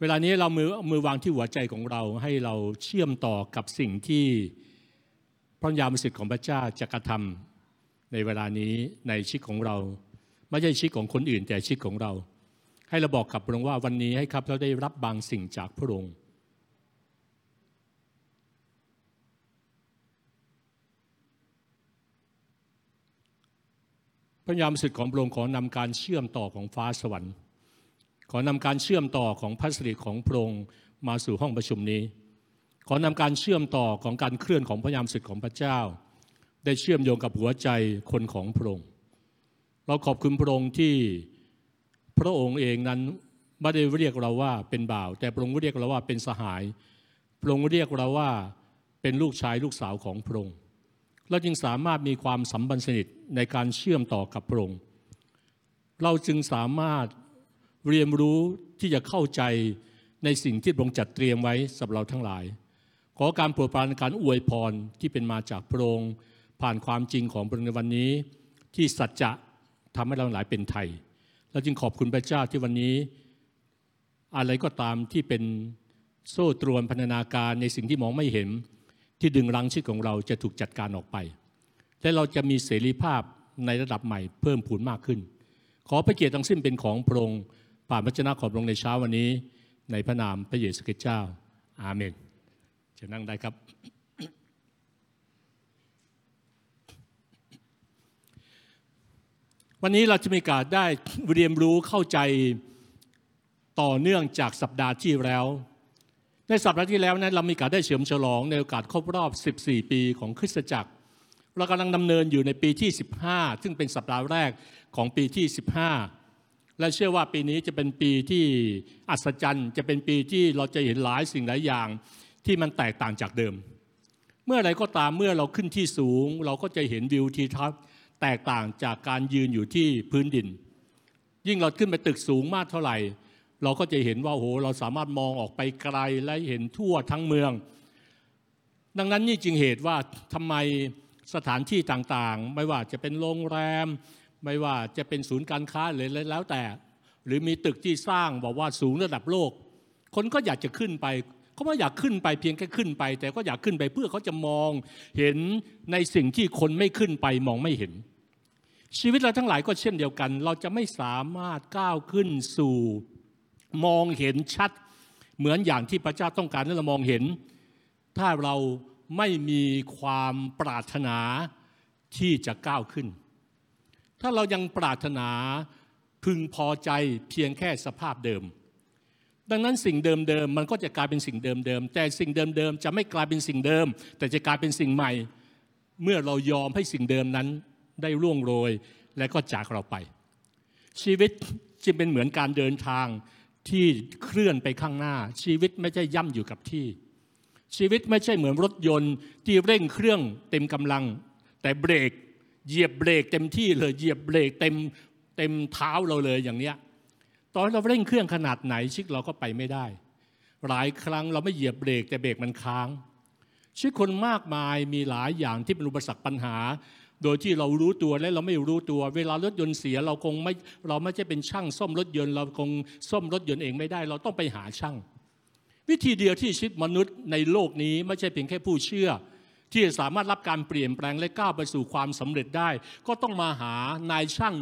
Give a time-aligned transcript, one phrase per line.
[0.00, 4.26] เวลานี้เรามือมือวางที่หัวใจของเราให้เราเชื่อมต่อกับสิ่งที่
[5.60, 8.72] พระยามสิทธิ์ของพระเจ้าจะกระทำในเวลานี้
[9.08, 9.76] ในชีวิตของเรา
[10.50, 12.12] ไม่ใช่ชีวิตของคนอื่นแต่ชีวิตของเรา
[12.90, 16.12] ให้เราบอกกับพระองค์ว่าวันนี้ให้ครับเราได้รับบางสิ่งจากพระองค์
[24.46, 27.32] พระยามสิทธิ์ของพระองค์ขอนำการเชื่อมต่อของฟ้าสวรรค์
[28.36, 30.62] ขอนำการเชื่อมต่อของพระสิริของพระองค์
[31.08, 32.02] มาสู่ห้องประชุมนี้
[32.88, 35.78] ขอนำการเชื่อมต่อของการเคลื่อนของพระยามสิทธิ์ของพระเจ้า
[36.64, 37.68] ได้เชื่อมโยงกับหัวใจ
[38.10, 38.86] คนของพระองค์
[39.86, 40.94] เราขอบคุณพระองค์ที่
[42.18, 43.00] พระองค์เองนั้น
[43.60, 46.62] ไม่ได้เรียกเราว่าเป็นบ่าว แต่พระองค์เรียกเราว่าเป็นสหาย
[47.40, 48.30] พระองค์เรียกเราว่า
[49.02, 50.54] เป็นลูกชายลูกสาวของพระองค์
[51.30, 53.06] เราจึงสามารถมีความสัมพันธ์สนิท
[53.36, 54.78] ในการเชื่อมต่อกับพระองค์
[56.02, 57.06] เราจึงสามารถ
[57.88, 58.38] เรียนรู้
[58.80, 59.42] ที่จะเข้าใจ
[60.24, 62.44] ในสิ่งที่พระองค์จัดเตรียมไว้สำหรับเราทั้งหลาย
[63.18, 66.10] ขอการโปรดปรานการอวยพรที่เป็นมาจากพระองค์
[66.60, 68.10] ผ่านความจริงของพระองค์ในวันนี้
[68.74, 69.30] ที่สัจจะ
[69.96, 70.88] ทำให้เราหลายเป็นไทย
[71.52, 72.94] เราจึงขอบคุณพระเจ้าที่วันนี้
[74.36, 75.42] อะไรก็ตามที่เป็น
[76.30, 78.48] โซ่ตรวนพันธนาการในสิ่งที่มองไม่เห็น
[79.20, 81.16] ที่ดึงรั้งชีวิตของเราจะถูกจัดการออกไป
[82.02, 83.22] และเราจะมีเสรีภาพ
[83.66, 85.20] ในระดับใหม่เพิ่มพูนมากขึ้น
[85.88, 87.40] ขอพระเกียรติทั้งสิ้นเป็นของพระองค์
[87.88, 89.28] ผ่าพระเจ้าของพระองในเช้าวันนี้
[89.92, 91.18] ในพระนามพระเยซูคริสต์เจ้า
[91.82, 92.12] อาเมน
[92.98, 93.54] จะนั่งได้ครับ
[99.82, 100.84] วันนี้เราจะมีกาสได้
[101.34, 102.18] เรียนรู้เข้าใจ
[103.80, 105.44] ต่อเนื่องจากสัปดาห์ที่แล้ว
[106.48, 110.90] ในสัปดาห์ที่แล้วนั้นเรามีกาสได้เฉลิมฉลองในโอกาสครบรอบ 14 ปีของคริสตจักร
[111.56, 112.90] เรากำลังดำเนินอยู่ในปีที่
[113.26, 114.50] 15 ซึ่งเป็นสัปดาห์แรก
[114.96, 115.46] ของปีที่
[115.88, 116.23] 15
[116.78, 118.44] และเชื่อว่าปีนี้จะเป็นปีที่
[119.10, 121.88] อัศจรรย์ จะเป็นปีที่เราจะเห็นหลายสิ่งหลายอย่าง
[122.46, 123.54] ที่มันแตกต่างจากเดิม
[124.46, 127.80] เมื่อไรก็ตามเมื่อเราขึ้นที่สูง เราก็จะเห็นวิวทิวทัศน์
[128.22, 130.46] แตกต่างจากการยืนอยู่ที่พื้นดิน
[131.48, 132.96] ยิ่งเราขึ้นไปตึกสูงมากเท่าไหร่
[133.62, 137.52] เราก็จะเห็นว่าโอ้โหเราสามารถมองออกไปไกลและเห็นทั่วทั้งเมือง
[138.98, 139.96] ดังนั้นนี่จึงเหตุว่า
[140.34, 140.54] ทำไม
[141.34, 143.86] สถานที่ต่างๆ ไม่ว่าจะเป็นโรงแรม
[144.44, 146.62] ไม่ว่าจะเป็นศูนย์การค้าหรืออะไรแล้วแต่
[147.26, 149.50] หรือมีตึกที่สร้างบอกว่าสูงระดับโลก
[150.14, 151.06] คนก็อยากจะขึ้นไป
[151.54, 154.70] เขาไม่อยากขึ้นไปเพียงแค่ขึ้นไป แต่ก็อยากขึ้นไปเพื่อเขาจะมอง
[155.18, 155.38] เห็น
[155.92, 157.92] ในสิ่งที่คนไม่ขึ้นไปมองไม่เห็น
[158.98, 162.78] ชีวิตเราทั้งหลายก็เช่นเดียวกัน เราจะไม่สามารถก้าวขึ้นสู่
[163.84, 164.70] มองเห็นชัด
[165.38, 167.22] เหมือนอย่างที่พระเจ้าต้องการให้เรามองเห็น
[168.18, 168.56] ถ้าเรา
[169.16, 169.62] ไม่มี
[169.98, 171.18] ความปรารถนา
[172.16, 173.06] ที่จะก้าวขึ้น
[174.20, 175.28] ถ้าเรายังปรารถนา
[176.24, 176.90] พึงพอใจ
[177.30, 178.42] เพียงแค่สภาพเดิม
[179.50, 183.86] ดังนั้นสิ่งเดิมๆมันก็จะกลายเป็นสิ่งเดิมๆแต่สิ่งเดิมๆจะไม่กลายเป็นสิ่งเดิม
[184.18, 185.12] แต่จะกลายเป็นสิ่งใหม่
[186.02, 187.48] เมื่อเรายอมให้สิ่งเดิมนั้น
[188.02, 188.70] ได้ร่วงโรย
[189.18, 189.96] และก็จากเราไป
[191.02, 191.30] ชีวิต
[191.84, 193.06] จึงเป็นเหมือนการเดินทาง
[193.68, 193.86] ที่
[194.24, 196.86] เคลื่อนไปข้างหน้า ชีวิตไม่ใช่ย่ำอยู่กับที่
[197.76, 199.14] ชีวิตไม่ใช่เหมือนรถยนต์
[199.46, 200.20] ที่เร่งเครื่อง
[200.50, 201.04] เต็มกำลัง
[201.62, 202.10] แต่เบรก
[202.68, 204.74] เหยียบเบรกเต็มที่เลยเหยียบเบรกเต็ม
[205.36, 206.76] เต็มเท้าเราเลยอย่างเนี้ย
[207.54, 209.84] ตอนเราเร่งเครื่องขนาดไหนชิคเราก็ไปไม่ได้
[210.68, 212.88] หลายครั้งเราไม่เหยียบเบรกแต่เบรกมันค้าง
[213.78, 216.56] ชีวิตคนมากมายมีหลายอย่างที่เป็นอุปสรรคปัญหา
[217.22, 220.52] โดยที่เรารู้ตัวและเราไม่รู้ตัว เวลารถยนต์เสียเราคงไม่
[220.88, 222.70] เราไม่ใช่เป็นช่างซ่อมรถยนต์เราคง
[223.10, 224.96] ซ่อมรถยนต์เองไม่ได้ เราต้องไปหาช่าง
[225.88, 229.08] วิธีเดียวที่ชีวิตมนุษย์ในโลกนี้ไม่ใช่เพียงแค่ผู้เชื่อ
[229.74, 232.70] ที่จะสามารถรับการเปลี่ยนแปลงและก้าวไปสู่ความสำเร็จได้
[233.06, 233.74] ก็ต้องมาหา
[234.10, 234.54] นายช่าง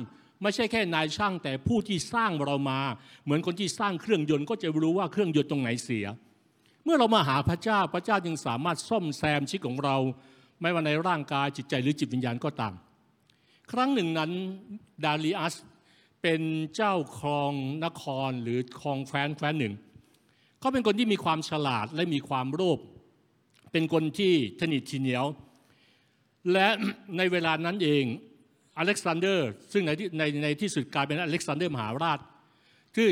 [0.43, 2.81] ไม่ใช่แค่นายช่าง แต่ผู้ที่สร้างเรามา
[3.25, 6.07] เหมือนคนที่สร้างเครื่องยนต์ก็จะรู้ว่าเครื่องยนต์ตรงไหนเสีย
[6.85, 9.97] เมื่อเรามาหาพระเจ้าพระเจ้าจึงสามารถซ่อมแซมชีวิตของเรา
[10.61, 12.75] ไม่ว่าในร่างกายจิตใจหรือจิตวิญญาณก็ตาม
[13.73, 14.31] ครั้งหนึ่งนั้น
[15.05, 15.55] ดาริอัส
[16.23, 16.43] เป็น
[16.75, 17.53] เจ้าครอง
[17.85, 19.75] นครหรือครองแคว้นแคว้นหนึ่ง
[20.61, 22.79] เขาเป็นคนที่มีความฉลาดและมีความโลภ
[23.73, 25.25] เป็นคนที่ตระหนี่ถี่เหนียว
[26.53, 26.69] และ
[27.17, 28.05] ในเวลานั้นเอง
[28.79, 32.19] อเล็กซานเดอร์ ซึ่งในที่ในในที่สุดกลายเป็นอเล็กซานเดอร์มหาราช
[32.97, 33.09] ที่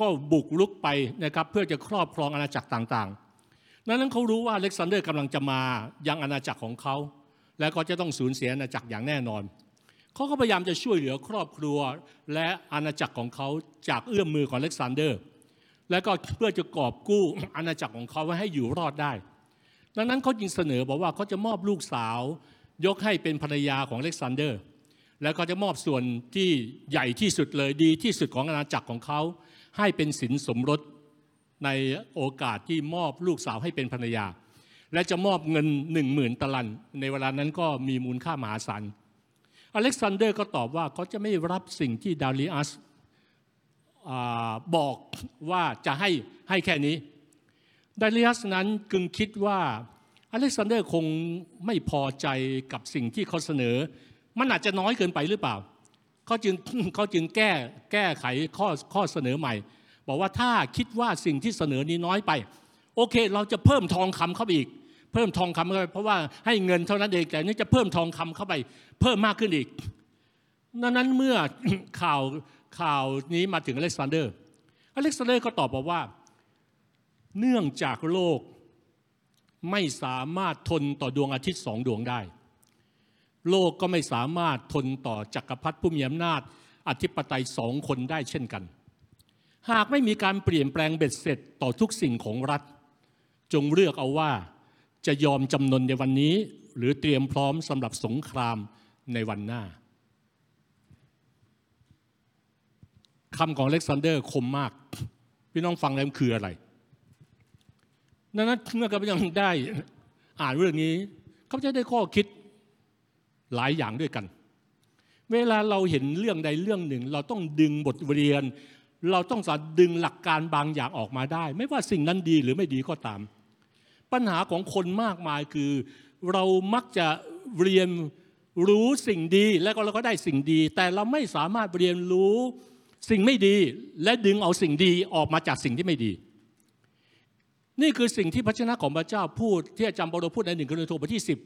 [0.00, 0.88] ก็บุกรุกไป
[1.24, 5.60] นะครับเพื่อจะครอบครองอาณาจักรต่างๆ นั้นเขารู้ว่าอเล็กซานเดอร์กำลังจะมา
[6.08, 6.96] ยังอาณาจักรของเขา
[7.60, 9.42] และก็จะต้องสูญเสียอาณาจักรอย่างแน่นอน
[10.14, 11.78] เขาก็พยายามจะช่วยเหลือครอบครัว
[12.34, 13.48] และอาณาจักรของเขา
[13.88, 15.18] จากเงื้อมมือของอเล็กซานเดอร์
[15.90, 17.24] และก็เพื่อจะกอบกู้
[17.56, 19.12] อาณาจักรของเขาไว้ให้อยู่รอดได้
[19.96, 22.20] ดังนั้นเขาจึงเสนอบอกว่าเขาจะมอบลูกสาว
[22.86, 24.60] ยกให้เป็นภรรยาของอเล็กซานเดอร์
[25.22, 26.02] แล้วก็จะมอบส่วน
[26.34, 26.48] ที่
[26.90, 29.20] ใหญ่ที่สุดเลยดีที่สุดของอาณาจักรของเขา
[29.78, 30.80] ให้เป็นสินสมรส
[31.64, 31.68] ใน
[32.14, 34.26] โอกาสที่มอบลูกสาวให้เป็นภรรยา
[34.92, 36.68] และจะมอบเงินหนึ่งหมื่นตะลัน
[37.00, 38.82] ในเวลานั้นก็มีมูลค่ามหาศาล
[39.74, 42.68] อเล็กซานเดอร์ก็ตอบว่าเขาจะไม่รับสิ่งที่ดาริอัส
[44.76, 44.96] บอก
[45.50, 46.10] ว่าจะให้
[46.48, 46.94] ให้แค่นี้
[48.00, 49.60] ดาริอัสนั้นกึงคิดว่า
[50.32, 51.04] อเล็กซานเดอร์คง
[51.66, 52.26] ไม่พอใจ
[52.72, 53.76] กับสิ่งที่เขาเสนอ
[54.38, 55.56] มันอาจจะน้อยเกินไปหรือเปล่า
[56.26, 56.54] เขาจึง
[56.94, 57.50] เขาจึงแก้
[57.92, 58.24] แก้ไข
[58.56, 59.54] ข้อข้อเสนอใหม่
[60.08, 62.32] บอกว่าถ้าคิดว่าสิ่งที่เสนอนี้น้อยไป
[62.96, 64.68] โอเค เราจะเพิ่มทองคำเข้าไปอีก
[65.12, 66.16] เพิ่มทองคำเข้าไปเพราะว่า
[66.46, 68.54] ให้เงินเท่านั้นเองแต่นี่จะเพิ่มทองคำเข้าไป
[69.00, 69.68] เพิ่มมากขึ้นอีก
[70.82, 71.36] ดังนั้นเมื่อ
[72.02, 72.22] ข่าว
[72.80, 73.04] ข่าว
[73.34, 74.32] นี้มาถึงอเล็กซานเดอร์
[74.96, 76.00] อเล็กซานเดอร์ก็ตอบบอกว่า
[77.38, 78.40] เนื่องจากโลก
[79.70, 82.20] ไม่สามารถทนต่อดวงอาทิตย์สองดวงได้
[83.50, 86.40] โลกก็ไม่สามารถทนต่อจักรพรรดิผู้มีอำนาจ
[86.88, 88.62] อธิปไตยสองคนได้เช่นกัน
[89.70, 92.62] หากไม่มีการเปลี่ยนแปลงเบ็ดเสร็จต่อทุกสิ่งของรัฐ
[93.52, 94.32] จงเลือกเอาว่า
[95.06, 96.34] จะยอมจำนนในวันนี้
[96.76, 98.58] หรือเตรียมพร้อมสำหรับสงคราม
[99.14, 99.62] ในวันหน้า
[103.36, 104.72] คำของอเล็กซานเดอร์คมมาก
[105.52, 106.48] พี่น้องฟังแล้วมันคืออะไร
[108.36, 109.50] ดังนั้นเมื่อกับยังได้
[110.40, 110.94] อ่านเรื่องนี้
[111.48, 112.26] เขาจะได้ข้อคิด
[113.54, 114.24] หลายอย่างด้วยกัน
[115.32, 118.42] เวลาเราเห็นเรื่องใดเรื่องหนึ่ง เราต้องดึงบทเรียน
[119.12, 123.20] เราต้องสามารถดึงหลักการบางอย่างออกมาได้ ไม่ว่าสิ่งนั้นดีหรือไม่ดีก็ตาม
[124.12, 125.70] ปัญหาของคนมากมายคือ
[126.32, 126.44] เรา
[126.74, 127.06] มักจะ
[127.62, 127.88] เรียน
[128.68, 132.36] รู้สิ่งดีแล้วก็เราก็ได้สิ่งดี แต่เราไม่สามารถเรียนรู้
[133.10, 133.56] สิ่งไม่ดี
[134.04, 136.12] และดึงเอาสิ่งดีออกมาจากสิ่งที่ไม่ดี
[137.82, 141.38] นี่คือสิ่งที่พระชนะของพระเจ้าพูด ที่อาจารย์เปาโลพูดในหนึ่งโครินธ์บทที่สิบ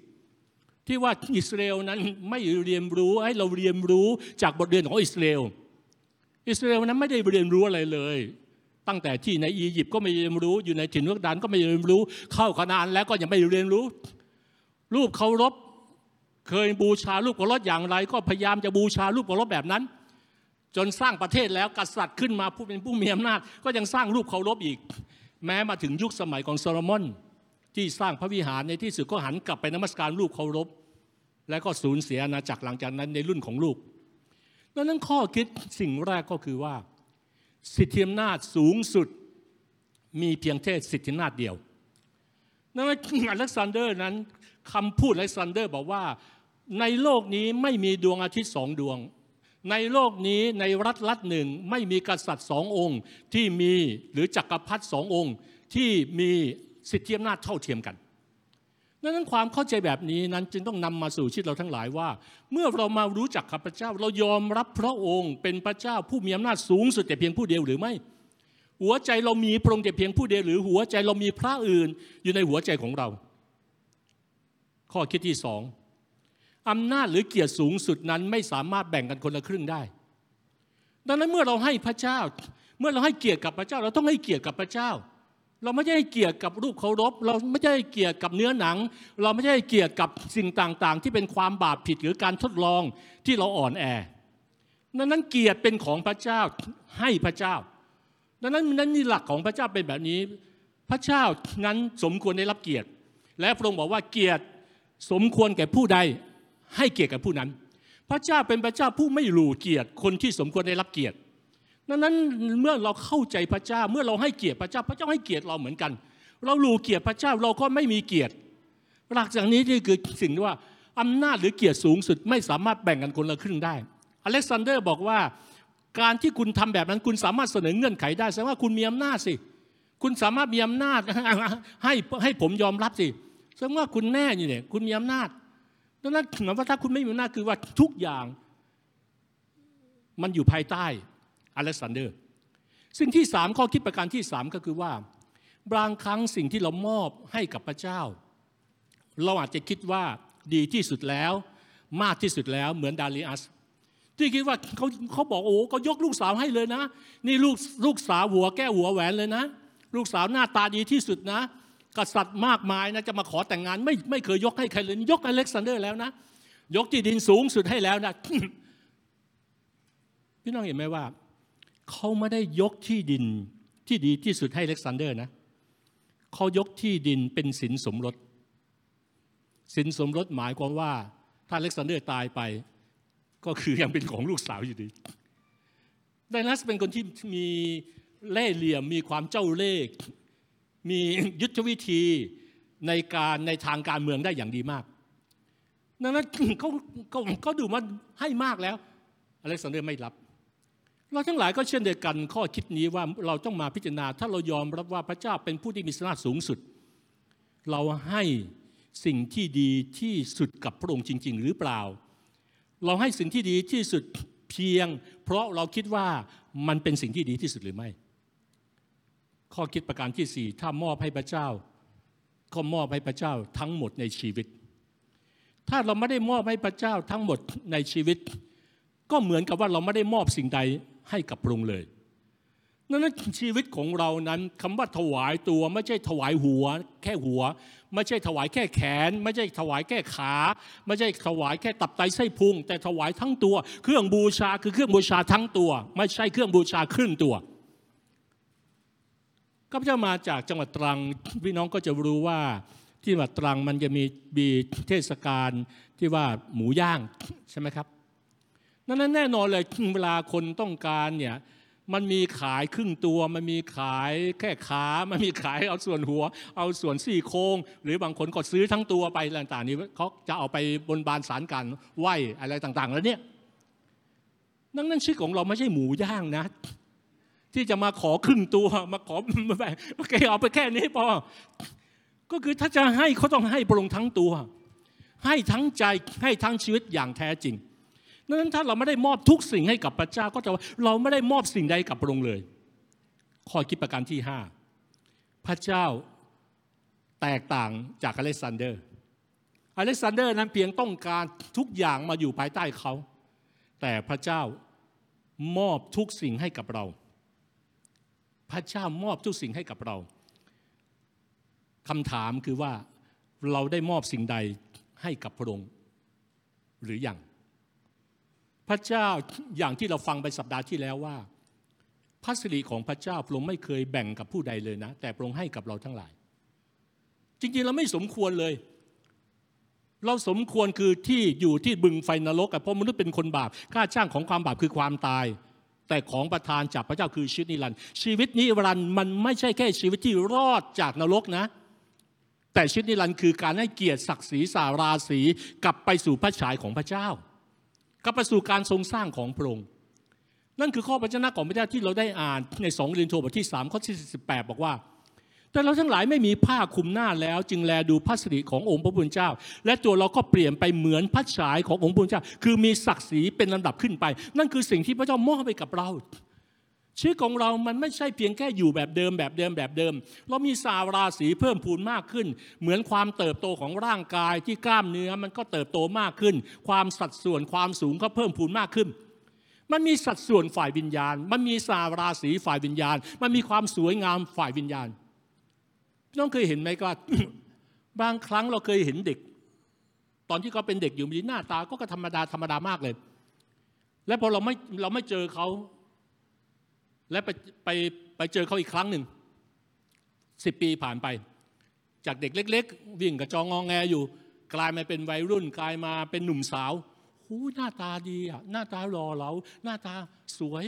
[0.87, 1.99] ที่ว่าอิสราเอลนั้น
[2.31, 4.09] ไม่เรียนรู้ให้เราเรียนรู้
[4.43, 5.43] จากบทเรียนของอิสราเอล
[6.49, 8.19] อิสราเอลนั้นไม่ได้เรียนรู้อะไรเลย
[8.89, 12.01] ตั้งแต่ที่ในอียิปต์ก็ไม่เรียนรู้อยู่ในถิ่นทุรกันก็ไม่เรียนรู้
[12.35, 13.85] เข้าคานานแล้วก็ยังไม่เรียนรู้
[14.95, 15.53] รูปเคารพ
[16.49, 19.83] เคยบูชารูปเคารพอย่างไร ก็พยายามจะบูชารูปเคารพแบบนั้น
[20.77, 24.79] จนสร้างประเทศแล้วกษัตริย์ขึ้นมาผู้เป็นผู้มีอำนาจ ก็ยังสร้างรูปเคารพอีก
[25.47, 27.05] แม้มาถึงยุคสมัยของโซโลมอน
[27.75, 30.69] ที่สร้างพระวิหารในที่สุดก็หันกลับไปนมัสการรูปเคารพ
[31.51, 33.77] และก็สูญเสียอาณาจักรหลังจากนั้นในรุ่นของลูก
[34.75, 35.47] ดังนั้นข้อคิด
[35.81, 36.75] สิ่งแรกก็คือว่า
[37.77, 39.09] สิทธิอำนาจสูงสุด
[40.21, 41.55] มีเพียงแค่สิทธิอำนาจเดียว
[42.77, 42.99] ดังนั้น
[43.31, 44.15] อเล็กซานเดอร์นั้น
[44.73, 46.03] คำพูดอเล็กซานเดอร์บอกว่า
[46.81, 48.99] ในโลกนี้ไม่มีดวงอาทิตย์สองดวง
[49.71, 52.99] ในโลกนี้ในรัฐรัฐหนึ่งไม่มีกษัตริย์สององค์
[53.35, 53.75] ที่มี
[54.13, 55.35] หรือจักรพรรดิสององค์
[55.75, 56.31] ที่มี
[56.91, 57.97] สิทธิอำนาจเท่าเทียมกัน
[59.03, 62.09] ดังนั้นความเข้าใจแบบนี้นั้นจึงต้องนำมาสู่ชีวิตเราทั้งหลายว่า
[62.53, 67.93] เมื่อเรามารู้จักพระเจ้า เรายอมรับพระองค์เป็นพระเจ้าผู้มีอำนาจสูงสุดแต่เพียงผู้เดียวหรือไม่
[68.83, 71.89] หัวใจเรามีพระองค์แต่เพียงผู้เดียวหรือหัวใจเรามีพระอื่น
[72.23, 73.09] อยู่ในหัวใจของเรา
[74.93, 75.61] ข้อคิดที่สอง
[76.71, 79.81] อำนาจหรือเกียรติสูงสุดนั้นไม่สามารถแบ่งกันคนละครึ่งได้
[81.09, 82.19] ดังนั้นเมื่อเราให้พระเจ้า
[82.81, 84.91] เมื่อเราให้เกียรติกับพระเจ้า เราต้องให้เกียรติกับพระเจ้า
[85.65, 88.77] เราไม่ใช่ให้เกียรติกับรูปเคารพ เราไม่ใช่ให้เกียรติกับเนื้อหนัง
[89.23, 92.83] เราไม่ใช่ให้เกียรติกับสิ่งต่างๆ ที่เป็นความบาปผิดหรือการทดลอง
[93.27, 93.85] ที่เราอ่อนแอ
[94.99, 96.41] ดังนั้นเกียรติเป็นของพระเจ้า
[96.99, 97.55] ให้พระเจ้า
[98.43, 100.21] ดังนั้นนั้นนี่หลักของพระเจ้าเป็นแบบนี้
[100.91, 101.23] พระเจ้า
[101.67, 102.89] นั้นสมควรได้รับเกียรติ
[103.41, 104.45] และพระองค์บอกว่าเกียรติ
[105.11, 105.99] สมควรแก่ผู้ใด
[106.77, 107.49] ให้เกียรติกับผู้นั้น
[108.11, 111.17] พระเจ้าเป็นพระเจ้าผู้ไม่หลู่เกียรติคนที่สมควรได้รับเกียรติ
[111.89, 112.15] ดังนั้น
[112.61, 115.93] เมื่อเราเข้าใจพระเจ้าเมื่อเราให้เกียรติพระเจ้า พระเจ้าให้เกียรติเราเหมือนกัน
[116.45, 118.33] เราหลู่เกียรติพระเจ้าเราก็ไม่มีเกียรติ
[119.15, 120.57] หลักจากนี้นี่คือสิ่งที่ว่า
[121.01, 123.75] อำนาจหรือเกียรติสูงสุดไม่สามารถแบ่งกันคนละครึ่งได้
[124.25, 125.19] อเล็กซานเดอร์บอกว่า
[126.01, 129.35] การที่คุณทำแบบนั้นคุณสามารถเสนอเงื่อนไขได้แสดงว่าคุณมีอำนาจสิ
[130.03, 131.01] คุณสามารถมีอำนาจ
[131.85, 133.09] ให้ให้ผมยอมรับสิ
[133.57, 135.29] แสดงว่าคุณแน่อยู่เนี่ยคุณมีอำนาจ
[136.03, 138.25] ดังนั้นหมายว่าถ้าคุณไม่มีอำนาจคือว่าทุกอย่าง
[140.23, 140.87] มันอยู่ภายใต้
[141.57, 142.15] อเล็กซานเดอร์
[142.99, 144.93] สิ่งที่สามข้อคิดประการที่สามก็คือว่า
[145.75, 148.01] บางครั้งสิ่งที่เรามอบให้กับพระเจ้า
[149.25, 150.03] เราอาจจะคิดว่า
[150.55, 151.33] ดีที่สุดแล้ว
[152.03, 153.41] มากที่สุดแล้วเหมือนดาริอัส
[154.19, 156.83] ที่คิดว่าเขาเขาบอกโอ้เขายกลูกสาวให้เลยนะ
[157.27, 159.45] นี่ลูกลูกสาวหัวแก้วหัวแหวนเลยนะ
[159.97, 161.41] ลูกสาวหน้าตาดีที่สุดนะ
[161.97, 166.11] กษัตริย์มากมายนะจะมาขอแต่งงานไม่ไม่เคยยกให้ใครเลยยกอเล็กซานเดอร์แล้วนะ
[166.77, 168.13] ยกที่ดินสูงสุดให้แล้วนะ
[170.43, 171.05] พี่น้องเห็นไหมว่า
[171.91, 173.25] เขาไม่ได้ยกที่ดิน
[173.89, 175.29] ที่ดีที่สุดให้อเล็กซานเดอร์นะ
[176.35, 178.15] เขายกที่ดินเป็นสินสมรส
[179.77, 180.93] สินสมรสหมายความว่า
[181.49, 182.41] ถ้าอเล็กซานเดอร์ตายไป
[183.47, 184.89] ก็คือยังเป็นของลูกสาวอยู่ดี
[186.31, 187.05] ไดนัสเป็นคนที่
[187.35, 187.47] มี
[188.33, 189.87] เล่ห์เหลี่ยมมีความเจ้าเล่ห์
[190.91, 191.01] มี
[191.43, 192.03] ยุทธวิธี
[192.89, 194.85] ในการในทางการเมืองได้อย่างดีมาก
[196.03, 196.27] ดังนั้น
[196.61, 196.71] เขา
[197.11, 197.85] เขาเขาดูมัน
[198.21, 198.77] ให้มากแล้ว
[199.43, 200.15] อเล็กซานเดอร์ไม่รับ
[201.13, 206.59] เราทั้งหลายก็เช่นเดียวกันข้อคิดนี้ว่าเราต้องมาพิจารณา ถ้าเรายอมรับว่าพระเจ้าเป็นผู้ที่มีสนาสูงสุด
[207.71, 208.23] เราให้
[209.05, 211.81] สิ่งที่ดีที่สุดกับพระองค์จริง ๆ หรือเปล่า
[212.85, 214.03] เราให้สิ่งที่ดีที่สุด
[214.51, 214.87] เพียง
[215.25, 216.07] เพราะเราคิดว่า
[216.69, 217.89] มันเป็นสิ่งที่ดีที่สุดหรือไม่
[219.55, 221.47] ข้อคิดประการที่สี่ถ้ามอบให้พระเจ้า
[222.55, 224.47] ก็มอบให้พระเจ้าทั้งหมดในชีวิต
[225.69, 227.39] ถ้าเราไม่ได้มอบให้พระเจ้าทั้งหมด
[227.73, 228.19] ในชีวิต
[229.11, 230.61] ก็เหมือนกับว่าเราไม่ได้มอบสิ่งใด
[231.11, 231.85] ให้กับพระองค์เลย
[232.91, 236.65] นั้นชีวิตของเรานั้นคำว่าถวายตัวไม่ใช่ถวายหัว
[237.03, 237.43] แค่หัว
[237.95, 240.35] ไม่ใช่ถวายแค่แขน ไม่ใช่ถวายแค่ขา
[240.87, 247.35] ไม่ใช่ถวายแค่ตับไตไส้พุง แต่ถวายทั้งตัว เครื่องบูชาคือเครื่องบูชาทั้งตัว ไม่ใช่เครื่องบูชาครึ่งตัว
[249.73, 250.99] ข้าพเจ้ามาจากจังหวัดตรัง
[251.45, 252.41] พี่น้องก็จะรู้ว่า
[253.03, 254.05] ที่จังหวัดตรังมันจะมี
[254.37, 254.49] บี
[254.89, 255.51] เทศกาล
[255.99, 257.01] ที่ว่าหมูย่าง
[257.51, 257.87] ใช่ไหมครับ
[258.87, 261.37] นั้นแน่นอนเลยเวลาคนต้องการเนี่ย
[261.93, 266.25] มันมีขายครึ่งตัว มันมีขายแค่ขา มันมีขายเอาส่วนหัว
[266.57, 270.57] เอาส่วนสี่โครงหรือบางคนก็ซื้อทั้งตัวไปต่างๆนี้เขาจะเอาไป
[270.89, 271.65] บนบานสารกัน
[272.01, 272.07] ไหว
[272.41, 273.21] อะไรต่างๆ แล้วเนี่ย
[274.77, 276.45] นั่นนั่นชื่อของเราไม่ใช่หมูย่างนะ
[277.55, 279.17] ที่จะมาขอครึ่งตัวมาขอ
[279.51, 281.07] มาแบ่งโอเคเอาไปแค่นี้พอ
[282.33, 284.33] ก็คือถ้าจะให้เขาต้องให้พระองค์ทั้งตัว
[285.27, 285.85] ให้ทั้งใจ
[286.23, 287.55] ให้ทั้งชีวิตอย่างแท้จริง
[288.29, 292.41] นั้นถ้าเราไม่ได้มอบทุกสิ่งให้กับพระเจ้าก็จะว่าเราไม่ได้มอบสิ่งใดกับพระองค์เลย
[293.49, 294.39] ข้อคิดประการที่ห้า
[295.47, 295.85] พระเจ้า
[297.23, 297.71] แตกต่าง
[298.03, 298.81] จากอเล็กซานเดอร์
[299.79, 301.25] อเล็กซานเดอร์นั้นเพียงต้องการ
[301.59, 302.93] ทุกอย่างมาอยู่ภายใต้เขา
[303.81, 304.43] แต่พระเจ้า
[305.59, 306.85] มอบทุกสิ่งให้กับเรา
[308.51, 309.97] พระเจ้ามอบทุกสิ่งให้กับเรา
[311.89, 312.73] คำถามคือว่า
[313.53, 314.37] เราได้มอบสิ่งใด
[315.03, 315.69] ให้กับพระองค์
[316.85, 317.19] หรืออยัง
[318.69, 319.07] พระเจ้า
[319.59, 321.17] อย่างที่เราฟังไปสัปดาห์ที่แล้วว่า
[322.25, 326.13] พระสิริของพระเจ้าพระองค์ไม่เคยแบ่งกับผู้ใดเลยนะ แต่พระองค์ให้กับเราทั้งหลาย
[327.41, 328.55] จริงๆเราไม่สมควรเลย
[330.07, 335.27] เราสมควรคือที่อยู่ที่บึงไฟนรกเพราะมนุษย์เป็นคนบาปค่าจ้างของความบาปคือความตาย
[335.89, 341.45] แต่ของประทานจากพระเจ้าคือชีวิตนิรันดร์ชีวิตนิรันดร์มันไม่ใช่แค่ชีวิตที่รอดจากนรกนะ
[342.55, 345.21] แต่ชีวิตนิรันดร์คือการให้เกียรติศักดิ์ศรีสาราศี
[345.65, 347.07] กลับไปสู่พระฉายของพระเจ้า
[348.05, 349.67] กลับไปสู่การทรงสร้างของพระองค์
[350.61, 354.73] นั่นคือข้อพระเจ้าของพระเจ้าที่เราได้อ่านในสองเรียนโทบทที่สามข้อที่สิบแปดบอกว่า
[355.53, 359.29] แต่เราทั้งหลายไม่มีผ้าคลุมหน้าแล้ว จึงแลดูพระสิริขององค์พระผู้เป็นเจ้า
[359.67, 364.05] และตัวเราก็เปลี่ยนไปเหมือนพระฉายขององค์พระผู้เป็นเจ้า คือมีศักดิ์ศรีเป็นลำดับขึ้นไป
[364.39, 365.89] นั่นคือสิ่งที่พระเจ้ามอบไปกับเรา
[367.01, 369.95] ชีวิตของเรามันไม่ใช่เพียงแค่อยู่แบบเดิมแบบเดิมแบบเดิม
[370.29, 372.27] เรามีสาราสีเพิ่มพูนมากขึ้น
[372.61, 376.35] เหมือนความเติบโตของร่างกายที่กล้ามเนื้อมันก็เติบโตมากขึ้น
[376.69, 378.89] ความสัดส่วนความสูงก็เพิ่มพูนมากขึ้น
[379.73, 384.89] มันมีสัดส่วนฝ่ายวิญญาณ มันมีสาราสีฝ่ายวิญญาณ มันมีความสวยงามฝ่ายวิญญาณ
[386.17, 386.89] น้องเคยเห็นไหมก็
[388.01, 389.19] บางครั้งเราเคยเห็นเด็ก
[390.31, 392.95] ตอนที่เขาเป็นเด็กอยู่มีหน้าตาก็ธรรมดาธรรมดามากเลย
[394.09, 395.47] และพอเราไม่เราไม่เจอเขา
[397.13, 397.29] และไป
[397.65, 397.69] ไป
[398.17, 399.05] ไปเจอเขาอีกครั้งหนึ่ง
[400.45, 401.07] สิบปีผ่านไป
[402.07, 404.03] จากเด็กเล็ก ๆ วิ่งกระจองงองแงอยู่
[404.55, 406.73] กลายมาเป็นวัยรุ่น กลายมาเป็นหนุ่มสาว
[407.27, 409.31] หูหน้าตาดีอะหน้าตาหล่อเหลา
[409.65, 409.95] หน้าตา
[410.39, 410.65] สวย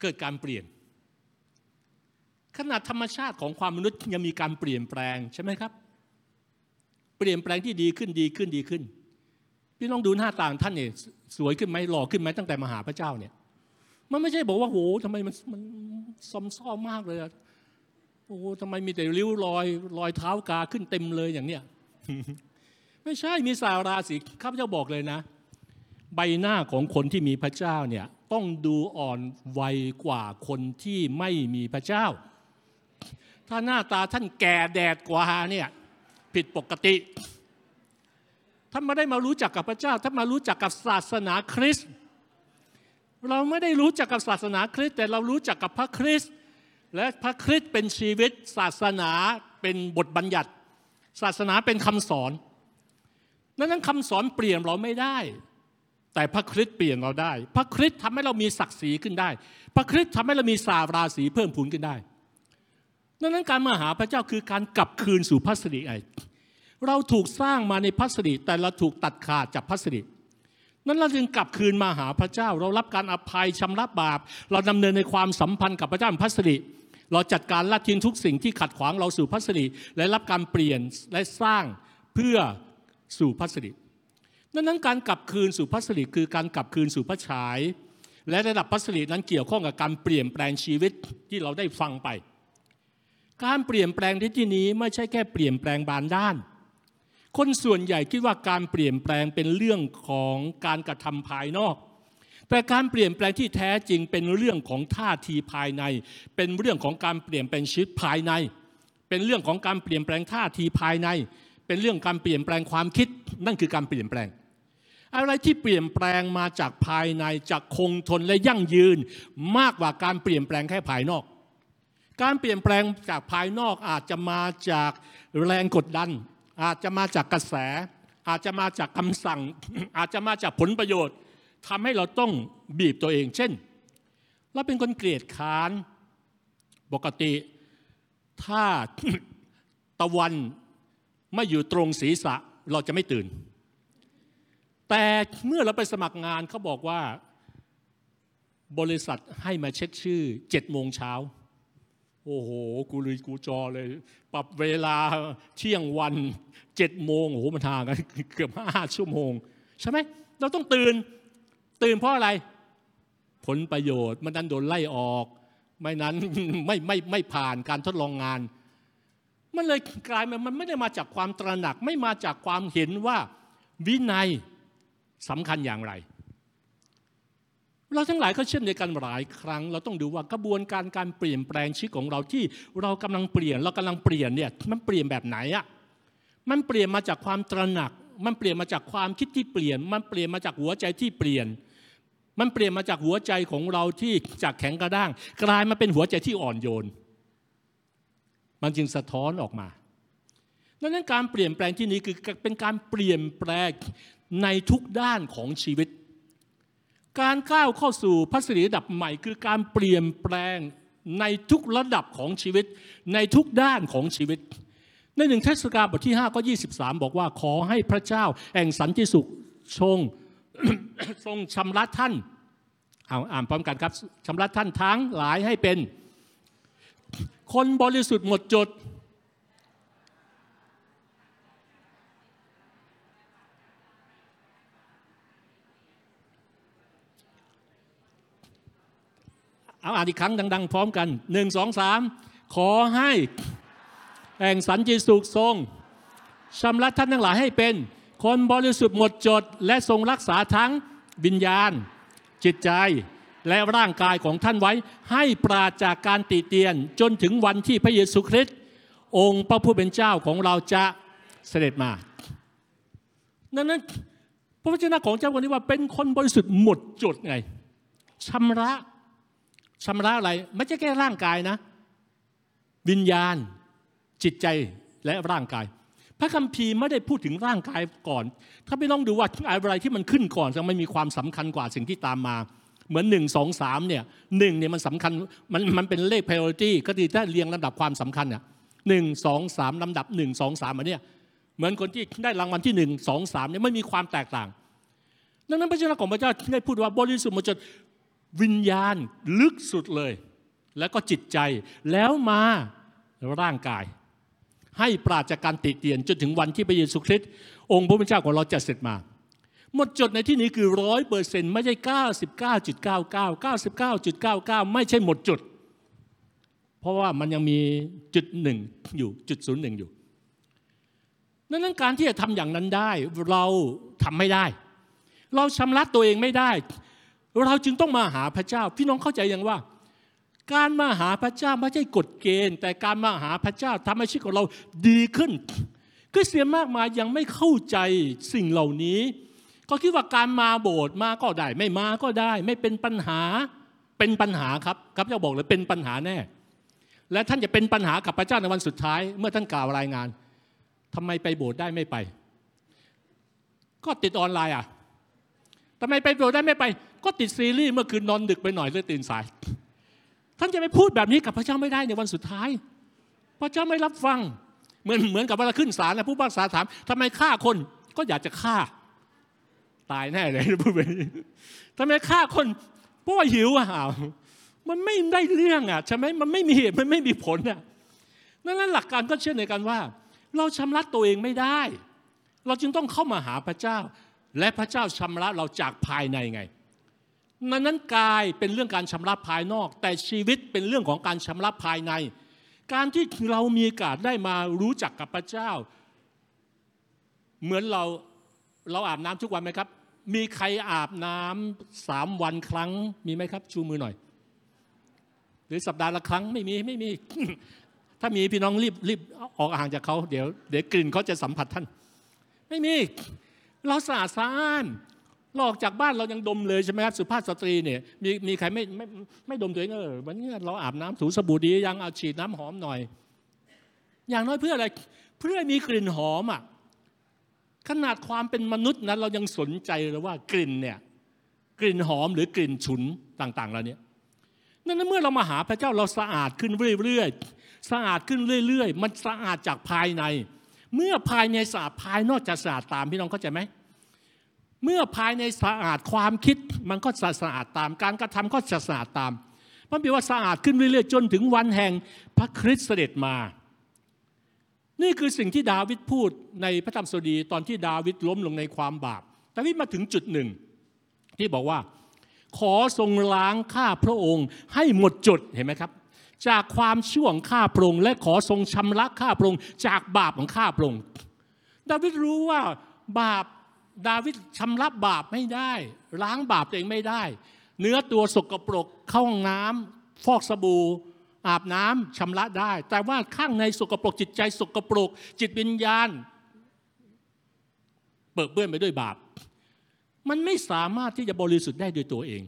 [0.00, 0.64] เกิดการเปลี่ยน
[2.58, 5.72] ขนาดธรรมชาติของความมนุษย์ยังมีการเปลี่ยนแปลงใช่ไหมครับ
[7.18, 8.82] เปลี่ยนแปลงที่ดีขึ้นดีขึ้นดีขึ้น
[9.78, 10.90] พี่ลองดูหน้าต่างท่านเนี่ย
[11.36, 13.32] สวยขึ้นไหมหล่อขึ้นไหมตั้งแต่มาหาพระเจ้าเนี่ย
[14.12, 15.60] มันไม่ใช่บอกว่าโหทำไมมันมัน
[16.30, 17.18] ซอมซ่อมากเลย
[18.26, 19.66] โอ้ทำไมมีแต่ริ้วรอย
[19.98, 21.62] รอยเท้ากาขึ้นเต็มเลยอย่างเนี้ย
[23.04, 25.18] ไม่ใช่มีสาราสิข้าพเจ้าบอกเลยนะ
[26.16, 29.18] ใบหน้าของคนที่มีพระเจ้าเนี่ยต้องดูอ่อน
[29.58, 32.04] วัยกว่าคนที่ไม่มีพระเจ้า
[33.48, 35.66] ถ้าหน้าตาท่านแก่แดดกว่าเนี่ย
[36.34, 36.94] ผิดปกติ
[38.72, 41.88] ท่านมาได้มารู้จักกับพระเจ้าท่านมารู้จักกับศาสนาคริสต์
[43.30, 46.32] เราไม่ได้รู้จักกับศาสนาคริสต์แต่เรารู้จักกับพระคริสต์
[46.96, 49.10] และพระคริสต์เป็นชีวิต ศาสนา
[49.62, 50.50] เป็นบทบัญญัติ
[51.22, 52.32] ศาสนาเป็นคำสอน
[53.58, 55.16] นั้นคำสอนเปลี่ยนเราไม่ได้
[56.14, 59.30] แต่พระคริสต์เปลี่ยนเราได้ พระคริสต์ทำให้เรามีศักดิ์ศรีขึ้นได้
[59.76, 61.96] พระคริสต์ทำให้เรามีสาราศีเพิ่มพูนขึ้นได้
[63.22, 65.92] ดังนั้นการมาหาพระเจ้าคือการกลับคืนสู่พระสิริไอ
[66.86, 70.00] เราถูกสร้างมาในพระสิริแต่เราถูกตัดขาดจากพระสิริ
[70.86, 74.18] นั้นเราจึงกลับคืนมาหาพระเจ้า เรารับการอภัยชำระบาป
[74.52, 76.56] เราดำเนินในความสัมพันธ์กับพระเจ้าพัสดิ
[77.12, 79.64] เราจัดการละทิ้งทุกสิ่งที่ขัดขวางเราสู่พัสดิ
[79.96, 80.80] และรับการเปลี่ยน
[81.12, 81.64] และสร้าง
[82.14, 82.36] เพื่อ
[83.18, 83.70] สู่พัสดิ
[84.54, 87.58] ดังนั้นการกลับคืนสู่พัสดิคือการกลับคืนสู่พระฉาย
[88.30, 90.92] และระดับพัสดินั้นเกี่ยวข้องกับการเปลี่ยนแปลงชีวิต
[91.28, 92.08] ที่เราได้ฟังไป
[93.44, 96.36] การเปลี่ยนแปลงในที่นี้ไม่ใช่แค่เปลี่ยนแปลงบานด้าน
[97.36, 101.74] คนส่วนใหญ่คิดว่าการเปลี่ยนแปลงเป็นเรื่องของการกระทำภายนอก
[102.48, 105.82] แต่การเปลี่ยนแปลงที่แท้จริงเป็นเรื่องของท่าทีภายใน
[106.36, 108.32] เป็นเรื่องของการเปลี่ยนแปลงชีวิตภายใน
[109.08, 111.08] เป็นเรื่องของการเปลี่ยนแปลงท่าทีภายใน
[111.66, 113.08] เป็นเรื่องการเปลี่ยนแปลงความคิด
[113.46, 114.28] นั่นคือการเปลี่ยนแปลง
[115.16, 118.98] อะไรที่เปลี่ยนแปลงมาจากภายในจากคงทนและยั่งยืน
[119.58, 121.22] มากกว่าการเปลี่ยนแปลงแค่ภายนอก
[122.22, 124.92] การเปลี่ยนแปลงจากภายนอกอาจจะมาจาก
[125.44, 126.10] แรงกดดัน
[126.62, 127.54] อาจจะมาจากกระแส
[128.28, 129.40] อาจจะมาจากคำสั่ง
[129.96, 131.16] อาจจะมาจากผลประโยชน์
[131.68, 132.32] ทำให้เราต้อง
[132.78, 133.50] บีบตัวเอง เช่น
[134.52, 135.70] เราเป็นคนเกลียดค้าน
[136.92, 137.32] ปกติ
[138.44, 138.64] ถ้า
[140.00, 140.34] ตะวัน
[141.34, 142.34] ไม่อยู่ตรงศีรษะ
[142.72, 143.26] เราจะไม่ตื่น
[144.88, 145.04] แต่
[145.46, 147.00] เมื่อเราไปสมัครงานเขาบอกว่า
[148.78, 151.12] บริษัทให้มาเช็คชื่อเจ็ดโมงเช้า
[152.24, 152.50] โอ้โห
[152.90, 153.86] กูเลยกูจอเลย
[154.32, 154.96] ปรับเวลา
[155.56, 156.14] เที่ยงวัน
[156.76, 157.96] เจ็ดโมงโอ้โหมันห่างกัน
[158.34, 159.32] เกือบห้าชั่วโมง
[159.80, 159.98] ใช่ไหม
[160.40, 160.94] เราต้องตื่น
[161.82, 162.28] ตื่นเพราะอะไร
[163.46, 165.26] ผลประโยชน์ มันดันโดนไล่ออก
[165.80, 166.14] ไม่นั้น
[166.66, 168.40] ไม่ไม่ไม่ผ่านการทดลองงาน
[169.56, 173.18] มันเลยกลายมามันไม่ได้มาจากความตระหนัก ไม่มาจากความเห็นว่า
[173.86, 174.28] วินัย
[175.28, 175.92] สำคัญอย่างไร
[177.94, 182.44] เราทั้งหลายก็เช่นเดียวกันหลายครั้ง เราต้องดูว่ากระบวนการการเปลี่ยนแปลงชีวิตของเราที่
[182.82, 185.64] เรากำลังเปลี่ยน เรากำลังเปลี่ยนเนี่ยมันเปลี่ยนแบบไหนอะ
[186.50, 187.90] มันเปลี่ยนมาจากความตระหนัก
[188.26, 191.46] มันเปลี่ยนมาจากความคิดที่เปลี่ยน มันเปลี่ยนมาจากหัวใจที่เปลี่ยน
[192.40, 195.10] มันเปลี่ยนมาจากหัวใจของเราที่จากแข็งกระด้าง
[195.44, 196.86] กลายมาเป็นหัวใจที่อ่อนโยน
[198.62, 199.68] มันจึงสะท้อนออกมา
[200.80, 203.70] ดังนั้นการเปลี่ยนแปลงที่นี้คือเป็นการเปลี่ยนแปลง
[204.42, 205.88] ในทุกด้านของชีวิต
[207.20, 210.58] การก้าวเข้าสู่พัสดีระดับใหม่ คือการเปลี่ยนแปลง
[211.20, 212.64] ในทุกระดับของชีวิต
[213.14, 214.38] ในทุกด้านของชีวิต
[215.16, 216.40] ในหนึ่งเทศกาลบทที่5ก็
[216.72, 219.28] 23 บอกว่าขอให้พระเจ้าแห่งสันติสุข
[219.78, 219.98] ชง
[221.24, 222.12] ทรงชำระท่าน
[223.08, 223.92] เอาอ่านพร้อมกันครับ
[224.26, 225.78] ชำระท่านทั้งหลายให้เป็น
[227.54, 228.68] คนบริสุทธิ์หมดจด
[239.82, 242.00] เอาอ่านอีกครั้งดัง ๆ พร้อมกันหนึ่งสองสาม
[242.54, 243.10] ขอให้
[244.40, 245.54] แห่งสันติสุขทรง
[246.60, 247.74] ชำระท่านทั้งหลายให้เป็น
[248.24, 250.70] คนบริสุทธิ์หมดจด และทรงรักษาทั้ง
[251.24, 251.70] วิญญาณ
[252.44, 252.70] จิตใจ
[253.48, 254.72] และร่างกายของท่านไว้
[255.12, 258.54] ให้ปราศจากการติเตียนจนถึงวันที่พระเยซูคริสต์
[259.18, 260.84] องค์พระผู้เป็นเจ้าของเราจะ
[261.48, 261.90] เสด็จมา
[263.56, 263.80] ดังนั้น
[264.62, 267.34] พระวจนะของเจ้าวันนี้ว่าเป็นคนบริสุทธิ์หมดจดไง
[268.26, 268.72] ชำระ
[269.84, 271.56] ชำระอะไรไม่ใช่แค่ร่างกายนะ
[272.88, 273.36] วิญญาณ
[274.22, 274.46] จิตใจ
[275.04, 275.64] และร่างกาย
[276.18, 278.24] พระคัมภีร์ไม่ได้พูดถึงร่างกายก่อน
[278.66, 282.36] ถ้าไม่ต้องดูว่าอะไรที่มันขึ้นก่อนจะไม่มีความสำคัญกว่าสิ่งที่ตามมา
[282.88, 284.02] เหมือนหนึ่งสองสามเนี่ย
[284.38, 285.12] หนึ่งเนี่ยมันสำคัญ
[285.52, 288.42] มันมันเป็นเลข priority ก็คือถ้าเรียงลำดับความสำคัญเนี่ย
[288.88, 291.00] หนึ่งสองสามลำดับหนึ่งสองสามอันเนี้ย
[291.56, 294.48] เหมือนคนที่ได้รางวัลที่หนึ่งสองสามเนี่ยไม่มีความแตกต่าง
[295.48, 297.56] ดังนั้นพระเจ้าของพระเจ้าได้พูดว่าบริสุทธิ์หมดจด
[298.40, 298.96] วิญญาณ
[299.40, 300.12] ลึกสุดเลย
[300.78, 301.38] แล้วก็จิตใจ
[301.92, 302.42] แล้วมา
[303.40, 303.84] ร่างกาย
[304.78, 307.28] ให้ปราศจากการติเตียนจนถึงวันที่พระเยซูคริสต์
[307.72, 308.94] องค์พระผู้เป็นเจ้าของเราจะเสร็จมา
[309.74, 315.40] หมดจดในที่นี้คือร้อยเปอร์เซ็นต์ไม่ใช่เก้าสิบเก้าจุดเก้าเก้าเก้าสิบเก้าจุดเก้าเก้าไม่ใช่หมดจุด
[316.80, 317.58] เพราะว่ามันยังมี
[318.14, 318.58] จุดหนึ่ง
[318.98, 319.88] อยู่จุดศูนย์หนึ่งอยู่
[321.50, 322.90] ดังนั้นการที่จะทำอย่างนั้นได้
[323.30, 323.44] เรา
[324.02, 324.44] ทำไม่ได้
[325.36, 326.50] เราชำระตัวเองไม่ได้
[327.46, 329.58] เราจึงต้องมาหาพระเจ้า พี่น้องเข้าใจยังว่า
[330.54, 334.44] การมาหาพระเจ้าไม่ใช่กฎเกณฑ์ แต่การมาหาพระเจ้าทำให้ชีวิตของเรา
[334.88, 335.30] ดีขึ้น
[336.12, 337.78] คริสเตียนมากมายยังไม่เข้าใจ
[338.32, 339.00] สิ่งเหล่านี้
[339.68, 343.20] ก็คิดว่าการมาโบสถ์มาก็ได้ ไม่มาก็ได้ ไม่เป็นปัญหา
[343.98, 346.16] เป็นปัญหาครับครับเจ้าบอกเลยเป็นปัญหาแน่
[347.12, 350.08] และท่านจะเป็นปัญหากับพระเจ้าในวันสุดท้าย เมื่อท่านกล่าวรายงาน
[350.94, 351.96] ทำไมไปโบสถ์ได้ไม่ไป
[353.84, 354.64] ก็ติดออนไลน์อะ
[355.80, 356.64] ทำไมไปโบสถ์ได้ไม่ไป
[357.04, 359.24] ก็ติดซีรีส์เมื่อคืนนอนดึกไปหน่อยเลยตื่นสาย
[360.38, 362.48] ท่านจะไปพูดแบบนี้กับพระเจ้าไม่ได้ในวันสุดท้าย
[363.40, 364.18] พระเจ้าไม่รับฟัง
[364.82, 367.56] เหมือนเหมือนกับเวลาขึ้นศาลนะผู้พิพากษาถามทำไมฆ่าคน
[367.96, 368.56] ก็อยากจะฆ่า
[369.92, 371.08] ตายแน่เลยพูดแบบนี้
[371.78, 372.46] ทำไมฆ่าคน
[373.02, 373.86] เพราะว่าหิวอะอ้า
[374.68, 377.58] มันไม่ได้เรื่องอะใช่ไหมมันไม่มีเหตุมันไม่มีผลอะ
[378.44, 379.78] นั่นแหละหลักการก็เชื่อในกันว่า
[380.36, 381.60] เราชำระตัวเองไม่ได้
[382.46, 383.78] เราจึงต้องเข้ามาหาพระเจ้า
[384.38, 386.40] และพระเจ้าชำระเราจากภายในไง
[387.50, 391.92] นั้นนั้นกายเป็นเรื่องการชำระภายนอก แต่ชีวิตเป็นเรื่องของการชำระภายใน
[392.72, 395.50] การที่เรามีโอกาสได้มารู้จักกับพระเจ้า
[397.42, 397.84] เหมือนเรา
[398.72, 399.68] เราอาบน้ำทุกวันไหมครับ
[400.14, 402.70] มีใครอาบน้ำสามวันครั้ง
[403.06, 403.94] มีไหมครับ ชูมือหน่อย
[405.48, 406.90] หรือสัปดาห์ละครั้งไม่มีไม่มี
[408.00, 409.00] ถ้ามีพี่น้องรีบรีบ
[409.38, 411.64] ออกห่างจากเขาเดี๋ยวเดี๋ยวกลิ่นเขาจะสัมผัสท่าน
[412.48, 412.74] ไม่มี
[413.68, 414.66] เราสะอาดสะอ้าน
[415.34, 418.86] เราออกจากบ้านเรายังดมเลยใช่ไหมครับสุภาพสตรีเนี่ยมีมีใครไม่ไม่
[419.28, 422.78] ไม่ดมตัวเองเออวันนี้เราอาบน้ำถูสบู่ดียังเอาฉีดน้ำหอมหน่อย
[424.10, 424.66] อย่างน้อยเพื่ออะไร
[425.20, 426.40] เพื่อให้มีกลิ่นหอมอะ
[427.68, 430.78] ขนาดความเป็นมนุษย์นั้นเรายังสนใจเลยว่ากลิ่นเนี่ย
[431.60, 432.82] กลิ่นหอมหรือกลิ่นฉุน
[433.20, 433.76] ต่างๆเหล่านี้
[434.66, 440.04] นั่นเมื่อเรามาหาพระเจ้าเราสะอาดขึ้นเรื่อยๆสะอาดขึ้นเรื่อย ๆ มันสะอาดจากภายใน
[440.76, 443.40] เมื่อภายในสะอาดภายนอกจะสะอาดตามพี่น้องเข้าใจไหม
[444.64, 446.36] เมื่อภายในสะอาดความคิด
[446.70, 446.88] มันก็
[447.22, 449.12] สะอาดตาม การกระทำก็สะอาดตาม
[449.70, 451.72] มันแปลว่าสะอาดขึ้นเรื่อยๆจนถึงวันแห่ง
[452.18, 453.16] พระคริสต์เสด็จมา
[454.82, 456.10] นี่คือสิ่งที่ดาวิดพูด
[456.42, 459.02] ในพระธรรมสดีตอนที่ดาวิดล้มลงในความบาป
[459.36, 460.28] ดาวิดมาถึงจุดหนึ่ง
[461.18, 461.58] ที่บอกว่า
[462.38, 465.70] ขอทรงล้างข้าพระองค์ ให้หมดจดเห็นไหมครับ
[466.28, 470.80] จากความชั่วของข้าพระองค์และขอทรงชำระข้าพระองค์จากบาปของข้าพระองค์
[471.70, 472.40] ดาวิดรู้ว่า
[473.00, 473.24] บาป
[473.88, 475.52] ดาวิดชำระบาปไม่ได้
[476.02, 477.02] ล้างบาปตัวเองไม่ได้
[477.60, 480.64] เนื้อตัวสกปรกเข้าห้องน้ำฟอกสบู่
[481.28, 485.88] อาบน้ำชำระได้ แต่ว่าข้างในสกปรกจิตใจสกปรก จิตวิญญาณ
[488.14, 488.96] เปิดเบื้อนไปด้วยบาป
[490.08, 492.22] มันไม่สามารถที่จะบริสุทธิ์ได้ด้วยตัวเอง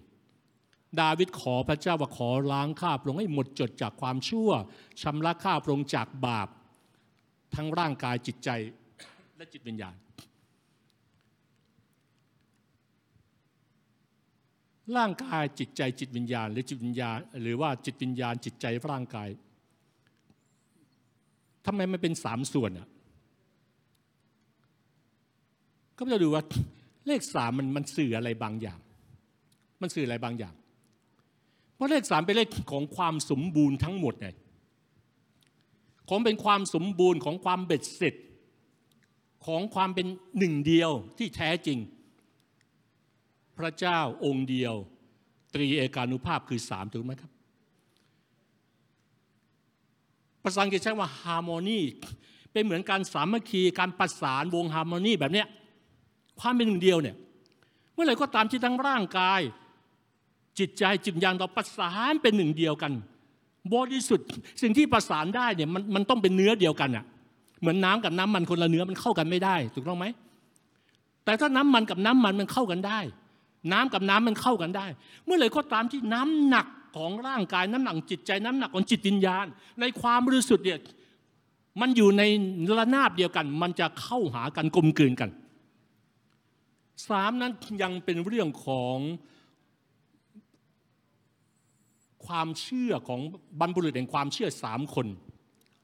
[1.01, 4.51] ดาวิดขอพระเจ้าว่าขอล้างข้าพระองค์ให้หมดจดจากความชั่ว
[5.03, 6.49] ชำระข้าพระองค์จากบาป
[7.55, 8.49] ทั้งร่างกายจิตใจ
[9.37, 9.95] และจิตวิญญาณ
[14.97, 19.29] ร่างกายจิตใจจิตวิญญาณ หรือจิตวิญญาณ หรือว่าจิตวิญญาณจิตใจร่างกาย
[21.67, 22.89] ทำไมมันเป็นสามส่วนอะ
[25.99, 26.45] ก็จะดูว่า
[27.07, 28.79] เลขสามมันมันสื่ออะไรบางอย่าง
[29.81, 30.55] มันสื่ออะไรบางอย่าง
[31.75, 34.29] เพราะเลขสามเป็นเลขของความสมบูรณ์ทั้งหมดไง
[36.09, 38.15] ของเป็นความสมบูรณ์ของความเบ็ดเสร็จ
[39.47, 40.07] ของความเป็น
[40.39, 41.79] หนึ่งเดียวที่แท้จริง
[43.59, 44.75] พระเจ้าองค์เดียว
[45.55, 47.31] ตรีเอกานุภาพคือสามถูกไหมครับ
[50.43, 51.81] ภาษาอังกฤษใช้ว่า harmony
[52.53, 55.47] เป็นเหมือนการสามัคคีการประสานวงฮาร์โมนีแบบเนี้ย
[56.41, 57.17] ความเป็นหนึ่งเดียวเนี่ย
[57.95, 59.41] เมื่อไหร่ก็ตามที่ทั้งร่างกาย
[60.59, 62.93] จิตใจจิตวิญญาณเราประสานเป็นหนึ่งเดียวกัน
[63.75, 64.29] บริสุทธิ์
[64.63, 67.05] สิ่งที่ประสานได้เนี่ยมันมันต้องเป็นเนื้อเดียวกันอะ
[67.61, 70.07] เหมือนน้ำกับน้ำมันคนละเนื้อมันเข้ากันไม่ได้ ถูกต้องไหม
[71.25, 72.99] แต่ถ้าน้ำมันกับน้ำมันมันเข้ากันได้
[73.73, 74.87] น้ำกับน้ำมันเข้ากันได้
[75.25, 79.47] เมื่อไหร่ก็ตามที่น้ำหนักของร่างกายน้ำหนักจิตใจน้ำหนักของจิตวิญญาณ
[79.81, 80.81] ในความบริสุทธิ์เนี่ย
[81.81, 82.23] มันอยู่ใน
[82.79, 85.31] ระนาบเดียวกัน มันจะเข้าหากันกลมกลืนกัน
[87.09, 88.99] สามนั้นยังเป็นเรื่องของ
[92.27, 93.21] ความเชื่อของ
[93.61, 95.07] บรรพบุรุษแห่งความเชื่อสามคน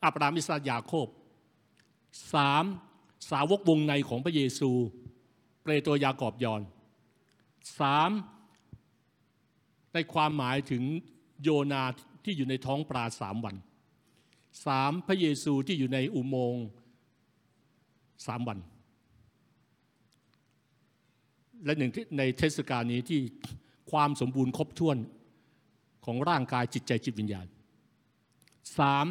[0.04, 1.06] อับราฮัมอิสายาโคบ
[2.34, 2.64] สาม
[3.30, 4.70] สาวกวงในของพระเยซู
[5.62, 6.62] เปรโตรยากอบยอน
[7.78, 8.10] สาม
[9.94, 10.82] ในความหมายถึง
[11.42, 11.82] โยนา
[12.24, 13.56] ที่อยู่ในท้องปลาสามวัน
[14.66, 16.64] สามพระเยซูที่อยู่ในอุโมงค์
[18.26, 18.58] สามวัน
[21.64, 23.20] และหนึ่งในเทศกาลนี้ที่
[23.90, 24.96] ความสมบูรณ์ครบถ้วน
[26.04, 27.46] ของร่างกายจิตใจจิตวิญญาณ
[28.78, 29.06] สาม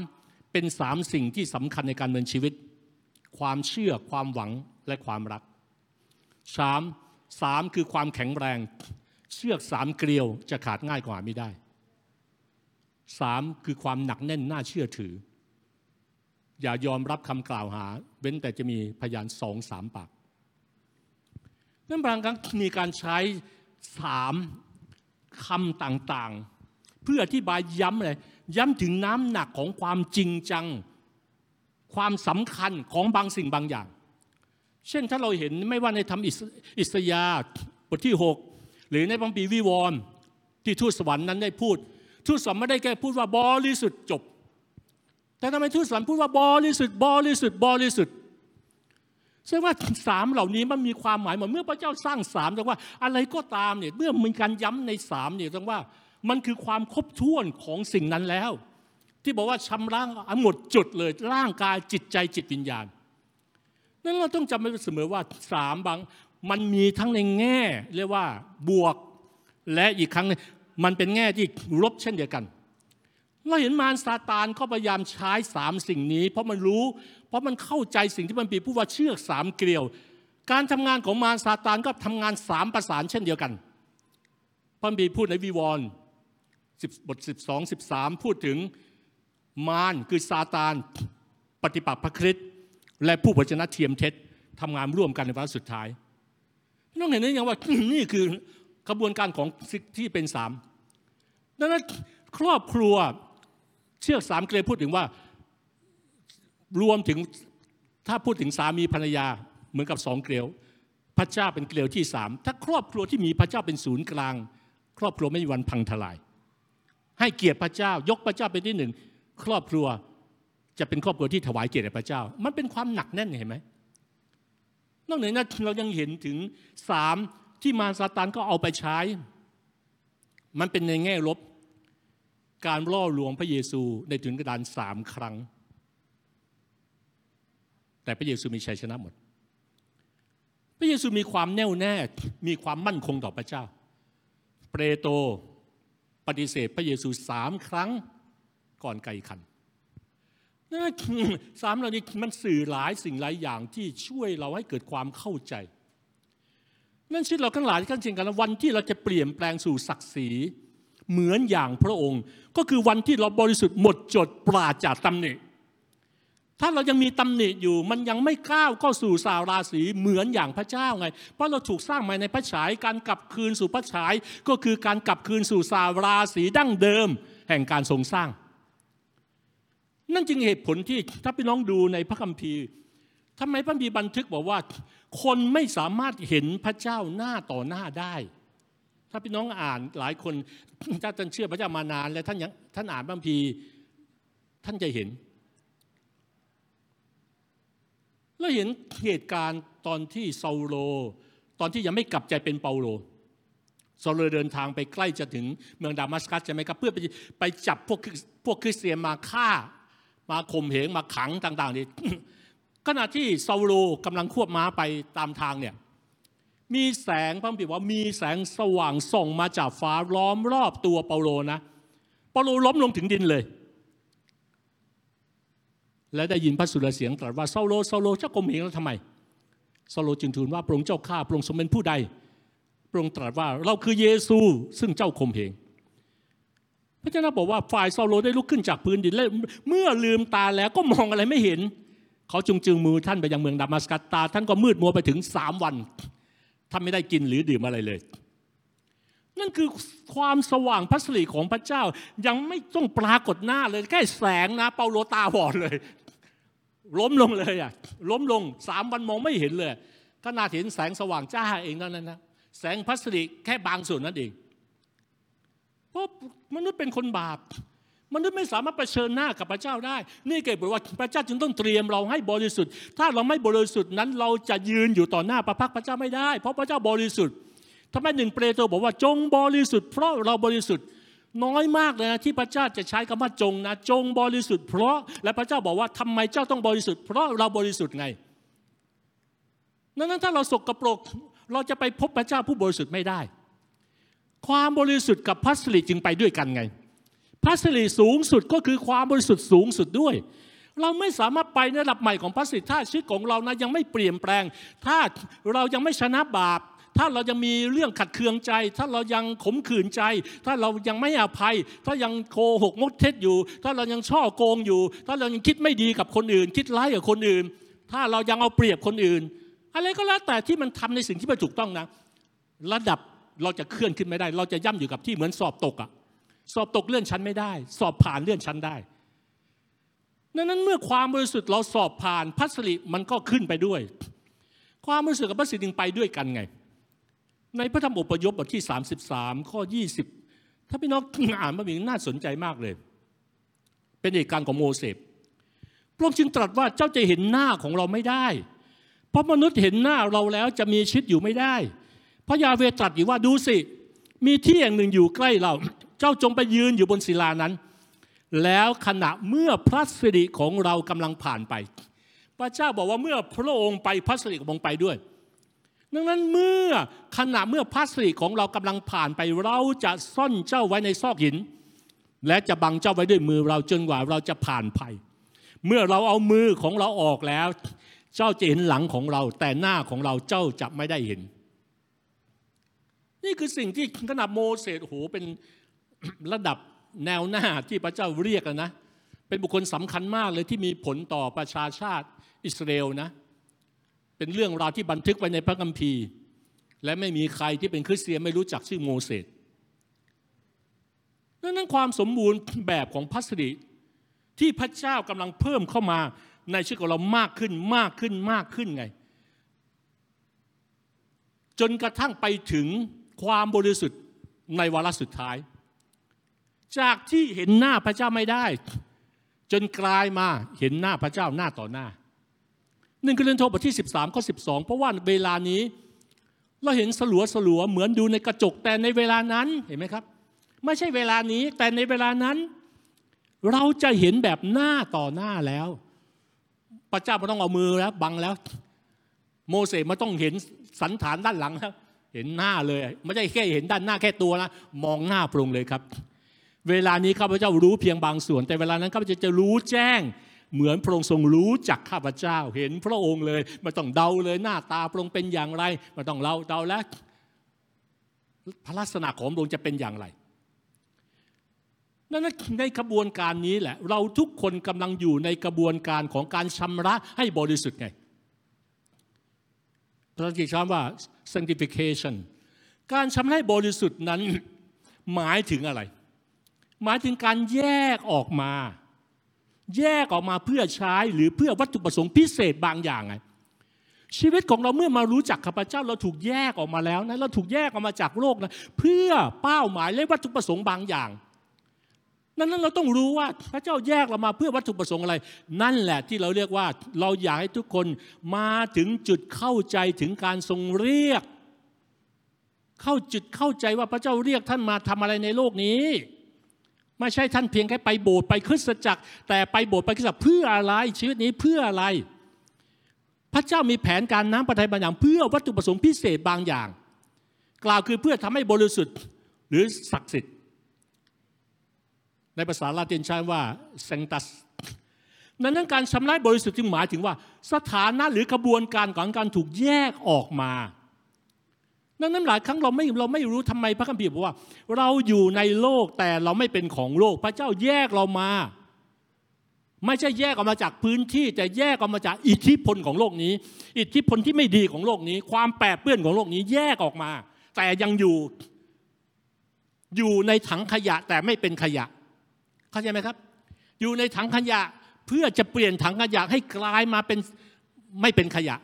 [0.52, 2.54] เป็นสามสิ่งที่สำคัญในการดำเนินชีวิต
[3.38, 4.52] ความเชื่อความหวัง
[4.88, 5.43] และความรัก
[6.58, 6.82] สาม
[7.41, 8.59] สามคือความแข็งแรง
[9.33, 11.49] เชือกสามเกลียวจะขาดง่ายกว่าไม่ได้
[13.19, 15.13] สามคือความหนักแน่นน่าเชื่อถือ
[16.61, 17.85] อย่ายอมรับคำกล่าวหา
[18.21, 20.09] เว้นแต่จะมีพยานสองสามปาก
[21.89, 23.17] นั่นบางครั้งมีการใช้
[23.99, 24.35] สาม
[25.45, 28.17] คำต่างๆ เพื่ออธิบายย้ำเลย
[28.57, 30.65] ย้ำถึงน้ำหนักของความจริงจัง
[31.95, 33.87] ความสำคัญของบางสิ่งบางอย่าง
[34.89, 36.21] เช่นถ้าเราเห็นไม่ว่าในธรรม
[36.79, 37.25] อิสยา
[37.89, 38.15] บทที่
[38.51, 39.97] 6 หรือในบัมปีวิวรณ์
[40.65, 41.77] ที่ทูตสวรรค์นั้นได้พูด
[42.27, 44.21] ทูตสวรรค์ไม่ได้แค่พูดว่าบริสุทธิ์จบ
[45.39, 48.15] แต่ทำไมทูตสวรรค์พูดว่าบริสุทธิ์บริสุทธิ์บริสุทธิ์
[49.49, 49.73] ซึ่งว่า
[50.07, 55.79] สามเหล่านี้มันมีความหมายเหมือนเมื่อพระเจ้าสร้างสามแต่ว่าอะไรก็ตามเนี่ยเมื่อมีการย้ำในสามเนี่ยแสดงว่า
[56.29, 58.51] มันคือความครบถ้วนของสิ่งนั้นแล้ว
[59.23, 60.01] ที่บอกว่าชำระ
[60.41, 62.85] หมดจุดเลยร่างกายจิตใจจิตวิญญาณ
[64.03, 65.21] นั้นเราต้องจำไว้เสมอว่า
[65.53, 65.99] สามบาง
[66.49, 67.62] มันมีทั้งในแง่
[67.95, 68.25] เรียกว่า
[68.69, 68.95] บวก
[69.75, 70.39] และอีกครั้งหนึ่ง
[70.83, 71.45] มันเป็นแง่ที่
[71.81, 72.43] ลบเช่นเดียวกัน
[73.47, 76.83] เราเห็นมารซาตานก็พยายามใช้สามสิ่งนี้ เพราะมันรู้
[77.27, 79.83] เพราะมันเข้าใจสิ่งที่มันปีผู้ว่าเชือกสามเกลียว
[80.51, 83.51] การทำงานของมารซาตานก็ทำงานสามประสานเช่นเดียวกัน
[84.79, 85.85] พระบีพูดในวิวรณ์
[87.07, 88.57] บท12 13 พูดถึง
[89.67, 90.73] มารคือซาตาน
[91.63, 92.45] ปฏิปักษ์พระคริสต์
[93.05, 94.13] และผู้ปชนะเทียมเท็จ
[94.62, 95.88] ทำงานร่วมกันในวาระสุดท้าย
[96.97, 97.57] น้องเห็นได้ยังว่า
[97.93, 98.25] นี่คือ
[98.89, 99.47] กระบวนการของ
[99.97, 100.51] ที่เป็นสาม
[101.59, 101.83] ดังนั้น
[102.38, 102.95] ครอบครัว
[104.01, 105.03] เชือกสามเกลียวพูดถึงว่า
[106.81, 107.19] รวมถึง
[108.07, 109.25] ถ้าพูดถึงสามีภรรยา
[109.71, 110.45] เหมือนกับสองเกลียว
[111.17, 114.35] พระเจ้าเป็นเกลียวที่สามถ้าครอบครัวที่มีพระเจ้าเป็นศูนย์กลาง
[114.99, 116.15] ครอบครัวไม่มีวันพังทลาย
[117.19, 118.91] ให้เกียรติพระเจ้ายกพระเจ้าเป็นที่หนึ่ง
[119.43, 119.85] ครอบครัว
[120.79, 123.55] จะเป็นครอบครัวที่ถวายเกียรติแด่พระเจ้า มันเป็นความหนักแน่นเห็นไหม
[125.09, 126.37] นอกจากนั้นเรายังเห็นถึง
[126.89, 127.17] สาม
[127.61, 128.97] ที่มารซาตานก็เอาไปใช้
[130.59, 131.37] มันเป็นในแง่ลบ
[132.67, 135.35] การล่อลวงพระเยซูในถึงกระดานสามครั้ง
[138.03, 139.13] แต่พระเยซูมีชัยชนะหมด
[140.79, 141.93] พระเยซูมีความแน่วแน่
[142.47, 143.63] มีความมั่นคงต่อพระเจ้า
[144.71, 145.11] เปโตร
[146.27, 147.89] ปฏิเสธพระเยซูสามครั้ง
[148.83, 149.39] ก่อนไก่ขัน
[151.62, 155.53] สามเหล่านี้มันสื่อหลายสิ่งหลายอย่างที่ช่วยเราให้เกิดความเข้าใจ
[157.13, 160.29] นั่นชีวิตเราทั้งหลายกันจริงกันวันที่เราจะเปลี่ยนแปลงสู่ศักดิ์ศรี
[161.12, 162.21] เหมือนอย่างพระองค์
[162.58, 165.34] ก็คือวันที่เราบริสุทธิ์หมดจดปราศจากตำหนิ
[166.62, 174.13] ถ้าเรายังมีตำหนิอยู่มันยังไม่ก้าวเข้าสู่สาราศีเหมือนอย่างพระเจ้าไง เพราะเราถูกสร้างมาในพระฉาย การกลับคืนสู่พระฉาย
[174.49, 177.10] ก็คือการกลับคืนสู่สาราศีดั้งเดิม
[177.49, 178.29] แห่งการทรงสร้าง
[180.13, 182.63] นั่นจึงเหตุผลที่ถ้าพี่น้องดูในพระคัมภีร์
[183.39, 184.60] ทำไมพระบีบันทึกบอกว่า
[185.24, 188.15] คนไม่สามารถเห็นพระเจ้าหน้าต่อหน้าได้
[189.12, 190.34] ถ้าพี่น้องอ่านหลายคน
[191.04, 193.48] ถ้าท่านเชื่อพระเจ้ามานาน และท่านยังท่านอ่านพระคัมภีร์
[194.65, 195.08] ท่านจะเห็น
[198.39, 198.67] แล้วเห็น
[199.04, 200.76] เหตุการณ์ตอนที่ซาโล
[201.60, 202.88] ตอนที่ยังไม่กลับใจเป็นเปาโล
[204.04, 205.45] ซาโลเดินทางไปใกล้จะถึง
[205.78, 206.98] เมืองดามัสกัสใช่ไหมครับ เพื่อไป
[207.39, 208.00] ไปจับพวก
[208.45, 209.50] พวกคริสเตียนมาฆ่า
[210.31, 211.85] มาข่มเหงมาขังต่างๆนี่
[212.87, 213.73] ขณะที่ซาโล
[214.05, 214.81] กำลังควบม้าไป
[215.17, 215.75] ตามทางเนี่ย
[216.73, 221.59] มีแสงพระบิดว่ามีแสงสว่างส่องมาจากฟ้าล้อมรอบตัวเปาโลนะ
[222.31, 223.43] เปาโลล้มลงถึงดินเลย
[226.15, 228.91] และได้ยินพระสุรเสียงตรัสว่าซาโลซาโลเจ้าข่มเหงแล้วทำไม
[229.93, 231.93] ซาโลจึงทูลว่าพระองค์เจ้าข้าพระองค์ทรงเป็นผู้ใด
[232.89, 234.37] พระองค์ตรัสว่าเราคือเยซู
[234.79, 235.51] ซึ่งเจ้าข่มเหง
[237.03, 239.25] พระเจ้าบอกว่าฝ่ายซาโลได้ลุกขึ้นจากพื้นดินและ
[239.67, 241.59] เมื่อลืมตาแล้วก็มองอะไรไม่เห็น
[242.29, 245.75] เขาจึงจึงมือท่านไปยังเมืองดามัสกัสตา ท่านก็มืดมัวไปถึงสามวัน
[246.71, 247.99] ท่านไม่ได้กินหรือดื่มอะไรเลย
[249.39, 249.67] นั่นคือ
[250.15, 251.83] ความสว่างพัสรีของพระเจ้า
[252.27, 255.75] ยังไม่ต้องปรากฏหน้าเลยแค่แสงนะ เปาโลตาบอดเลย
[256.99, 257.71] ล้มลงเลยอะ
[258.09, 259.73] ล้มลงสามวันมองไม่เห็นเลย
[260.25, 262.19] ขนาดเห็นแสงสว่างจ้าเองเท่านั้นนะ
[262.59, 264.29] แสงพัสรีแค่บางส่วนนั่นเอง
[265.91, 266.06] เพราะ
[266.56, 267.39] มนุษย์เป็นคนบาป
[268.15, 269.97] มนุษย์ไม่สามารถเผชิญหน้ากับพระเจ้าได้
[270.30, 277.36] นี่เกิดบอกว่าพระเจ้าจึงต้องเตรียมเราให้บริสุทธิ์ ถ้าเราไม่บริสุทธิ์นั้นเราจะยืนอยู่ต่อหน้าพระพักพระเจ้าไม่ได้ เพราะพระเจ้าบริสุทธิ์
[277.93, 280.86] ทำไมหนึ่งเปโตรบอกว่าจงบริสุทธิ์ เพราะเราบริสุทธิ์
[281.43, 288.06] น้อยมากเลยนะที่พระเจ้าจะใช้คำว่าจงนะจงบริสุทธิ์เพราะและพระเจ้าบอกว่าทำไมเจ้าต้องบริสุทธิ์เพราะเราบริสุทธิ์ไง
[289.97, 290.99] นั้นถ้าเราสกปรก
[291.54, 293.19] เราจะไปพบพระเจ้าผู้บริสุทธิ์ไม่ได้
[294.47, 296.62] ความบริสุทธิ์กับพัสริจึงไปด้วยกันไง
[297.45, 300.15] พัสริสูงสุดก็คือความบริสุทธิ์สูงสุดด้วย
[300.82, 304.43] เราไม่สามารถไปในระดับใหม่ของพัสริถ้าชีวิตของเรานะยังไม่เปลี่ยนแปลง
[304.86, 304.97] ถ้า
[305.54, 306.62] เรายังไม่ชนะบาป
[306.97, 310.02] ถ้าเรายังมีเรื่องขัดเคืองใจ ถ้าเรายังขมขื่นใจ
[310.45, 317.43] ถ้าเรายังไม่อภัย ถ้ายังโกหกมดเท็จอยู่ ถ้าเรายังช่อโกงอยู่ ถ้าเรายังคิดไม่ดีกับคนอื่น คิดร้ายกับคนอื่น
[317.91, 319.21] ถ้าเรายังเอาเปรียบคนอื่น
[319.75, 321.86] อะไรก็แล้วแต่ที่มันทำในสิ่งที่ไม่ถูกต้องนะ
[322.73, 322.99] ระดับ
[323.43, 325.89] เราจะเคลื่อนขึ้นไม่ได้ เราจะย่ำอยู่กับที่เหมือนสอบตกอะ
[326.54, 328.75] สอบตกเลื่อนชั้นไม่ได้ สอบผ่านเลื่อนชั้นได้
[330.36, 333.82] ดังนั้นเมื่อความบริสุทธิ์เราสอบผ่านพัสริมันก็ขึ้นไปด้วย
[334.86, 336.41] ความบริสุทธิ์กับพัสริจึงไปด้วยกันไง
[337.58, 338.62] ในพระธรรมอพยพบทที่
[339.06, 339.62] 33 ข้อ
[340.15, 341.02] 20 ถ้าพี่น้อง
[341.41, 342.73] อ่านมาบีน่าสนใจมากเลย
[344.02, 344.95] เป็นเหตุการณ์ของโมเสส
[345.95, 348.25] พระองค์จึงตรัสว่าเจ้าจะเห็นหน้าของเราไม่ได้
[349.10, 351.56] เพราะมนุษย์เห็นหน้าเราแล้วจะมีชีวิตอยู่ไม่ได้
[352.29, 353.57] พราะยาเวตรัสอยู่ว่าดูสิ
[354.25, 355.53] มีที่แห่งหนึ่งอยู่ใกล้เรา
[355.99, 357.53] เจ้าจงไปยืนอยู่บนศิลานั้น
[358.43, 361.53] แล้วขณะเมื่อพระสิริของเรากำลังผ่านไป
[362.39, 364.95] พระเจ้าบอกว่าเมื่อพระองค์ไปพระสิริขององค์ไปด้วย
[365.93, 366.67] ดังนั้นเมื่อ
[367.17, 371.35] ขณะเมื่อพระสิริของเรากำลังผ่านไป เราจะซ่อนเจ้าไว้ในซอกหิน
[372.27, 374.93] และจะบังเจ้าไว้ด้วยมือเราจนกว่าเราจะผ่านภัย
[375.67, 377.47] เมื่อเราเอามือของเราออกแล้ว
[378.15, 381.19] เจ้าจะเห็นหลังของเรา แต่หน้าของเราเจ้าจะไม่ได้เห็น
[383.23, 385.23] นี่คือสิ่งที่ขนาดโมเสสโอ้โหเป็น
[386.34, 386.58] ระดับ
[387.05, 388.69] แนวหน้าที่พระเจ้าเรียกนะ
[389.27, 392.08] เป็นบุคคลสำคัญมากเลยที่มีผลต่อประชาชาติ
[392.45, 393.10] อิสราเอลนะ
[394.17, 396.03] เป็นเรื่องราวที่บันทึกไว้ในพระคัมภีร์
[396.84, 399.25] และไม่มีใครที่เป็นคริสเตียนไม่รู้จักชื่อโมเสส
[401.41, 403.49] ดังนั้นความสมบูรณ์แบบของพัสดิ
[404.39, 405.99] ที่พระเจ้ากำลังเพิ่มเข้ามา
[406.51, 408.86] ในชีวิตของเรามากขึ้นมากขึ้นมากขึ้นไง
[411.60, 412.67] จนกระทั่งไปถึง
[413.21, 413.99] ความบริสุทธิ์
[414.58, 415.36] ในวาระสุดท้าย
[416.79, 418.45] จากที่เห็นหน้าพระเจ้าไม่ได้
[419.51, 420.27] จนกลายมา
[420.60, 421.86] เห็นหน้าพระเจ้าหน้าต่อหน้า
[423.03, 425.62] หนึ่งกรินโทบทที่ 13ข้อ12 เพราะว่าเวลานี้
[426.63, 430.03] เราเห็นสลัวสลัวเหมือนดูในกระจกแต่ในเวลานั้นเห็นไหมครับ
[430.65, 432.38] ไม่ใช่เวลานี้แต่ในเวลานั้น
[433.51, 435.67] เราจะเห็นแบบหน้าต่อหน้าแล้ว
[436.91, 438.34] พระเจ้าไม่ต้องเอามือแล้วบังแล้ว
[439.49, 440.34] โมเสสไม่ต้องเห็น
[440.82, 441.73] สันฐานด้านหลังแล้ว
[442.13, 444.50] เห็นหน้าเลย ไม่ใช่แค่เห็นด้านหน้าแค่ตัวนะ
[444.84, 445.82] มองหน้าพระองค์เลยครับ
[446.69, 450.02] เวลานี้ข้าพเจ้ารู้เพียงบางส่วน แต่เวลานั้นข้าพเจ้าจะรู้แจ้ง
[450.54, 456.84] เหมือนพระองค์ทรงรู้จักข้าพเจ้า เห็นพระองค์เลยไม่ต้องเดาเลยหน้าตาพระองค์เป็นอย่างไรไม่ต้องเราเดาแล้ว
[458.65, 460.06] พระลักษณะของพระองค์จะเป็นอย่างไร
[462.12, 462.28] นั่น
[462.60, 467.88] ในกระบวนการนี้แหละ เราทุกคนกำลังอยู่ในกระบวนการของการชำระให้บริสุทธิ์ไง
[470.25, 470.84] พระกิจคำว่า
[471.34, 472.15] sanctification
[472.93, 474.21] การชำระให้บริสุทธิ์นั้น
[475.15, 475.82] หมายถึงอะไร
[476.84, 477.62] หมายถึงการแย
[477.95, 478.53] กออกมา
[479.77, 483.15] แยกออกมาเพื่อใช้หรือเพื่อวัตถุประสงค์พิเศษบางอย่างไง
[484.17, 489.10] ชีวิตของเราเมื่อมารู้จักข้าพเจ้าเราถูกแยกออกมาแล้วนะเราถูกแยกออกมาจากโลกนะเพื่อ
[489.43, 491.10] เป้าหมายและวัตถุประสงค์บางอย่าง
[492.49, 495.15] นั้นเราต้องรู้ว่าพระเจ้าแยกเรามาเพื่อวัตถุประสงค์อะไร
[495.62, 496.65] นั่นแหละที่เราเรียกว่า
[496.99, 497.86] เราอยากให้ทุกคน
[498.36, 501.23] มาถึงจุดเข้าใจถึงการทรงเรียก
[502.82, 505.84] เข้าจุดเข้าใจว่าพระเจ้าเรียกท่านมาทำอะไรในโลกนี้
[506.99, 511.84] ไม่ใช่ท่านเพียงแค่ไปโบสถ์ไปคริสตจักร แต่ไปโบสถ์ไปคริสตจักรเพื่ออะไรชีวิตนี้เพื่ออะไร
[513.34, 516.67] พระเจ้ามีแผนการน้ำประทัยบางอย่าง เพื่อวัตถุประสงค์พิเศษบางอย่าง
[517.65, 518.95] กล่าวคือเพื่อทำให้บริสุทธิ์
[519.49, 520.34] หรือศักดิ์สิทธิ์
[522.39, 523.41] ในภาษาลาตินใช้ว่า
[523.88, 524.25] sanctus
[525.43, 527.13] นั้นนั้นการชำระบริสุทธิ์จึงหมายถึงว่า
[527.52, 530.54] สถานะหรือกระบวนการของการถูกแยกออกมา
[532.02, 534.36] ดังนั้นหลายครั้งเราไม่เราไม่รู้ทำไมพระคัมภีร์บอกว่า
[534.78, 538.32] เราอยู่ในโลกแต่เราไม่เป็นของโลก พระเจ้าแยกเรามา
[539.86, 543.34] ไม่ใช่แยกออกมาจากพื้นที่ แต่แยกออกมาจากอิทธิพลของโลกนี้
[543.80, 547.12] อิทธิพลที่ไม่ดีของโลกนี้ ความแปรเปื้อนของโลกนี้แยกออกมา
[547.56, 548.17] แต่ยังอยู่
[549.97, 551.86] อยู่ในถังขยะแต่ไม่เป็นขยะ
[552.71, 553.15] เข้าใจไหมครับ
[553.82, 554.62] อยู่ในถังขยะ
[555.08, 557.19] เพื่อจะเปลี่ยนถังขยะให้กลายมาเป็น
[558.01, 558.55] ไม่เป็นขยะ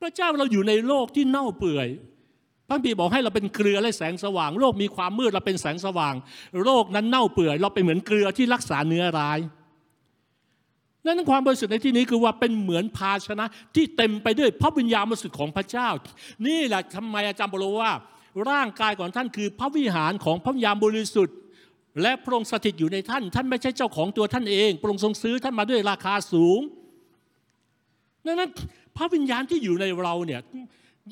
[0.00, 1.88] พระเจ้าเราอยู่ในโลกที่เน่าเปื่อย
[2.68, 6.14] พระบีบอกให้เราเป็นเกลือและแสงสว่าง โลกมีความมืดเราเป็นแสงสว่าง
[6.64, 9.38] โลกนั้นเน่าเปื่อย เราเป็นเหมือนเกลือที่รักษาเนื้อร้าย
[11.04, 15.88] นั่นความบริสุทธิ์ในที่นี้คือว่าเป็นเหมือนภาชนะที่เต็มไปด้วยพระวิญญาณบริสุทธิ์ของพระเจ้า
[16.46, 17.92] นี่แหละทำไมอาจารย์บอกว่า
[18.50, 21.36] ร่างกายของท่านคือพระวิหารของพระวิญญาณบริสุทธิ์
[22.02, 26.60] และพระองค์สถิตอยู่ในท่าน ท่านไม่ใช่เจ้าของตัวท่านเองพระองค์ทรงซื้อท่านมาด้วยราคาสูง
[28.26, 28.50] ดังนั้น
[28.96, 30.40] พระวิญญาณที่อยู่ในเราเนี่ย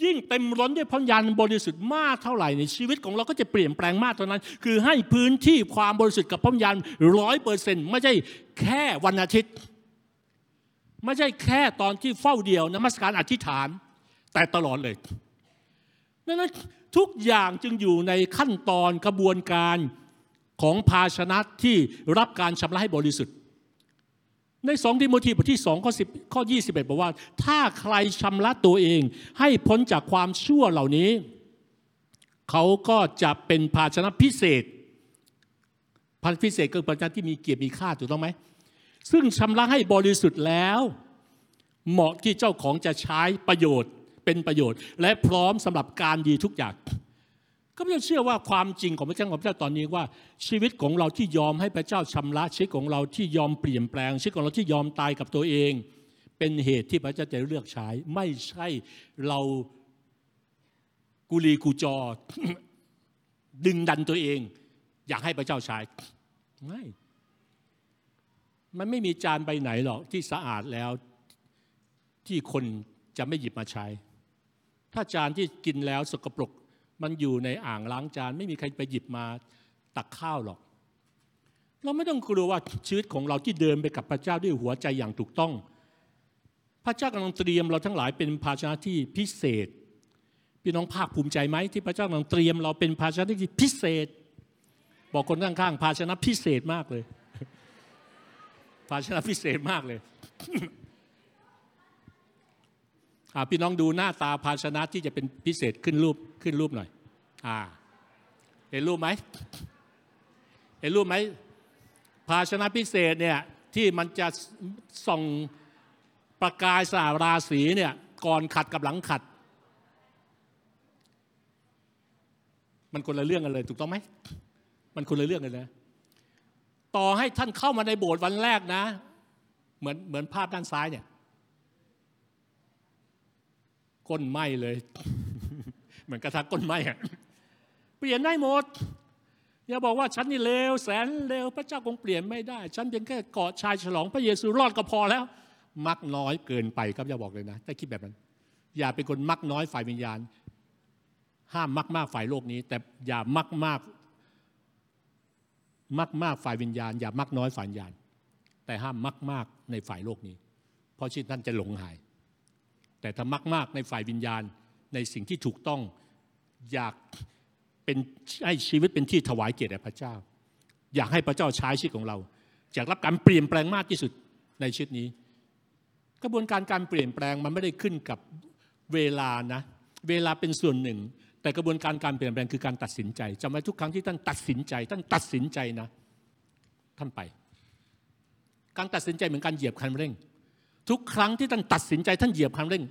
[0.03, 6.77] ยิ่งเต็มล้นด้วยพระวิญญาณบริสุทธิ์มากเท่าไหร่ในชีวิตของเราก็จะเปลี่ยนแปลงมากเท่านั้น คือให้พื้นที่ความบริสุทธิ์กับพระวิญญาณ
[7.19, 8.13] ร้อยเปอร์เซ็นต์ไม่ใช่
[8.61, 9.53] แค่วันอาทิตย์
[11.05, 13.69] ไม่ใช่แค่ตอนที่เฝ้าเดียวนมัสการอธิษฐาน
[14.33, 14.95] แต่ตลอดเลย
[16.27, 16.51] ดังนั้น
[16.97, 19.79] ทุกอย่างจึงอยู่ในขั้นตอนกระบวนการ
[20.61, 21.77] ของภาชนะที่
[22.19, 23.35] รับการชำระให้บริสุทธิ์
[24.67, 27.11] ในสองทิโมธีบทที่สองข้อสิบข้อยี่สิบเอ็ดบอกว่า
[27.45, 29.03] ถ้าใครชำระตัวเอง
[29.39, 31.11] ให้พ้นจากความชั่วเหล่านี้
[32.51, 34.65] เขาก็จะเป็นภาชนะพิเศษ
[36.23, 38.29] ภาชนะพิเศษก็คือภาชนะที่มีเกียรติมีค่าถูกต้องไหม
[39.11, 40.81] ซึ่งชำระให้บริสุทธิ์แล้ว
[41.91, 43.91] เหมาะที่เจ้าของจะใช้ประโยชน์
[44.25, 46.75] เป็นประโยชน์ และพร้อมสำหรับการดีทุกอย่าง
[47.83, 50.05] ก็ไม่เชื่อว่าความจริงของพระเจ้าของพระเจ้าตอนนี้ว่า
[50.47, 55.73] ชีวิตของเราที่ยอมให้พระเจ้าชำระชีวิตของเราที่ยอมเปลี่ยนแปลงชีวิตของเราที่ยอมตายกับตัวเอง
[56.39, 58.67] เป็นเหตุที่พระเจ้าจะเลือกใช้ ไม่ใช่
[59.29, 59.41] เรา
[61.31, 61.97] กุลีกูจอ
[63.67, 64.41] ดึงดันตัวเอง
[65.09, 65.79] อยากให้พระเจ้าใช้
[66.67, 66.83] ไม่
[68.79, 70.91] มันไม่มีจานใบไหนหรอกที่สะอาดแล้ว
[72.27, 72.65] ที่คน
[73.19, 73.87] จะไม่หยิบมาใช้
[74.95, 76.51] ถ้าจานที่กินแล้วสกปรก
[77.03, 79.25] มันอยู่ในอ่างล้างจาน ไม่มีใครไปหยิบมา
[79.97, 80.59] ตักข้าวหรอก
[81.85, 85.53] เราไม่ต้องกลัวว่าชีวิตของเราที่เดินไปกับพระเจ้าด้วยหัวใจอย่างถูกต้อง
[86.85, 89.69] พระเจ้ากำลังเตรียมเราทั้งหลายเป็นภาชนะที่พิเศษ
[90.63, 94.07] พี่น้องภาคภูมิใจไหมที่พระเจ้ากำลังเตรียมเราเป็นภาชนะที่พิเศษ
[95.15, 97.03] บอกคนข้างๆภาชนะพิเศษมากเลย
[98.91, 99.99] ภาชนะพิเศษมากเลย
[103.51, 106.89] พี่น้องดูหน้าตาภาชนะที่จะเป็นพิเศษขึ้นรูป ขึ้นรูปหน่อย
[107.47, 107.59] อ่า
[108.71, 109.09] เห็นรูปไหม
[110.81, 111.15] เห็นรูปไหม
[112.29, 113.39] ภาชนะพิเศษเนี่ย
[113.75, 114.27] ที่มันจะ
[115.07, 115.23] ส่อง
[116.41, 117.93] ประกายสาราสีเนี่ย
[118.27, 119.23] ก่อนขัดกับหลังขัด
[122.93, 123.97] มันคนละเรื่องกันเลย ถูกต้องไหม
[124.97, 125.67] มันคนละเรื่องกันเลย
[126.97, 128.83] ต่อให้ท่านเข้ามาในโบสถ์วันแรกนะ
[129.81, 131.05] เหมือนเหมือนภาพด้านซ้ายเนี่ย
[134.09, 134.77] ก้นไหมเลย
[136.11, 136.97] เหมือนกระทะก้นไมอะ
[137.99, 138.65] เปลี่ยนได้หมด
[139.69, 145.23] อย่าบอกว่าฉันนี่เลวแสนเลวพระเจ้าคงเปลี่ยนไม่ได้ ฉันเพียงแค่เกาะชายฉลองพระเยซูรอดก็พอแล้ว
[145.87, 148.15] มักน้อยเกินไปครับอย่าบอกเลยนะถ้าคิดแบบนั้น
[148.79, 150.19] อย่าเป็นคนมักน้อยฝ่ายวิญญาณ
[151.55, 153.81] ห้ามมักมากฝ่ายโลกนี้ แต่อย่ามักมาก
[155.99, 157.93] มักมากฝ่ายวิญญาณ อย่ามักน้อยฝ่ายวิญญาณ
[158.67, 160.37] แต่ห้ามมักมากในฝ่ายโลกนี้
[160.97, 161.97] เพราะชีวิตท่านจะหลงหาย
[163.01, 164.43] แต่ถ้ามักมากในฝ่ายวิญญาณ
[164.95, 165.81] ในสิ่งที่ถูกต้อง
[166.73, 166.95] อยาก
[167.85, 167.99] เป็น
[168.45, 170.15] ให้ชีวิตเป็นที่ถวายเกียรติแด่พระเจ้า
[170.97, 172.17] อยากให้พระเจ้าใช้ชีวิตของเรา
[172.75, 174.11] อยากรับการเปลี่ยนแปลงมากที่สุด
[174.61, 175.07] ในชีวิตนี้
[176.23, 178.19] กระบวนการการเปลี่ยนแปลงมันไม่ได้ขึ้นกับ
[178.95, 179.61] เวลานะ
[180.09, 180.99] เวลาเป็นส่วนหนึ่ง
[181.43, 185.89] แต่กระบวนการการเปลี่ยนแปลงคือการตัดสินใจจำไว้ทุกครั้งที่ท่านตัดสินใจท่านตัดสินใจนะ
[186.99, 187.21] ท่านไป
[188.79, 190.13] การตัดสินใจเหมือนการเหยียบคันเร่ง
[190.91, 192.85] ทุกครั้งที่ท่านตัดสินใจท่านเหยียบคันเร่ง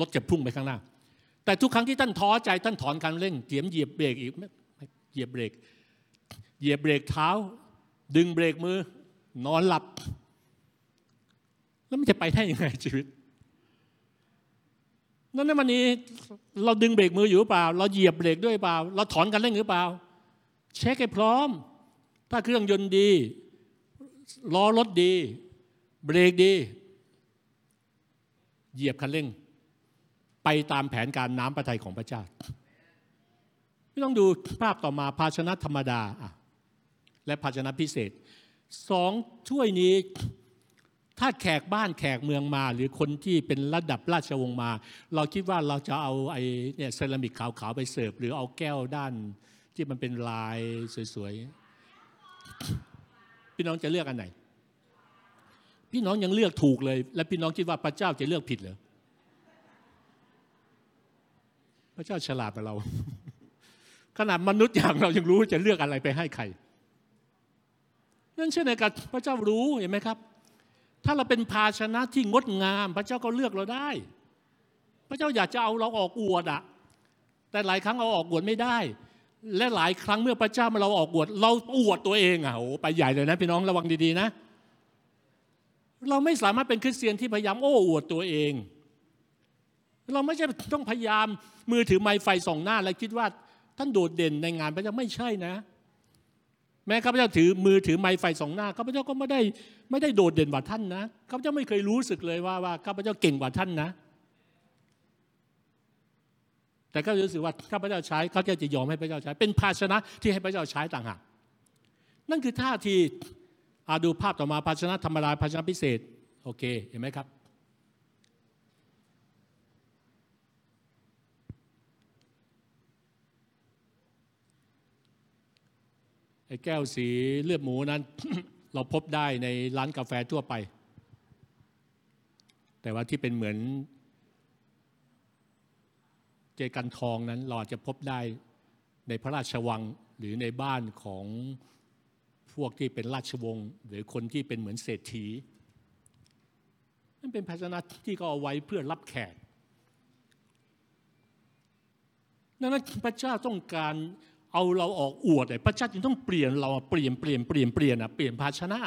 [0.00, 0.78] รถจะพุ่งไปข้างหน้า
[1.44, 4.32] แต่ทุกครั้งที่ท่านท้อใจท่านถอนคันเร่งเตียมเหยียบเบรกอีก
[5.12, 5.52] เหยียบเบรก
[6.60, 7.28] เหยียบเบรกเท้า
[8.16, 8.76] ดึงเบรกมือ
[9.46, 9.84] นอนหลับ
[11.86, 13.06] แล้วมันจะไปได้ยังไงชีวิต
[15.34, 15.84] นั่นในวันนี้
[16.64, 19.84] เราดึงเบรกมืออยู่เปล่า เราเหยียบเบรกด้วยเปล่า เราถอนกันเร่งหรือเปล่า
[20.76, 21.48] เช็คให้พร้อม
[22.30, 23.08] ถ้าเครื่องยนต์ดี
[24.54, 25.12] ล้อรถดี
[26.06, 26.52] เบรกดี
[28.74, 29.26] เหยียบคันเร่ง
[30.44, 32.22] ไปตามแผนการน้ำประทัยของพระเจ้า
[33.90, 34.24] ไม่ต้องดู
[34.62, 36.00] ภาพต่อมาภาชนะธรรมดา
[37.26, 38.10] และภาชนะพิเศษ
[38.90, 39.12] สอง
[39.48, 39.94] ถ้วยนี้
[41.18, 44.70] ถ้าแขกบ้านแขกเมืองมา หรือคนที่เป็นระดับราชวงศ์มา
[45.14, 46.42] เราคิดว่าเราจะเอาไอ้
[46.76, 49.12] เนี่ยเซรามิกขาวๆไปเสิร์ฟ หรือเอาแก้วด้าน
[49.74, 50.58] ที่มันเป็นลาย
[51.14, 54.24] สวยๆพี่น้องจะเลือกอันไหน
[55.92, 58.76] พี่น้องยังเลือกถูกเลย และพี่น้องคิดว่าพระเจ้าจะเลือกผิดเหรอ
[61.96, 62.74] พระเจ้าฉลาดกว่าเรา
[64.18, 66.42] ขนาดมนุษย์อย่างเรายังรู้จะเลือกอะไรไปให้ใคร
[68.38, 70.16] นั่นเช่นเดียวกันพระเจ้ารู้เห็นไหมครับ
[71.04, 73.88] ถ้าเราเป็นภาชนะที่งดงาม พระเจ้าก็เลือกเราได้
[75.08, 76.60] พระเจ้าอยากจะเอาเราออกอวดอะ
[77.50, 78.76] แต่หลายครั้งเราออกอวดไม่ได้
[79.56, 84.28] และหลายครั้งเมื่อพระเจ้ามาเราออกอวด เราอวดตัวเองอะโอ้ไปใหญ่เลยนะพี่น้องระวังดีๆนะ
[86.10, 88.52] เราไม่สามารถเป็นคริสเตียนที่พยายามโอ้อวดตัวเอง
[90.14, 91.26] เราไม่ใช่ต้องพยายาม
[91.72, 93.26] มือถือไม้ไฟส่องหน้า และคิดว่า
[93.78, 95.54] ท่านโดดเด่นในงานพระเจ้าไม่ใช่นะ
[96.86, 99.40] แม้ข้าพเจ้าถือมือถือไม้ไฟส่องหน้าข้าพเจ้าก็ไม่ได้
[99.90, 103.88] ไม่ได้โดดเด่นกว่าท่านนะข้าพเจ้าไม่เคยรู้สึกเลยว่าว่าข้าพเจ้าเก่งกว่าท่านนะ
[106.92, 111.18] แต่ก็รู้สึกว่าข้าพเจ้าใช้ข้าพเจ้าจะยอมให้พระเจ้าใช้ เป็นภาชนะที่ให้พระเจ้าใช้ต่างหาก
[112.30, 112.96] นั่นคือท่าที
[113.88, 115.98] อาดูภาพต่อมาภาชนะธรรมดาภาชนะพิเศษ
[116.44, 117.26] โอเคเห็นไหมครับ
[126.54, 127.06] อ้แก้วสี
[127.44, 128.02] เลือดหมูนั้น
[128.74, 129.48] เราพบได้ใน
[129.78, 130.54] ร้านกาแฟทั่วไป
[132.82, 133.56] แต่ว่าที่เป็นเหมือน
[136.56, 138.20] เจกันทองนั้นเราอาจจะพบได้
[139.08, 139.82] ในพระราชวัง
[140.18, 141.24] หรือในบ้านของ
[142.54, 145.26] พวกที่เป็นราชวงศ์หรือคนที่เป็นเหมือนเศรษฐี
[147.20, 149.34] นั่นเป็นภาชนะที่เขาเอาไว้เพื่อรับแขก
[152.60, 153.94] ดังนั้นพระเจ้าต้องการ
[154.52, 158.80] เอาเราออกอวดพระเจ้าจึงต้องเปลี่ยนเราเปลี่ยนเปลี่ยนเปลี่ยนเปลี่ยนอะเปลี่ยนภาชนะ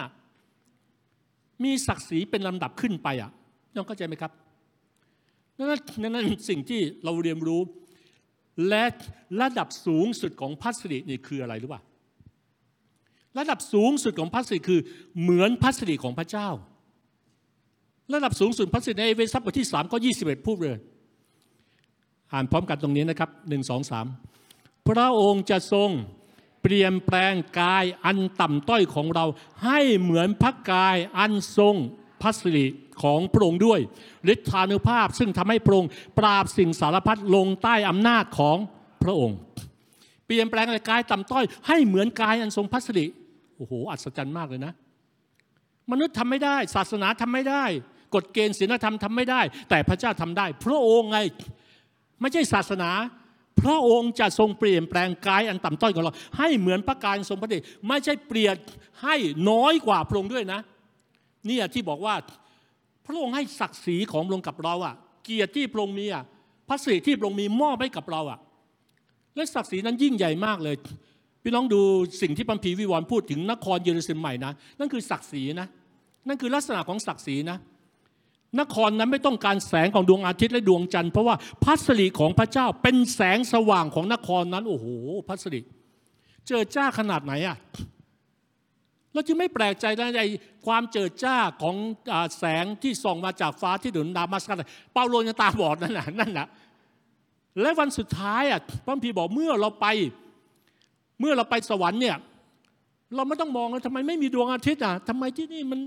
[1.64, 3.32] มีศักดิ์ศรีเป็นลำดับขึ้นไปอะ
[3.76, 4.32] น้องเข้าใจไหมครับ
[5.58, 7.62] นั่นนั่นนั่นสิ่งที่เราเรียนรู้
[8.70, 8.84] และ
[9.42, 11.82] ระดับสูงสุดของพัสดินี่คืออะไรรู้ป่ะ
[13.38, 14.80] ระดับสูงสุดของพัสดิคือ
[15.22, 16.50] เหมือนพัสดิของพระเจ้า
[18.14, 20.78] ระดับสูงสุดพัสดิในเอเวซัสบทที่สามก็ยี่สิบเอ็ดพูดเลย
[22.34, 24.06] อ่านพร้อมกันตรงนี้นะครับหนึ่งสองสาม
[24.90, 25.90] พระองค์จะทรง
[26.62, 29.26] เปลี่ยนแปลงกายอันต่ำต้อยของเรา
[29.66, 31.76] ให้เหมือนพระกายอันทรง
[32.22, 32.68] พัสดิ
[33.04, 33.80] ของพระองค์ด้วย
[34.34, 38.58] ฤทธานุภาพซึ่งทำให้พระองค์ปราบสิ่งสารพัดลงใต้อำนาจของ
[39.04, 39.38] พระองค์
[40.26, 43.06] เปลี่ยนแปลงกายต่ำต้อย ให้เหมือนกายอันทรงพัสดิ
[43.58, 44.74] โอ้โหอัศจรรย์มากเลยนะ
[45.92, 47.64] มนุษย์ทำไม่ได้ ศาสนาทำไม่ได้
[48.16, 51.20] กฎเกณฑ์ศีลธรรมทำไม่ได้ แต่พระเจ้าทำได้ พระองค์ไง
[52.22, 52.90] ไม่ใช่ศาสนา
[53.62, 58.56] พระองค์จะทรงเปลี่ยนแปลงกายอันต่ำต้อยของเรา ให้เหมือนพระกายทรงพระเดชไม่ใช่เปลี่ยน
[59.04, 59.16] ให้
[59.50, 60.60] น้อยกว่าพระองค์ด้วยนะ
[61.48, 62.16] เนี่ยที่บอกว่า
[63.06, 66.24] พระองค์ให้ศักดิ์ศรีของพระองค์กับเราอะเกียรติที่พระองค์มีอะ
[66.68, 68.40] พระสิริที่พระองค์มีมอบให้กับเราอะ
[69.36, 70.76] และศักดิ์ศรีนั้นยิ่งใหญ่มากเลย
[71.44, 71.82] พี่น้องดู
[72.22, 75.68] สิ่งที่พัมพีวิวรณ์พูดถึงนครเยรูซาเล็มใหม่นะนั่นคือศักดิ์ศรีนะ
[76.28, 77.58] นั่นคือลักษณะของศักดิ์ศรีนะ
[78.60, 84.88] นครนั้นไม่ต้องการแสงของดวงอาทิตย์และดวงจันทร์เพราะว่าพัสริของพระเจ้าเป็นแสงสว่างของนครนั้นโอ้โห
[85.28, 85.60] พัสริ
[86.48, 87.58] เจอจ้าขนาดไหนอะ
[89.14, 89.86] เราจึงไม่แปลกใจ
[90.18, 90.22] ใน
[90.66, 91.76] ความเจิดจ้าของ
[92.38, 94.62] แสงที่ส่องมาจากฟ้าที่ดุนดามัสกัส
[94.94, 96.48] เปาโลยังตาบอดนั่นน่ะนั่นน่ะ
[97.62, 99.86] และวันสุดท้ายอะพระพีบอกเมื่อเราไป
[101.20, 102.18] เมื่อเราไปสวรรค์เนี่ย
[103.16, 105.80] เราไม่ต้องมองเลยทำไมไม่มีดวงอาทิตย์อะทำไมที่นี่มัน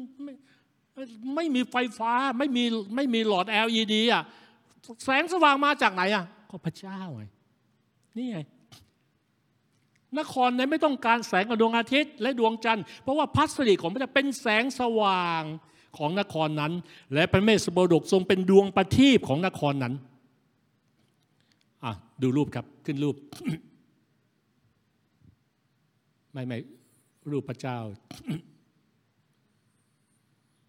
[1.37, 2.65] ไม่มีไฟฟ้าไม่มี
[2.97, 4.23] ไม่มีหลอด LED อะ
[5.05, 7.23] แสงสว่างมาจากไหนอะก็พระเจ้าไง
[8.17, 8.39] นี่ไง
[10.19, 15.43] นครนั้นไม่ต้องการแสงของดวงอาทิตย์ และดวงจันทร์เพราะว่าพัสดุของพระเจ้าเป็นแสงสว่าง
[15.99, 16.73] ของนครนั้น
[17.15, 19.95] และพระเมสสโบดกทรงเป็นดวงประทีปของนครนั้น
[21.85, 21.93] อะ
[22.23, 23.17] ดูรูปครับขึ้นรูป
[26.33, 26.59] ไม่ไม่
[27.31, 27.79] รูปพระเจ้า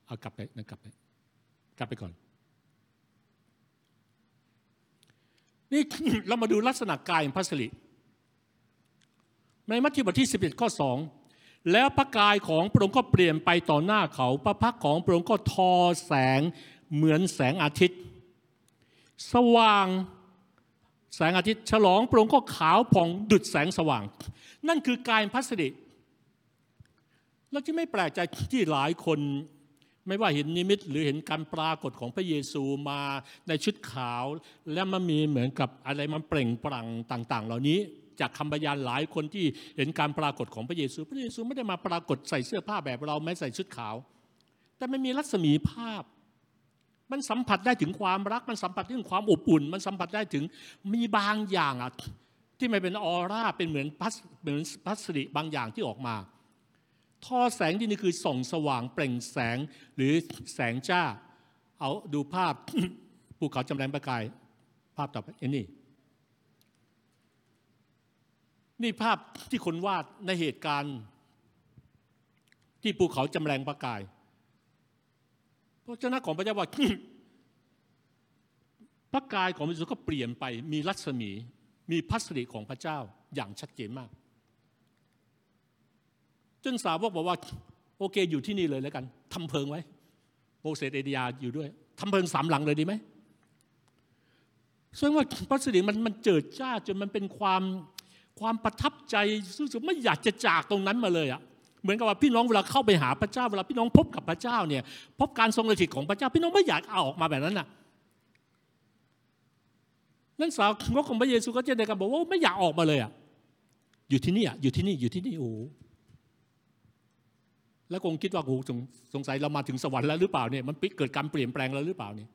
[0.09, 0.85] เอากลับไปนะกลับไป
[1.77, 2.11] กลับไปก่อน
[5.71, 5.81] นี่
[6.27, 7.67] เรามาดูลักษณะกายของพระสิริ
[9.69, 10.69] ในมัทธิวบทที่ 11 ข้อ
[11.19, 15.73] 2 แล้วพระกายของพระองค์ก็เปลี่ยนไปต่อหน้าเขา พระพักของพระองค์ก็ทอ
[16.05, 16.41] แสง
[16.95, 17.99] เหมือนแสงอาทิตย์
[19.33, 19.87] สว่าง
[21.15, 24.03] แสงอาทิตย์ ฉลองพระองค์ก็ขาวผ่องดุดแสงสว่าง
[24.67, 25.69] นั่นคือกายพัสดิ
[27.51, 28.19] เราจะไม่แปลกใจ
[28.51, 29.19] ที่หลายคน
[30.09, 33.01] ไม่ว่าเห็นนิมิตหรือเห็นการปรากฏของพระเยซูมา
[33.47, 34.23] ในชุดขาว
[34.73, 37.79] และมันมีเหมือนกับอะไรมันเปล่งปลั่งต่าง ๆ เหล่านี้
[38.19, 39.45] จากคำพยานหลายคนที่
[39.77, 43.95] เห็นการปรากฏของพระเยซู พระเยซูไม่ได้มาปรากฏใส่เสื้อผ้าแบบเราแม้ใส่ชุดขาว
[44.77, 46.03] แต่มันมีรัศมีภาพ
[47.11, 50.43] มันสัมผัสได้ถึงความรัก มันสัมผัสได้ถึงความอบอุ่น มันสัมผัสได้ถึง
[50.93, 51.91] มีบางอย่างอะ
[52.59, 56.15] ที่ไม่เป็นออร่าเป็นเหมือนพัสเหมือนพัสริบางอย่างที่ออกมา
[57.25, 59.57] ท่อแสงที่นี่คือส่องสว่างเปล่งแสง
[59.95, 60.13] หรือ
[60.53, 61.03] แสงจ้า
[61.79, 62.53] เอาดูภาพ
[63.37, 64.23] ภูเขาจำแรงประกาย
[64.97, 65.65] ภาพต่อไปนี่
[68.83, 69.17] นี่ภาพ
[69.49, 70.97] ที่คนวาดในเหตุการณ์
[72.81, 74.01] ที่ภูเขาจำแรงประกาย
[75.83, 76.67] พระเจ้าของพระเจ้าว่า
[79.13, 81.31] พระกายของพระเยซูก็เปลี่ยนไปมีรัศมี
[81.91, 82.97] มีพัสดุของพระเจ้า
[83.35, 84.09] อย่างชัดเจนมาก
[86.63, 87.37] จนสาวกบอกว่า
[87.99, 89.03] โอเค อยู่ที่นี่เลยแล้วกัน
[89.33, 89.81] ทำเพิงไว้
[90.61, 91.67] โมเสสเอเดียอยู่ด้วย
[91.99, 92.93] ทำเพิงสามหลังเลยดีไหม
[94.99, 97.61] ซึ่งว่าพระสิริมันมันเจิดจ้าจนมันเป็นความ
[98.39, 99.15] ความประทับใจ
[99.59, 101.41] รู้สึกไม่อยากจะจากตรงนั้นมาเลยอะ
[101.81, 104.83] เหมือนกับว่าพี่น้องเวลาเข้าไปหาพระเจ้าเวลาพี่น้องพบกับพระเจ้าเนี่ย
[105.19, 107.67] พบการทรงฤทธิ์ของพระเจ้า พี่น้องไม่อยากเอาออกมาแบบนั้นน่ะ
[110.39, 113.11] นั่นสาวกของพระเยซูก็จะเดียกันบอกว่าไม่อยากออกมาเลยอะ
[114.09, 115.51] อยู่ที่นี่อะอยู่ที่นี่อยู่ที่นี่โอ้
[117.89, 118.77] แล้วคงคิดว่าโอ้สง
[119.13, 122.29] สงสัยเรามาถึงสวรรค์แล้วหรือเปล่าเนี่ยมันปิเกิดการเปลี่ยนแปลงแล้วหรือเปล่าเนี่ย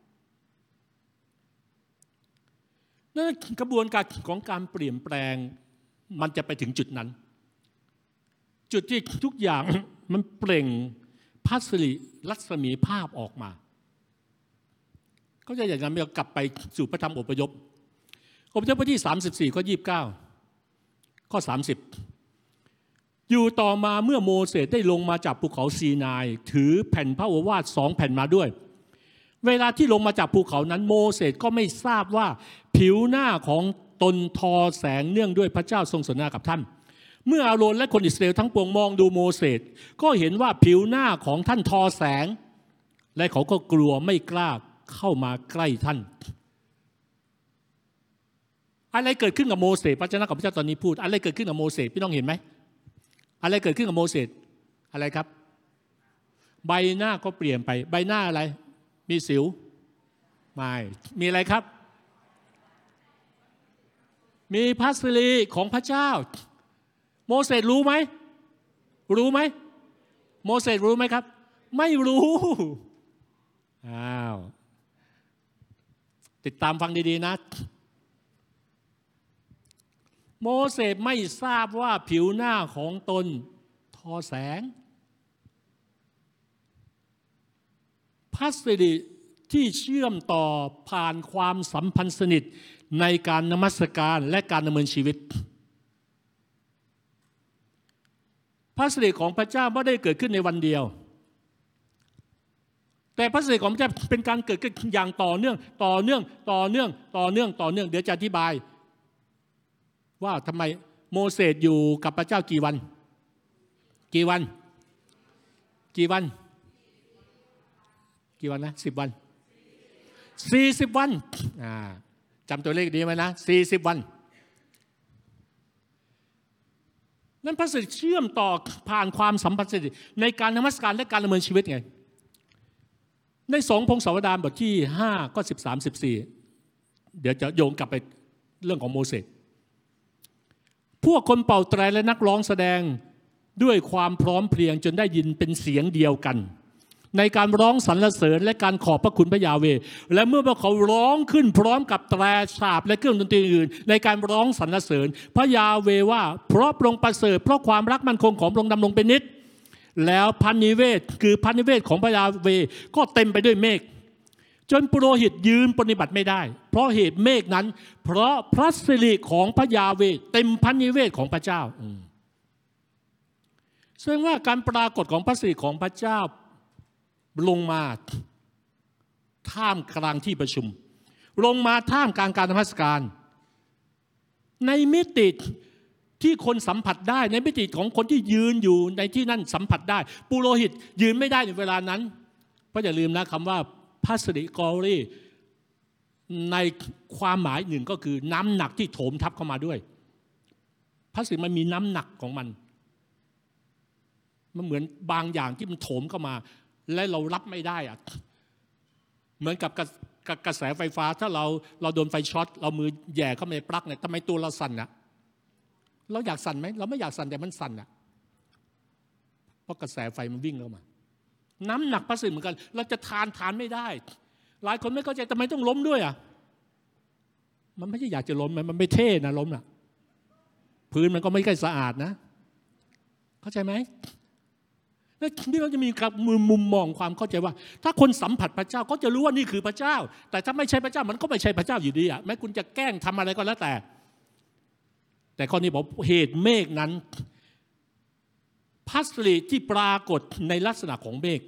[3.17, 3.27] นั่น
[3.61, 5.35] กระบวนการของการเปลี่ยนแปลง
[6.21, 7.09] มันจะไปถึงจุดนั้น
[8.73, 9.63] จุดที่ทุกอย่าง
[10.13, 10.67] มันเปล่ง
[11.47, 11.93] พัสริ
[12.29, 13.51] รัศมีภาพออกมา
[15.47, 16.39] ก็จะอย่างนั้นเรากลับไป
[16.77, 17.51] สู่พระธรรมอพยพ
[18.55, 19.63] อพยพทที่ 34 ข้อ
[20.67, 22.14] 29 ข้อ 30
[23.31, 28.49] อยู่ต่อมาเมื่อโมเสสได้ลงมาจากภูเขาซีนาย ถือแผ่นพระโอวาทสองแผ่นมาด้วย
[29.47, 32.27] เวลาที่ลงมาจากภูเขานั้นโมเสสก็ไม่ทราบว่า
[32.77, 33.63] ผิวหน้าของ
[34.03, 36.61] ตนทอแสงเนื่องด้วยพระเจ้าทรงสนทนากับท่าน
[37.29, 39.61] เมื่ออาโรนและคนอิสราเอลทั้งปวงมองดูโมเสส
[40.03, 42.27] ก็เห็นว่าผิวหน้าของท่านทอแสง
[43.17, 44.51] และเขาก็กลัวไม่กล้า
[44.95, 45.99] เข้ามาใกล้ท่าน
[48.95, 52.33] อะไรเกิดขึ้นกับโมเสสพระเจ้ากับพระเจ้าตอนนี้พูด อะไรเกิดขึ้นกับโมเสสพี่น้องเห็นไหม
[53.45, 54.29] อะไรเกิดขึ้นกับโมเสส
[54.93, 55.27] อะไรครับ
[56.67, 58.41] ใบหน้าก็เปลี่ยนไป ใบหน้าอะไร
[59.11, 59.45] มีสิว
[60.55, 60.73] ไม่
[61.21, 61.63] มีอะไรครับ
[64.55, 66.09] มีพัสรีของพระเจ้า
[67.29, 67.93] โมเสสรู้ไหม
[69.17, 69.41] รู้ไหม
[70.45, 71.25] โมเสสรู้ไหมครับ
[71.79, 72.25] ไม่รู้
[73.89, 74.37] อ้าว
[76.45, 77.35] ติดตามฟังดี ๆ นะ
[80.47, 83.27] โมเสสไม่ทราบว่าผิวหน้าของตน
[83.97, 84.61] ทอแสง
[88.35, 88.93] พัสดิ
[89.53, 90.45] ที่เชื่อมต่อ
[90.91, 92.43] ผ่านความสัมพันธ์สนิท
[93.01, 95.17] ในการนมัสการและการดำเนินชีวิต
[98.77, 100.83] พระสิริของพระเจ้าไม่ได้เกิดขึ้นในวันเดียว
[103.17, 106.21] แต่พระสิริของพระเจ้าเป็นการเกิดขึ้นอย่างต่อเนื่อง ต่อเนื่อง
[106.51, 108.53] ต่อเนื่อง ต่อเนื่อง ต่อเนื่อง เดี๋ยวจะอธิบาย
[110.23, 110.63] ว่าทำไม
[111.13, 112.75] โมเสสอยู่กับพระเจ้ากี่วัน
[114.15, 114.41] กี่วัน
[115.97, 116.23] กี่วัน
[118.41, 119.09] กี่วันนะสิบวัน
[120.53, 121.11] สี่สิบวัน
[122.51, 123.99] จำตัวเลขดีไหมนะสี่สิบวัน
[127.45, 128.49] นั่นพระสิทธิ์เชื่อมต่อ
[128.89, 129.81] ผ่านความสัมพันธ์สิท
[130.21, 131.79] ในการนมัสการและการดำเนินชีวิตไง
[133.51, 136.15] ในสองพงศาวดารบทที่ห้าก็สิบสามสิบสี่
[137.21, 137.95] เดี๋ยวจะโยงกลับไป
[138.65, 139.25] เรื่องของโมเสส
[141.05, 142.81] พวกคนเป่าแตรและนักร้องแสดง
[143.63, 146.39] ด้วยความพร้อมเพรียงจนได้ยินเป็นเสียงเดียวกัน
[147.19, 149.65] ในการร้องสรรเสริญและการขอบพระคุณพระยาเว
[150.15, 152.25] และเมื่อพวกเขาร้องขึ้นพร้อมกับแตร
[152.57, 159.23] ฉาบและเครื่องดนตรีอื่น ในการร้องสรรเสริญ พระยาเวว่า เพราะพระองค์ประเสริฐเพราะความรักมั่นคงของพระองค์ดำรงเป็นนิจ
[160.07, 162.49] แล้วพันนิเวศคือพันนิเวศของพระยาเว
[162.97, 163.81] ก็เต็มไปด้วยเมฆ
[164.71, 166.41] จนปุโรหิตยืนปฏิบัติไม่ได้
[166.71, 167.67] เพราะเหตุเมฆนั้น
[168.05, 170.03] เพราะพระสิริของพระยาเว
[170.33, 171.61] เต็มพันนิเวศของพระเจ้า
[174.01, 176.19] แสดงว่าการปรากฏของพระสิริของพระเจ้า
[177.49, 177.83] ลงมา
[179.53, 180.67] ท่ามกลางที่ประชุม
[181.45, 183.01] ลงมาท่ามกลางการธรรมสการ
[184.67, 185.29] ในมิติ
[186.23, 189.99] ที่คนสัมผัสได้ ในมิติของคนที่ยืนอยู่ในที่นั่นสัมผัสได้
[190.31, 190.71] ปุโรหิต
[191.03, 192.01] ยืนไม่ได้ในเวลานั้น
[192.71, 193.59] เพราะอย่าลืมนะคำว่า
[194.05, 194.97] พัสริกอรี
[196.53, 196.57] ใน
[197.19, 199.79] ความหมายหนึ่งก็คือน้ำหนักที่โถมทับเข้ามาด้วย
[201.15, 202.47] พัสริมันมีน้ำหนักของมัน
[204.57, 204.83] มันเหมือน
[205.13, 206.35] บางอย่างที่มันโถมเข้ามา
[206.95, 207.99] และเรารับไม่ได้อะ
[209.41, 209.71] เหมือนกับ
[210.47, 211.45] กระแสไฟฟ้า ถ้าเรา
[211.83, 214.89] เราโดนไฟช็อตเรามือแย่เข้าไปในปลั๊กเนี่ยทำไมตัวเราสั่นอะ
[216.13, 217.89] เราอยากสั่นไหมเราไม่อยากสั่นแต่มันสั่นอะ
[219.63, 220.83] เพราะกระแสไฟมันวิ่งเข้ามา
[221.69, 223.87] น้ำหนักพระสิทธิ์เหมือนกัน เราจะทานทานไม่ได้
[224.65, 226.15] หลายคนไม่เข้าใจทำไมต้องล้มด้วยอะ
[227.81, 229.63] มันไม่ใช่อยากจะล้มมันไม่เท่นะล้มอะ
[230.93, 232.13] พื้นมันก็ไม่ใช่สะอาดนะ
[233.43, 233.73] เข้าใจไหม
[235.51, 235.89] นี่เราจะมี
[236.51, 237.53] มุมมองความเข้าใจว่า
[237.83, 239.97] ถ้าคนสัมผัสพระเจ้าก็จะรู้ว่านี่คือพระเจ้า
[240.31, 243.73] แต่ถ้าไม่ใช่พระเจ้ามันก็ไม่ใช่พระเจ้าอยู่ดีอะแม้คุณจะแกล้งทำอะไรก็แล้วแต่
[245.37, 246.91] แต่ข้อนี้บอกเหตุเมฆนั้น
[248.91, 251.41] พัสรีที่ปรากฏในลักษณะของเมฆ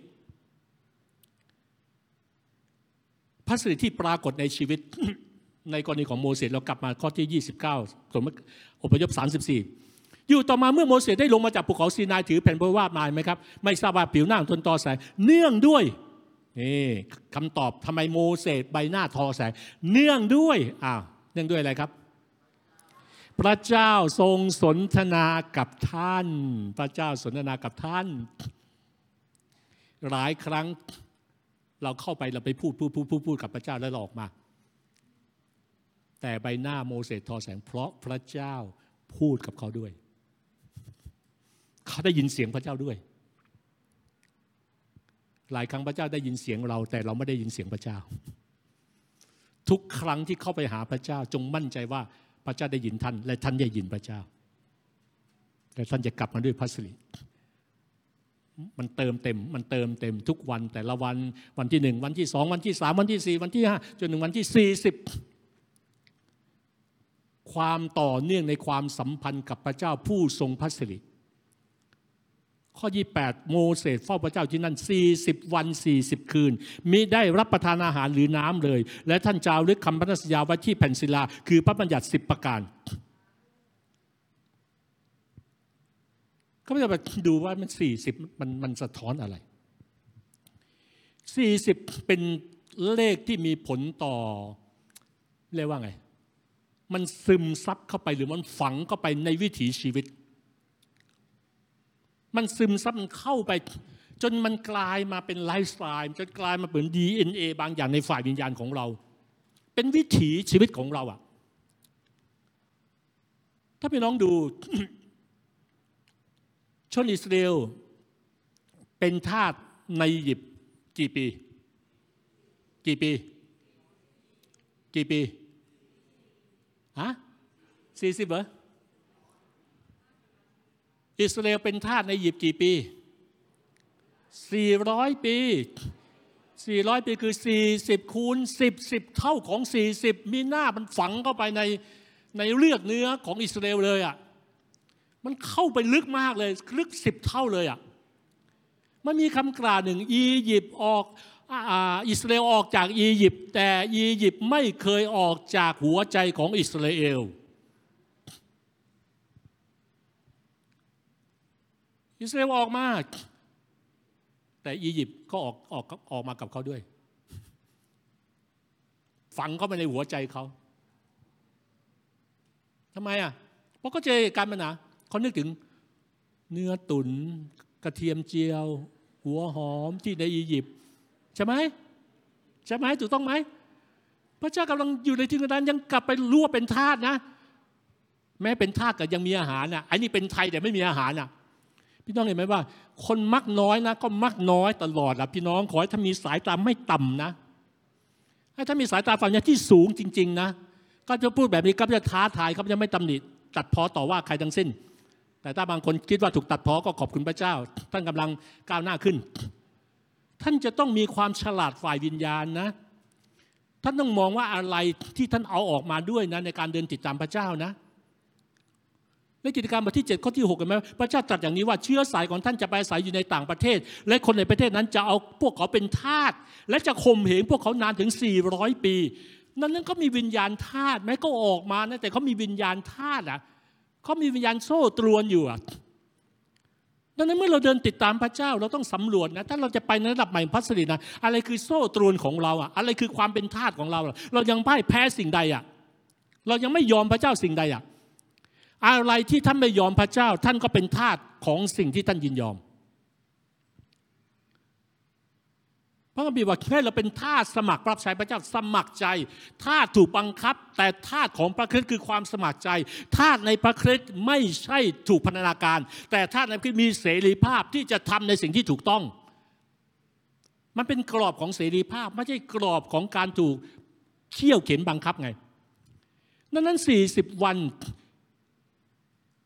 [3.48, 4.78] พัสรีที่ปรากฏในชีวิต
[5.72, 7.42] ในกรณีของโมเสสเรากลับมาข้อที่
[7.82, 8.36] 29สมมติ
[8.82, 9.10] อพยพ
[9.70, 15.84] 34 อยู่ต่อมาเมื่อโมเสสได้ลงมาจากภูเขาซีนายถือแผ่นพระวาดมาไหมครับไม่ทราบว่าผิวหน้าทนต่อแสงเนื่องด้วย
[16.60, 16.88] นี่
[17.34, 19.52] คำตอบทำไมโมเสสใบหน้าทอแสง
[19.92, 21.90] เนื่องด้วยอ้าวเนื่องด้วยอะไรครับ
[23.40, 25.26] พระเจ้าทรงสนทนา
[25.56, 26.28] กับท่าน
[26.78, 28.06] พระเจ้าสนทนากับท่าน
[30.10, 30.66] หลายครั้ง
[31.82, 34.26] เราเข้าไปเราไปพูดพูดพูดพูดพูดกับพระเจ้าแล้วเราออกมา
[36.20, 38.54] แต่ใบหน้าโมเสสทอแสงเพราะพระเจ้า
[39.16, 39.90] พูดกับเขาด้วย
[41.88, 42.96] เขาได้ยินเสียงพระเจ้าด้วย
[45.52, 47.98] หลายครั้งพระเจ้าได้ยินเสียงเรา แต่เราไม่ได้ยินเสียงพระเจ้า
[49.68, 52.02] ทุกครั้งที่เข้าไปหาพระเจ้าจงมั่นใจว่า
[52.46, 54.20] พระเจ้าได้ยินท่าน และท่านได้ยินพระเจ้า
[55.74, 56.92] และท่านจะกลับมาด้วยพระสิริ
[58.78, 61.16] มันเติมเต็ม มันเติมเต็มทุกวันแต่ละวัน
[61.58, 64.94] วันที่หนึ่งวันที่สองวันที่สามวันที่สี่วันที่ห้าจนถึงวันที่สี่สิบ
[67.52, 70.98] ความต่อเนื่องในความสัมพันธ์กับพระเจ้าผู้ทรงพระสิริ
[72.78, 74.76] ข้อ 28 โมเสสเฝ้าพระเจ้าที่นั่น
[75.14, 75.66] 40 วัน
[75.98, 76.52] 40 คืน
[76.90, 82.60] มิได้รับประทานอาหารหรือน้ำเลย และท่านจารึกคำพันธสัญญาไว้ที่แผ่นศิลา คือพระบัญญัติ 10 ประการ
[86.66, 86.96] ก็ไม่ได้ไป
[87.26, 87.70] ดูว่ามัน
[88.04, 89.36] 40 มันมันสะท้อนอะไร
[91.36, 92.20] 40 เป็น
[92.94, 94.16] เลขที่มีผลต่อ
[95.56, 95.90] เรียกว่าไง
[96.92, 100.04] มันซึมซับเข้าไปหรือมันฝังเข้าไปในวิถีชีวิต
[102.36, 103.52] มันซึมซับมันเข้าไป
[104.22, 108.86] จนมันกลายมาเป็นไลฟ์สไตล์จนกลายมาเป็น DNA บางอย่างในฝ่ายวิญญาณของเรา
[109.74, 111.18] เป็นวิถีชีวิตของเราอะ
[113.80, 114.32] ถ้าพี่น้องดู
[116.92, 117.56] ชนอิสราเอล
[118.98, 119.52] เป็นทาส
[119.98, 120.48] ในอียิปต์
[120.98, 121.26] กี่ปี
[122.86, 123.10] กี่ปี
[124.94, 125.20] กี่ปี
[127.00, 127.10] ฮะ
[128.00, 128.44] สี่สิบเหรอ
[131.20, 132.72] อิสราเอลเป็นทาสในอียิปต์กี่ปี
[134.52, 135.38] สี่ร้อยปี
[136.66, 141.62] สี่ร้อยปีคือสี่สิบคูณสิบสิบเท่าของสี่สิบมีหน้ามันฝังเข้าไปใน
[142.38, 144.16] ในเลือดเนื้อของอิสราเอลเลยอะ
[145.24, 147.78] มันเข้าไปลึกมากเลย ลึกสิบเท่าเลยอะ
[149.06, 151.04] มันมีคำกล่าวหนึ่งอียิปต์ออก
[152.08, 157.20] อิสราเอลออกจากอียิปต์แต่อียิปต์ไม่เคยออกจากหัวใจของอิสราเอล
[162.20, 162.84] อิสราเอลออกมา
[164.62, 166.80] แต่อียิปต์ก็ออกออกออกมากับเขาด้วย
[169.36, 170.44] ฝังเข้าไปในหัวใจเขา
[172.94, 173.32] ทำไมอะ
[173.78, 174.70] เพราะก็เจอการปัญหา
[175.08, 175.48] เขานึกถึง
[176.52, 177.08] เนื้อตุน
[177.84, 178.66] กระเทียมเจียว
[179.24, 180.74] หัวหอมที่ในอียิปต์
[181.36, 181.54] ใช่ไหม
[182.66, 183.32] ใช่ไหมถูกต้องไหม
[184.40, 187.16] พระเจ้ากำลังอยู่ในที่นั้นยังกลับไปรู้ว่าเป็นทาสนะ
[188.42, 191.28] แม้เป็นทาสก็ยังมีอาหารนะอันนี้เป็นไทยแต่ไม่มีอาหารนะ
[192.06, 192.60] พี่น้องเห็นไหมว่า
[193.06, 197.30] คนมักน้อยนะ ก็มักน้อยตลอดละพี่น้องขอให้ถ้ามีสายตาไม่ต่ำนะ
[198.54, 200.48] ให้ถ้ามีสายตาฝันที่สูงจริง ๆ นะ
[201.08, 203.16] ก็จะพูดแบบนี้ก็จะท้าทายเขาจะไม่ตำหนิ
[203.56, 204.68] ตัดพ้อต่อว่าใครทั้งสิ้น
[205.42, 207.54] แต่ถ้าบางคนคิดว่าถูกตัดพ้อก็ขอบคุณพระเจ้า
[207.92, 208.30] ท่านกำลัง
[208.70, 209.16] ก้าวหน้าขึ้น
[210.42, 212.68] ท่านจะต้องมีความฉลาดฝ่ายวิญญาณนะ
[213.82, 214.76] ท่านต้องมองว่าอะไร
[215.16, 217.70] ที่ท่านเอาออกมาด้วยนะในการเดินติดตามพระเจ้านะ
[219.42, 223.78] ในกิจการบทที่7ข้อที่6กันไหมพระเจ้าตรัสอย่างนี้ว่าเชื้อสายของท่านจะไปอาศัยอยู่ในต่างประเทศ
[224.08, 226.32] และคนในประเทศนั้นจะเอาพวกเขาเป็นทาส
[226.70, 228.10] และจะข่มเหงพวกเขานานถึง
[228.46, 228.96] 400 ปี
[229.60, 233.40] นั่นนั่นก็มีวิญญาณทาสแม้ก็ออกมานะแต่เขามีวิญญาณทาสอะ
[234.04, 235.60] เขามีวิญญาณโซ่ตรวนอยู่อะ
[237.18, 244.00] ดังนั้นเมื่อเราเดินติดตามพระเจ้าเราต้องสำรวจนะถ้าเราจะไปในระดับใหม่พัสดุนะอะไรคือโซ่ตรวนของเราอะอะไรคือความเป็นทาสของเรา
[244.34, 245.62] เรายังพ่ายแพ้สิ่งใดอะ
[246.48, 247.82] เรายังไม่ยอมพระเจ้าสิ่งใดอะ
[248.88, 251.16] อะไรที่ท่านไม่ยอมพระเจ้า ท่านก็เป็นทาส
[251.46, 252.56] ของสิ่งที่ท่านยินยอม
[256.14, 259.06] พระคัมภีร์ว่าแค่เราเป็นทาสสมัครรับใช้พระเจ้าสมัครใจ
[259.64, 262.70] ทาสถูกบังคับ แต่ทาสของพระคริสต์คือความสมัครใจ
[263.18, 269.02] ทาสในพระคริสต์ไม่ใช่ถูกพันธนาการ แต่ทาสในพระคริสต์มีเสรีภาพที่จะทำในสิ่งที่ถูกต้อง
[270.76, 273.56] มันเป็นกรอบของเสรีภาพ ไม่ใช่กรอบของการถูก
[274.32, 275.28] เขี่ยวเข็นบังคับไง
[276.52, 276.78] ดังนั้น
[277.10, 277.56] 40 วัน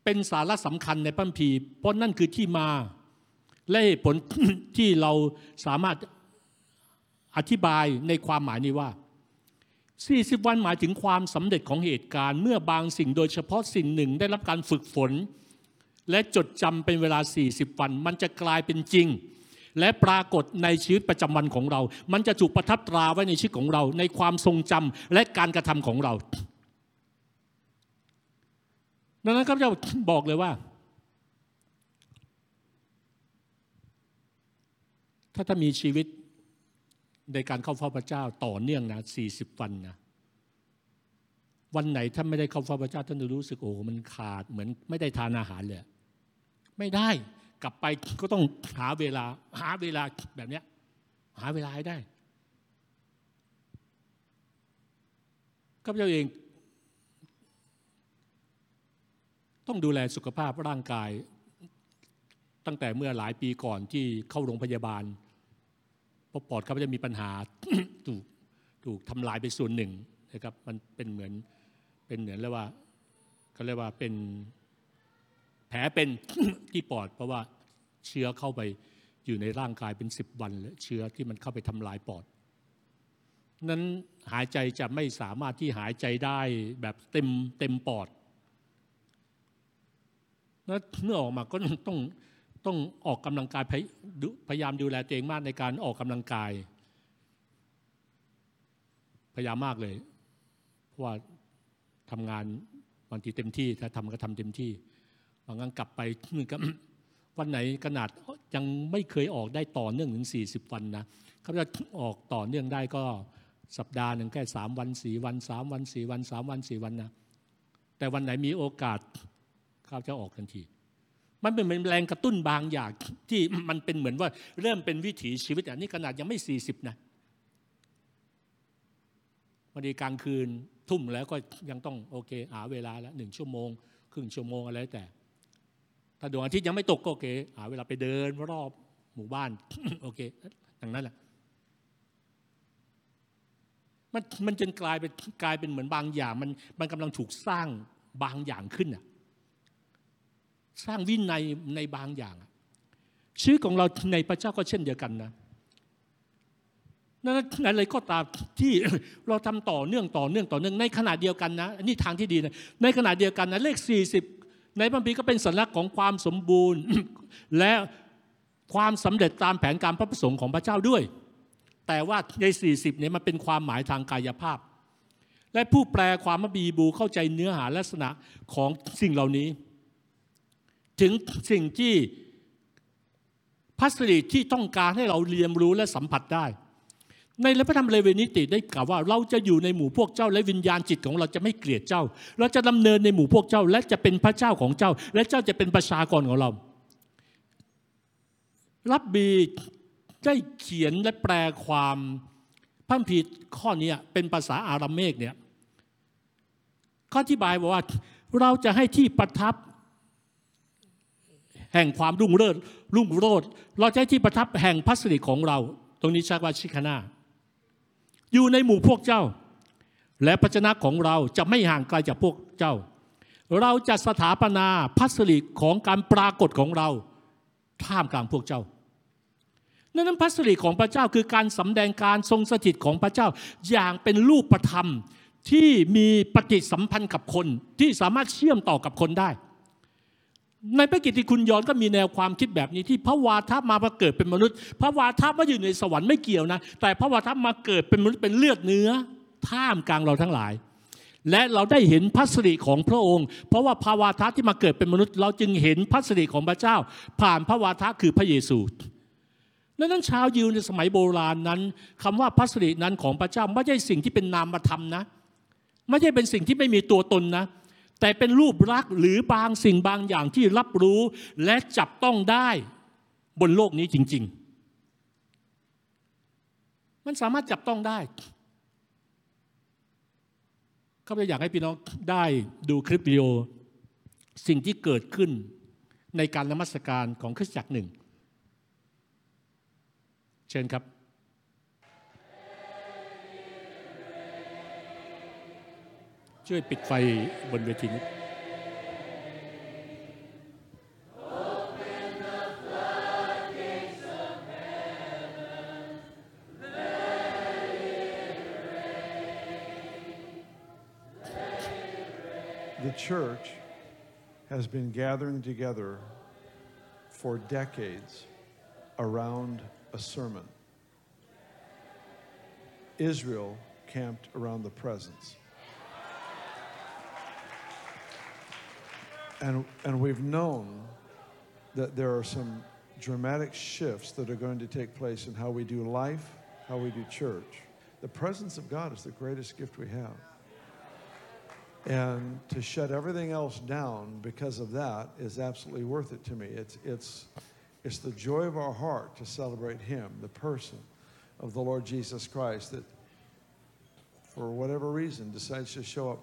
[0.03, 1.49] เป็นสาระสำคัญในพัมภี
[1.79, 2.69] เพราะนั่นคือที่มา
[3.69, 4.15] และเหตุผล
[4.77, 5.11] ที่เรา
[5.65, 5.97] สามารถ
[7.37, 8.89] อธิบายในความหมายนี้ว่า
[9.67, 15.11] 40 วันหมายถึงความสำเร็จของเหตุการณ์ เมื่อบางสิ่งโดยเฉพาะสิ่งหนึ่งได้รับการฝึกฝน
[16.09, 19.07] และจดจำเป็นเวลา 40 วัน มันจะกลายเป็นจริง
[19.79, 21.81] และปรากฏในชีวิตประจำวันของเรา
[22.13, 26.13] มันจะถูกประทับตราไว้ในชีวิตของเรา ในความทรงจำและการกระทำของเรา
[29.25, 29.71] ดังนั้นข้าพเจ้า
[30.11, 30.51] บอกเลยว่า
[35.35, 36.05] ถ้าถ้ามีชีวิต
[37.33, 39.95] ในการเข้าเฝ้าพระเจ้าต่อเนื่องนะสี่สิบวันนะ
[41.75, 45.79] วันไหนท่านไม่ได้เข้าเฝ้าพระเจ้าท่านจะรู้สึกโอ้มันขาดเหมือนไม่ได้ทานอาหารเลย
[46.79, 47.09] ไม่ได้
[47.63, 47.85] กลับไป
[48.21, 48.43] ก็ต้อง
[48.77, 49.25] หาเวลา
[49.59, 50.03] หาเวลา
[50.37, 50.63] แบบเนี้ย
[51.41, 51.97] หาเวลาให้ได้
[55.83, 56.25] ข้าพเจ้าเอง
[59.73, 61.09] ต้องดูแลสุขภาพร่างกาย
[62.65, 65.03] ตั้งแต่เมื่อหลายปีก่อนที่เข้าโรงพยาบาล
[66.29, 67.29] เพราะปอดเขาจะมีปัญหา
[68.07, 68.23] ถูก
[68.85, 69.91] ถูกทำลายไปส่วนหนึ่ง
[70.33, 71.31] นะครับมันเป็นเหมือน
[72.07, 72.65] เป็นเหมือนเรียกว่า
[73.53, 74.13] เขาเรียกว่าเป็น
[75.69, 76.09] แผลเป็น
[76.71, 77.41] ที่ปอด เพราะว่า
[78.07, 78.61] เชื้อเข้าไป
[79.25, 80.51] อยู่ในร่างกายเป็นสิบวัน
[80.83, 82.23] เชื้อที่มันเข้าไปทำลายปอด
[83.69, 83.83] นั้น
[84.31, 86.39] หายใจจะไม่สามารถที่หายใจได้
[86.81, 87.27] แบบเต็ม
[87.59, 88.07] เต็มปอด
[90.67, 91.97] แล้วเมื่อออกมาก็ต้อง
[92.65, 93.63] ต้องออกกำลังกาย
[94.47, 96.51] พยายามดูแลตัวเองมากในการออกกำลังกาย
[99.35, 99.95] พยายามมากเลย
[100.87, 101.13] เพราะว่า
[102.11, 102.45] ทำงาน
[103.09, 104.71] บางทีเต็มที่ ถ้าทำก็ทำเต็มที่
[105.45, 106.01] บางครั้งกลับไป
[106.51, 106.57] ก็
[107.37, 108.09] วันไหนขนาด
[108.55, 111.03] ยังไม่เคยออกได้ต่อเนื่องถึง 40 วันนะ
[111.43, 111.65] เขาจะ
[111.99, 113.03] ออกต่อเนื่องได้ก็
[113.77, 117.11] สัปดาห์หนึ่งแค่สามวันสี่วันสามวันสี่วันสามวันสี่วันนะ
[117.97, 118.99] แต่วันไหนมีโอกาส
[119.91, 120.63] ขาจะออกทันที
[121.43, 122.89] มันเป็นแรงกระตุ้นบางอย่าง
[123.29, 124.29] ที่มันเป็นเหมือนว่า
[124.61, 126.95] เริ่มเป็นวิถีชีวิตอันนี้ขนาดยังไม่ 40 นะ
[129.73, 130.47] วันดีกลางคืน
[130.89, 131.35] ทุ่มแล้วก็
[131.69, 133.69] ยังต้องโอเคหาเวลาล้วหนึ่งชั่วโมง
[134.13, 135.03] ครึ่งชั่วโมงอะไรแต่
[136.19, 137.27] ถ้าดวงอาทิตย์ยังไม่ตกก็โอเค
[137.57, 138.71] หาเวลาไปเดินรอบ
[139.15, 139.49] หมู่บ้าน
[140.03, 140.19] โอเค
[140.79, 141.15] อย่างนั้นแหละ
[144.13, 145.11] มันมันจนกลายเป็น
[145.43, 147.67] กลายเป็นเหมือนบางอย่าง มันมันกำลังถูกสร้าง
[148.23, 149.03] บางอย่างขึ้นอะ
[150.85, 151.43] สร้างวินัย
[151.75, 152.35] ในบางอย่าง
[153.41, 155.31] ชีวิตของเราในพระเจ้าก็เช่นเดียวกันนะ
[157.23, 157.35] นั่น
[157.67, 158.23] อะไรก็ตาม
[158.59, 158.73] ที่
[159.27, 162.53] เราทำต่อเนื่องต่อเนื่องต่อเนื่องในขณะเดียวกันนะนนี้ทางที่ดีนะ
[162.83, 163.77] ในขณะเดียวกันนะเลข
[164.27, 166.81] 40 ในพระคัมภีก็เป็นสัญลักษณ์ของความสมบูรณ์
[167.59, 167.73] และ
[168.73, 171.01] ความสำเร็จตามแผนการพระประสงค์ของพระเจ้าด้วย
[171.87, 174.57] แต่ว่าใน 40เนี่ยมันเป็นความหมายทางกายภาพ
[175.53, 178.09] และผู้แปลความมบีบูเข้าใจเนื้อหาลักษณะ
[178.53, 178.69] ของ
[179.01, 179.47] สิ่งเหล่านี้
[181.01, 181.11] ถึง
[181.51, 181.93] สิ่งที่
[183.79, 186.45] พัสดุที่ต้องการให้เราเรียนรู้และสัมผัสได้
[187.43, 192.03] ในพระธรรมเลเวนิติได้กล่าวว่า เราจะอยู่ในหมู่พวกเจ้า และวิญญาณจิตของเราจะไม่เกลียดเจ้า
[192.39, 196.49] เราจะดำเนินในหมู่พวกเจ้า และจะเป็นพระเจ้าของเจ้า และเจ้าจะเป็นประชากรของเรา
[198.91, 199.29] รับบี
[200.25, 201.33] ได้เขียนและแปล
[201.65, 201.97] ความ
[202.87, 203.17] พระคัมภี
[203.57, 205.35] ข้อนี้เป็นภาษาอาราเมกเนี่ย
[207.11, 207.83] ข้ออธิบายบอกว่า
[208.39, 209.55] เราจะให้ที่ประทับ
[211.73, 212.55] แห่งความรุ่งเรือง
[212.95, 213.47] รุ่งโรจน์
[213.79, 215.57] เราจะให้ที่ประทับแห่งพัสดุของเรา
[216.01, 216.95] ตรงนี้ชักว่าชิคานา
[218.33, 219.21] อยู่ในหมู่พวกเจ้า
[220.23, 222.73] และพระชนะของเราจะไม่ห่างไกลจากพวกเจ้า
[223.61, 224.67] เราจะสถาปนา
[224.97, 226.89] พัสดุของการปรากฏของเรา
[227.83, 228.61] ท่ามกลางพวกเจ้า
[229.95, 233.27] นั้นพัสดุของพระเจ้าคือการสำแดงการทรงสถิตของพระเจ้า
[233.69, 234.87] อย่างเป็นรูปธรรม
[235.51, 237.47] ที่มีปฏิสัมพันธ์กับคน
[237.79, 239.29] ที่สามารถเชื่อมต่อกับคนได้
[240.77, 248.89] ในพระกิตติคุณย้อนก็มีแนวความคิดแบบนี้ที่พระวาทะมามาเกิดเป็นมนุษย์ พระวาทะมาอยู่ในสวรรค์ไม่เกี่ยวนะ แต่พระวาทะมาเกิดเป็นมนุษย์เป็นเลือดเนื้อ
[249.49, 250.53] ท่ามกลางเราทั้งหลาย
[251.31, 256.75] และเราได้เห็นพัสดุของพระองค์ เพราะว่าพระวาทะที่มาเกิดเป็นมนุษย์ เราจึงเห็นพัสดุของพระเจ้า
[257.21, 258.59] ผ่านพระวาทะคือพระเยซู
[259.79, 261.59] ดังนั้นชาวยิวในสมัยโบราณนั้น
[262.03, 265.03] คำว่าพัสดุนั้นของพระเจ้าไม่ใช่สิ่งที่เป็นนามธรรมนะ
[265.89, 267.45] ไม่ใช่เป็นสิ่งที่ไม่มีตัวตนนะ
[268.01, 271.01] แต่เป็นรูปลักษณ์หรือบางสิ่งบางอย่างที่รับรู้
[271.45, 272.49] และจับต้องได้
[273.41, 274.23] บนโลกนี้จริง
[276.29, 277.99] ๆ มันสามารถจับต้องได้
[281.05, 281.75] เขาจะอยากให้พี่น้อง
[282.09, 282.23] ได้
[282.69, 283.23] ดูคลิปวิดีโอ
[284.47, 285.29] สิ่งที่เกิดขึ้น
[286.17, 287.87] ในการนมัสการของคริสตจักรหนึ่ง
[290.49, 290.83] เชิญครับ
[296.50, 296.92] ช่วยปิดไฟ
[297.50, 298.04] บนเวทีนี้
[312.84, 313.46] The church
[314.48, 315.98] has been gathering together
[317.08, 318.26] for decades
[318.98, 320.46] around a sermon.
[322.98, 325.36] Israel camped around the presence.
[329.41, 330.67] And, and we've known
[331.75, 332.63] that there are some
[332.99, 336.35] dramatic shifts that are going to take place in how we do life,
[336.67, 337.61] how we do church.
[338.01, 340.15] The presence of God is the greatest gift we have.
[341.87, 346.45] And to shut everything else down because of that is absolutely worth it to me.
[346.45, 347.25] It's, it's,
[347.83, 350.77] it's the joy of our heart to celebrate Him, the person
[351.39, 352.83] of the Lord Jesus Christ, that
[354.29, 356.19] for whatever reason decides to show up.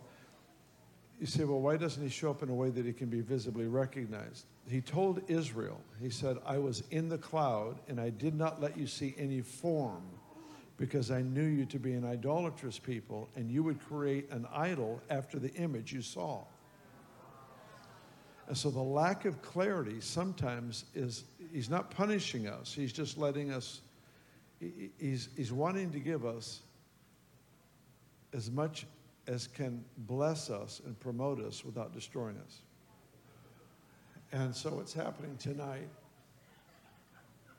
[1.21, 3.21] You say, well, why doesn't He show up in a way that He can be
[3.21, 4.47] visibly recognized?
[4.69, 8.77] He told Israel, He said, I was in the cloud and I did not let
[8.77, 10.03] you see any form
[10.79, 15.03] because I knew you to be an idolatrous people, and you would create an idol
[15.11, 16.45] after the image you saw.
[18.47, 23.51] And so the lack of clarity sometimes is, he's not punishing us, he's just letting
[23.51, 23.81] us,
[24.99, 26.61] he's, he's wanting to give us
[28.33, 28.87] as much
[29.29, 32.63] as can bless us and promote us without destroying us.
[34.33, 35.89] And so it's happening tonight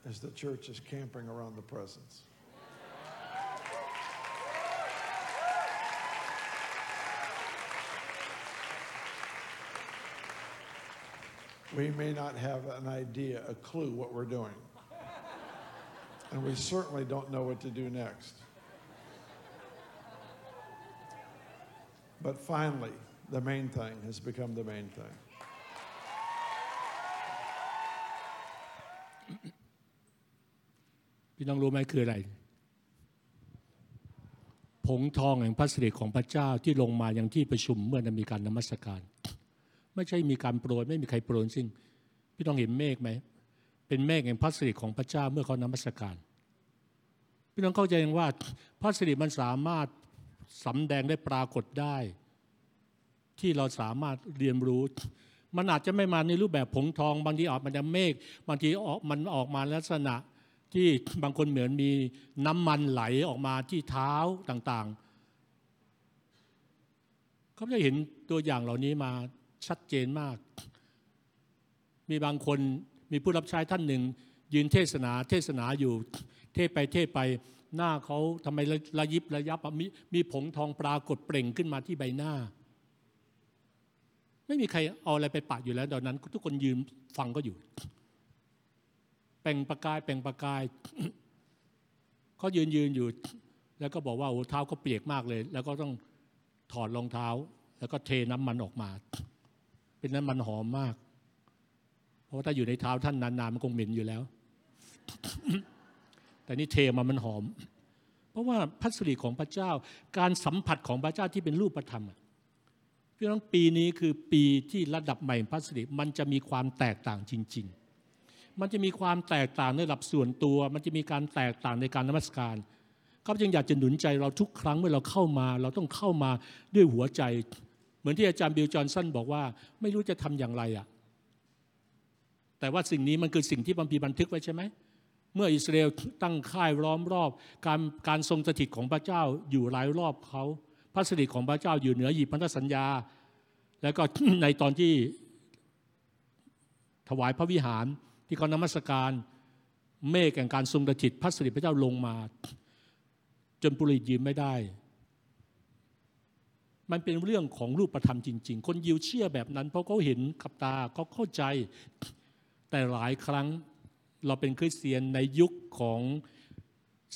[0.10, 2.24] as the church is camping around the presence.
[11.78, 14.54] we may not have an idea, a clue what we're doing.
[16.32, 18.34] And we certainly don't know what to do next.
[22.22, 22.96] But finally,
[23.32, 25.16] the main thing has become the main thing.
[31.36, 32.16] พี่น้องรู้ไหมคืออะไร
[34.88, 39.02] ผงทองแห่งพระสิริของพระเจ้าที่ลงมาอย่างที่ประชุมเมื่อมีการนมัสการ
[39.96, 41.68] ไม่ใช่มีการโปรยไม่มีใครโปรยสิ้น
[42.36, 43.10] พี่ต้องเห็นเมฆไหม
[43.88, 46.16] เป็นเมฆแห่งพระสิริของพระเจ้าเมื่อเขานมัสการ
[47.54, 48.28] พี่น้องเข้าใจยังว่า
[48.82, 49.88] พระสิริมันสามารถ
[50.66, 51.96] สำแดงได้ปรากฏได้
[53.40, 54.84] ที่เราสามารถเรียนรู้
[55.58, 58.14] มันอาจจะไม่มาในรูปแบบผงทอง บางทีออกมันจะเมฆ
[58.48, 60.16] บางทีออกมันออกมาลักษณะ
[60.74, 60.88] ที่
[61.24, 61.92] บางคนเหมือนมี
[62.46, 64.14] น้ำมันไหลออกมาที่เท้า
[64.50, 67.96] ต่างๆเขาได้เห็น
[68.30, 69.12] ตัวอย่างเหล่านี้มา
[69.68, 70.38] ชัดเจนมาก
[72.10, 72.60] มีบางคน
[73.12, 74.04] มีผู้รับใช้ท่านหนึ่ง
[74.54, 75.94] ยืนเทศนาเทศนาอยู่
[76.56, 77.20] เทศไปเทศไป
[77.76, 78.60] หน้าเขาทำไม
[79.00, 82.34] ระยิบระยับมีมีผงทองปรากฏเปล่งขึ้นมาที่ใบหน้า
[84.48, 86.78] ไม่มีใครเอาอะไรไปปะอยู่แล้วตอนนั้น ทุกคนยืน
[87.18, 87.56] ฟังก็อยู่
[89.42, 90.62] แปลงประกายแปลงประกาย
[92.38, 93.08] เขายืนยืนอยู่
[93.80, 95.94] แล้วก็บอกว่าโอ้เท้าก็เปียกมากเลย แล้วก็ต้อง
[96.74, 97.28] ถอดรองเท้า
[97.80, 98.90] แล้วก็เทน้ำมันออกมา
[100.00, 100.96] เป็นน้ำมันหอมมาก
[102.26, 104.22] เพราะว่าถ้าอยู่ในเท้าท่านนานๆมันคงเหม็นอยู่แล้ว
[106.50, 107.44] แต่นี่เทมามันหอม
[108.32, 109.72] เพราะว่าพระสิริของพระเจ้า
[110.18, 112.04] การสัมผัสของพระเจ้าที่เป็นรูปธรรม
[113.16, 117.66] พี่น้องปีนี้คือปีที่ระดับใหม่พระสิริมันจะมีความแตกต่างจริง
[118.12, 122.56] ๆ มันจะมีความแตกต่างในระดับส่วนตัว มันจะมีการแตกต่างในการนมัสการ
[123.24, 126.32] เขาจึงอยากจะหนุนใจเราทุกครั้งเมื่อเราเข้ามา เราต้องเข้ามา
[126.76, 127.22] ด้วยหัวใจ
[128.00, 129.44] เหมือนที่อาจารย์บิลจอห์นสันบอกว่า
[129.82, 130.86] ไม่รู้จะทำอย่างไรอะ
[132.60, 134.62] แต่ว่าสิ่งนี้มันคือสิ่งที่บัมพีบันทึกไว้ใช่ไหม
[135.36, 135.90] เมื่ออิสราเอล
[136.24, 137.32] ตั้งค่ายล้อมรอบ
[137.68, 139.22] การการทรงสถิตของพระเจ้า
[139.52, 140.44] อยู่รายรอบเขา
[140.94, 142.86] พระสิริของพระเจ้าอยู่เหนือหยิบพันธสัญญา
[143.84, 144.02] แล้วก็
[144.42, 144.94] ในตอนที่
[147.10, 147.86] ถวายพระวิหาร
[148.28, 149.12] ที่เขานมัสการ
[150.12, 152.16] เมฆแห่งการทรงสถิตพระสิริพระเจ้าลงมา
[153.64, 154.54] จนปุริยืนไม่ได้
[156.92, 161.44] มันเป็นเรื่องของรูปธรรมจริง ๆ คนยิวเชื่อแบบนั้น เพราะเขาเห็นกับตาเขาเข้าใจ
[162.70, 163.48] แต่หลายครั้ง
[164.26, 166.02] เราเป็นคริสเตียนในยุคของ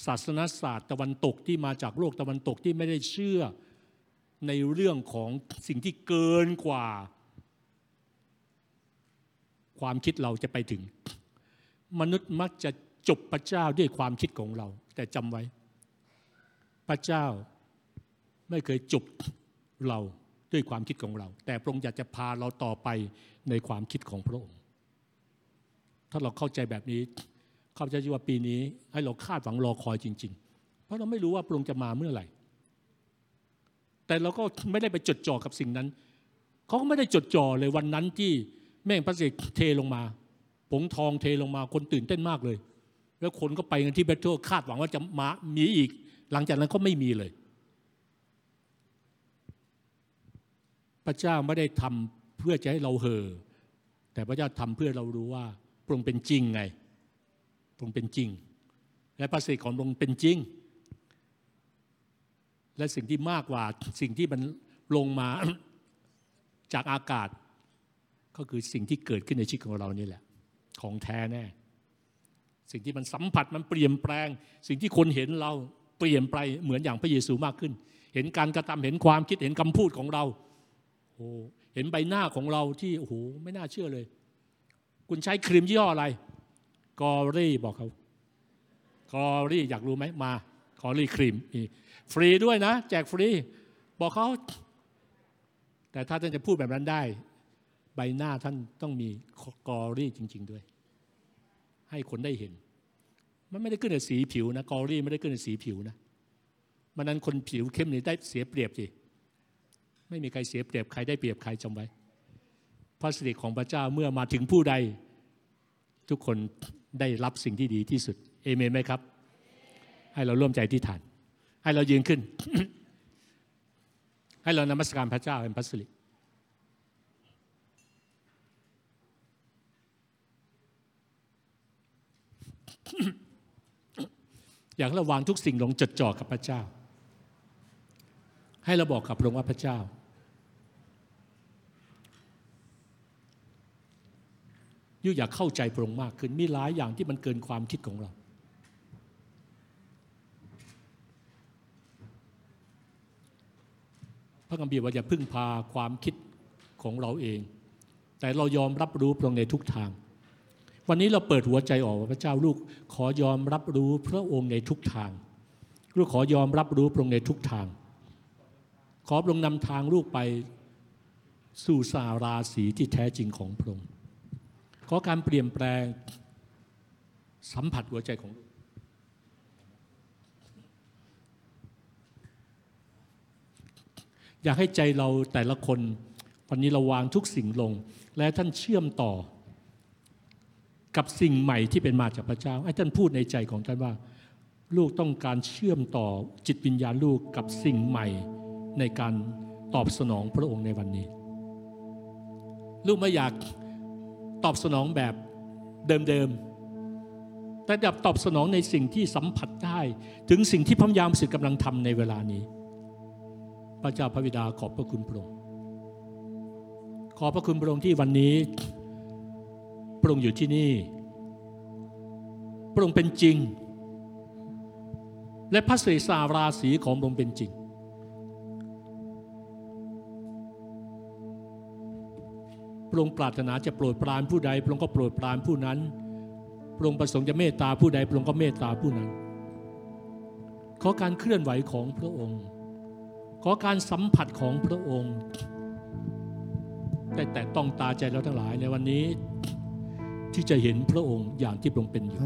[0.05, 3.41] ศาสนศาสตร์ตะวันตกที่มาจากโลกตะวันตกที่ไม่ได้เชื่อ
[4.47, 5.29] ในเรื่องของ
[5.67, 6.87] สิ่งที่เกินกว่า
[9.79, 10.81] ความคิดเราจะไปถึง
[11.99, 12.71] มนุษย์มักจะ
[13.09, 15.41] จบพระเจ้าด้วยความคิดของเรา แต่จำไว้
[16.87, 17.25] พระเจ้า
[18.49, 19.03] ไม่เคยจบ
[19.87, 19.99] เรา
[20.53, 22.87] ด้วยความคิดของเรา แต่พระองค์อยากจะพาเราต่อไป
[23.49, 24.55] ในความคิดของพระองค์
[26.13, 27.01] ถ้าเราเข้าใจแบบนี้
[27.75, 28.59] เข้าใจว่าปีนี้
[28.93, 32.25] ให้เราคาดหวังรอคอยจริง ๆ เพราะเราไม่รู้ว่าพระองค์จะมาเมื่อไหร่
[34.07, 35.87] แต่เราก็ไม่ได้ไปจดจ่อกับสิ่งนั้น
[36.67, 38.31] เขาก็ไม่ได้จดจ่อเลยวันนั้นที่
[38.85, 40.01] แม่งพระสิทธิ์เทลงมา
[40.71, 42.57] ผงทองเทลงมาคนตื่นเต้นมากเลย
[43.19, 45.89] แล้วคนก็ไปกันที่เบธเทิลคาดหวังว่าจะมามีอีก
[46.31, 47.31] หลังจากนั้นก็ไม่มีเลย
[51.05, 53.25] พระเจ้าไม่ได้ทำเพื่อจะให้เราเห่อ
[54.13, 55.45] แต่พระเจ้าทำเพื่อเรารู้ว่า
[55.85, 56.61] พระองค์เป็นจริงไง
[57.75, 58.29] พระองค์เป็นจริง
[59.17, 60.37] และพระสิริของพระองค์เป็นจริง
[62.77, 63.63] และสิ่งที่มากกว่า
[64.01, 64.41] สิ่งที่มัน
[64.95, 65.29] ลงมา
[66.73, 67.29] จากอากาศ
[68.37, 70.21] ก็คือสิ่งที่เกิดขึ้นในชีวิตของเรานี่แหละ
[70.81, 71.43] ของแท้แน่
[72.71, 74.27] สิ่งที่มันสัมผัสมันเปลี่ยนแปลง
[74.67, 75.51] สิ่งที่คนเห็นเรา
[75.99, 77.73] เปลี่ยนไปเหมือนอย่างพระเยซูมากขึ้น
[78.13, 80.23] เห็นการกระทำเห็นความคิดเห็นคำพูดของเรา
[81.15, 81.27] โอ้
[81.75, 83.13] เห็นใบหน้าของเราที่โอ้โห
[83.43, 84.05] ไม่น่าเชื่อเลย
[85.15, 86.05] คุณใช้ครีมยี่ห้ออะไร
[87.01, 87.89] กอรี่บอกเขา
[89.13, 90.31] กอรี่อยากรู้ไหมมา
[90.81, 91.35] กอรี่ครีม
[92.13, 93.29] ฟรีด้วยนะ แจกฟรี
[93.99, 94.27] บอกเขา
[95.91, 97.01] แต่ถ้าท่านจะพูดแบบนั้นได้
[97.95, 99.09] ใบหน้าท่านต้องมี
[99.69, 100.63] กอรี่จริง ๆ ด้วย
[101.91, 102.51] ให้คนได้เห็น
[103.51, 105.95] มันไม่ได้ขึ้นกับสีผิวนะกอรี่ไม่ได้ขึ้นกับสีผิวนะ
[106.97, 108.85] มันนั้นคนผิวเข้มนี่ได้เสียเปรียบสิ
[110.09, 111.87] ไม่มีใครเสียเปรียบใครได้เปรียบใครจำไว้
[113.03, 114.73] พระสิริของพระเจ้าเมื่อมาถึงผู้ใด
[116.09, 116.37] ทุกคน
[116.99, 118.99] ได้รับสิ่งที่ดีที่สุดเอเมนไหมครับ
[120.15, 120.99] ให้เราร่วมใจที่ฐาน
[121.63, 122.19] ให้เรายืนขึ้น
[124.43, 125.85] ให้เรานมัสการพระเจ้าเป็นพระสิริ
[134.77, 136.61] อยากให้เราวางทุกสิ่งลงจดจ่อกับพระเจ้า
[138.65, 139.77] ให้เราบอกกับพระองค์ว่าพระเจ้า
[145.05, 148.09] ยูอยากเข้าใจพระองค์มากขึ้น มีหลายอย่างที่มันเกินความคิดของเรา
[154.47, 156.15] พระคัมภีร์ว่าอย่าพึ่งพาความคิด
[156.83, 157.39] ของเราเอง
[158.19, 159.89] แต่เรายอมรับรู้พระองค์ในทุกทาง
[160.89, 162.57] วันนี้เราเปิดหัวใจออกว่าพระเจ้าลูก
[162.93, 165.11] ขอยอมรับรู้พระองค์ในทุกทาง
[165.97, 167.67] ลูกขอยอมรับรู้พระองค์ในทุกทาง
[169.07, 170.19] ขอพระองค์นำทางลูกไป
[171.65, 173.87] สู่สาราสีที่แท้จริงของพระองค์
[174.93, 175.83] อการเปลี่ยนแปลง
[177.53, 178.47] สัมผัสหัวใจของลูก
[184.43, 185.79] อยากให้ใจเราแต่ละคน
[186.49, 187.71] วันนี้เราวางทุกสิ่งลง
[188.17, 189.13] และท่านเชื่อมต่อ
[190.97, 193.93] กับสิ่งใหม่ที่เป็นมาจากพระเจ้า ให้ท่านพูดในใจของท่านว่า
[194.77, 196.07] ลูกต้องการเชื่อมต่อ
[196.47, 198.07] จิตวิญญาณลูกกับสิ่งใหม่
[198.79, 199.13] ในการ
[199.75, 201.05] ตอบสนองพระองค์ในวันนี้
[202.87, 203.33] ลูกไม่อยาก
[204.45, 205.13] ตอบสนองแบบ
[205.87, 209.79] เดิมๆ แต่อยากตอบสนองในสิ่งที่สัมผัสได้
[210.29, 212.43] ถึงสิ่งที่พระยามสิทธิ์กำลังทำในเวลานี้
[213.81, 215.35] พระเจ้าพระบิดาขอบพระคุณพระองค์
[217.19, 218.35] ขอบพระคุณพระองค์ที่วันนี้
[220.01, 220.71] พระองค์อยู่ที่นี่
[222.73, 223.37] พระองค์เป็นจริง
[225.51, 227.51] และพระเสสาราศีของพระองค์เป็นจริง
[232.93, 235.79] ระองค์ปรารถนาจะโปรดปรานผู้ใดพระองค์ก็โปรดปรานผู้นั้น
[236.77, 239.09] พระองค์ประสงค์จะเมตตาผู้ใดพระองค์ก็เมตตาผู้นั้น
[240.81, 242.39] ขอการเคลื่อนไหวของพระองค์
[243.43, 245.15] ขอการสัมผัสของพระองค์
[247.15, 249.03] ได้แต่ต้องตาใจเราทั้งหลายในวันนี้
[250.33, 252.21] ที่จะเห็นพระองค์อย่างที่พระองค์เป็นอยู่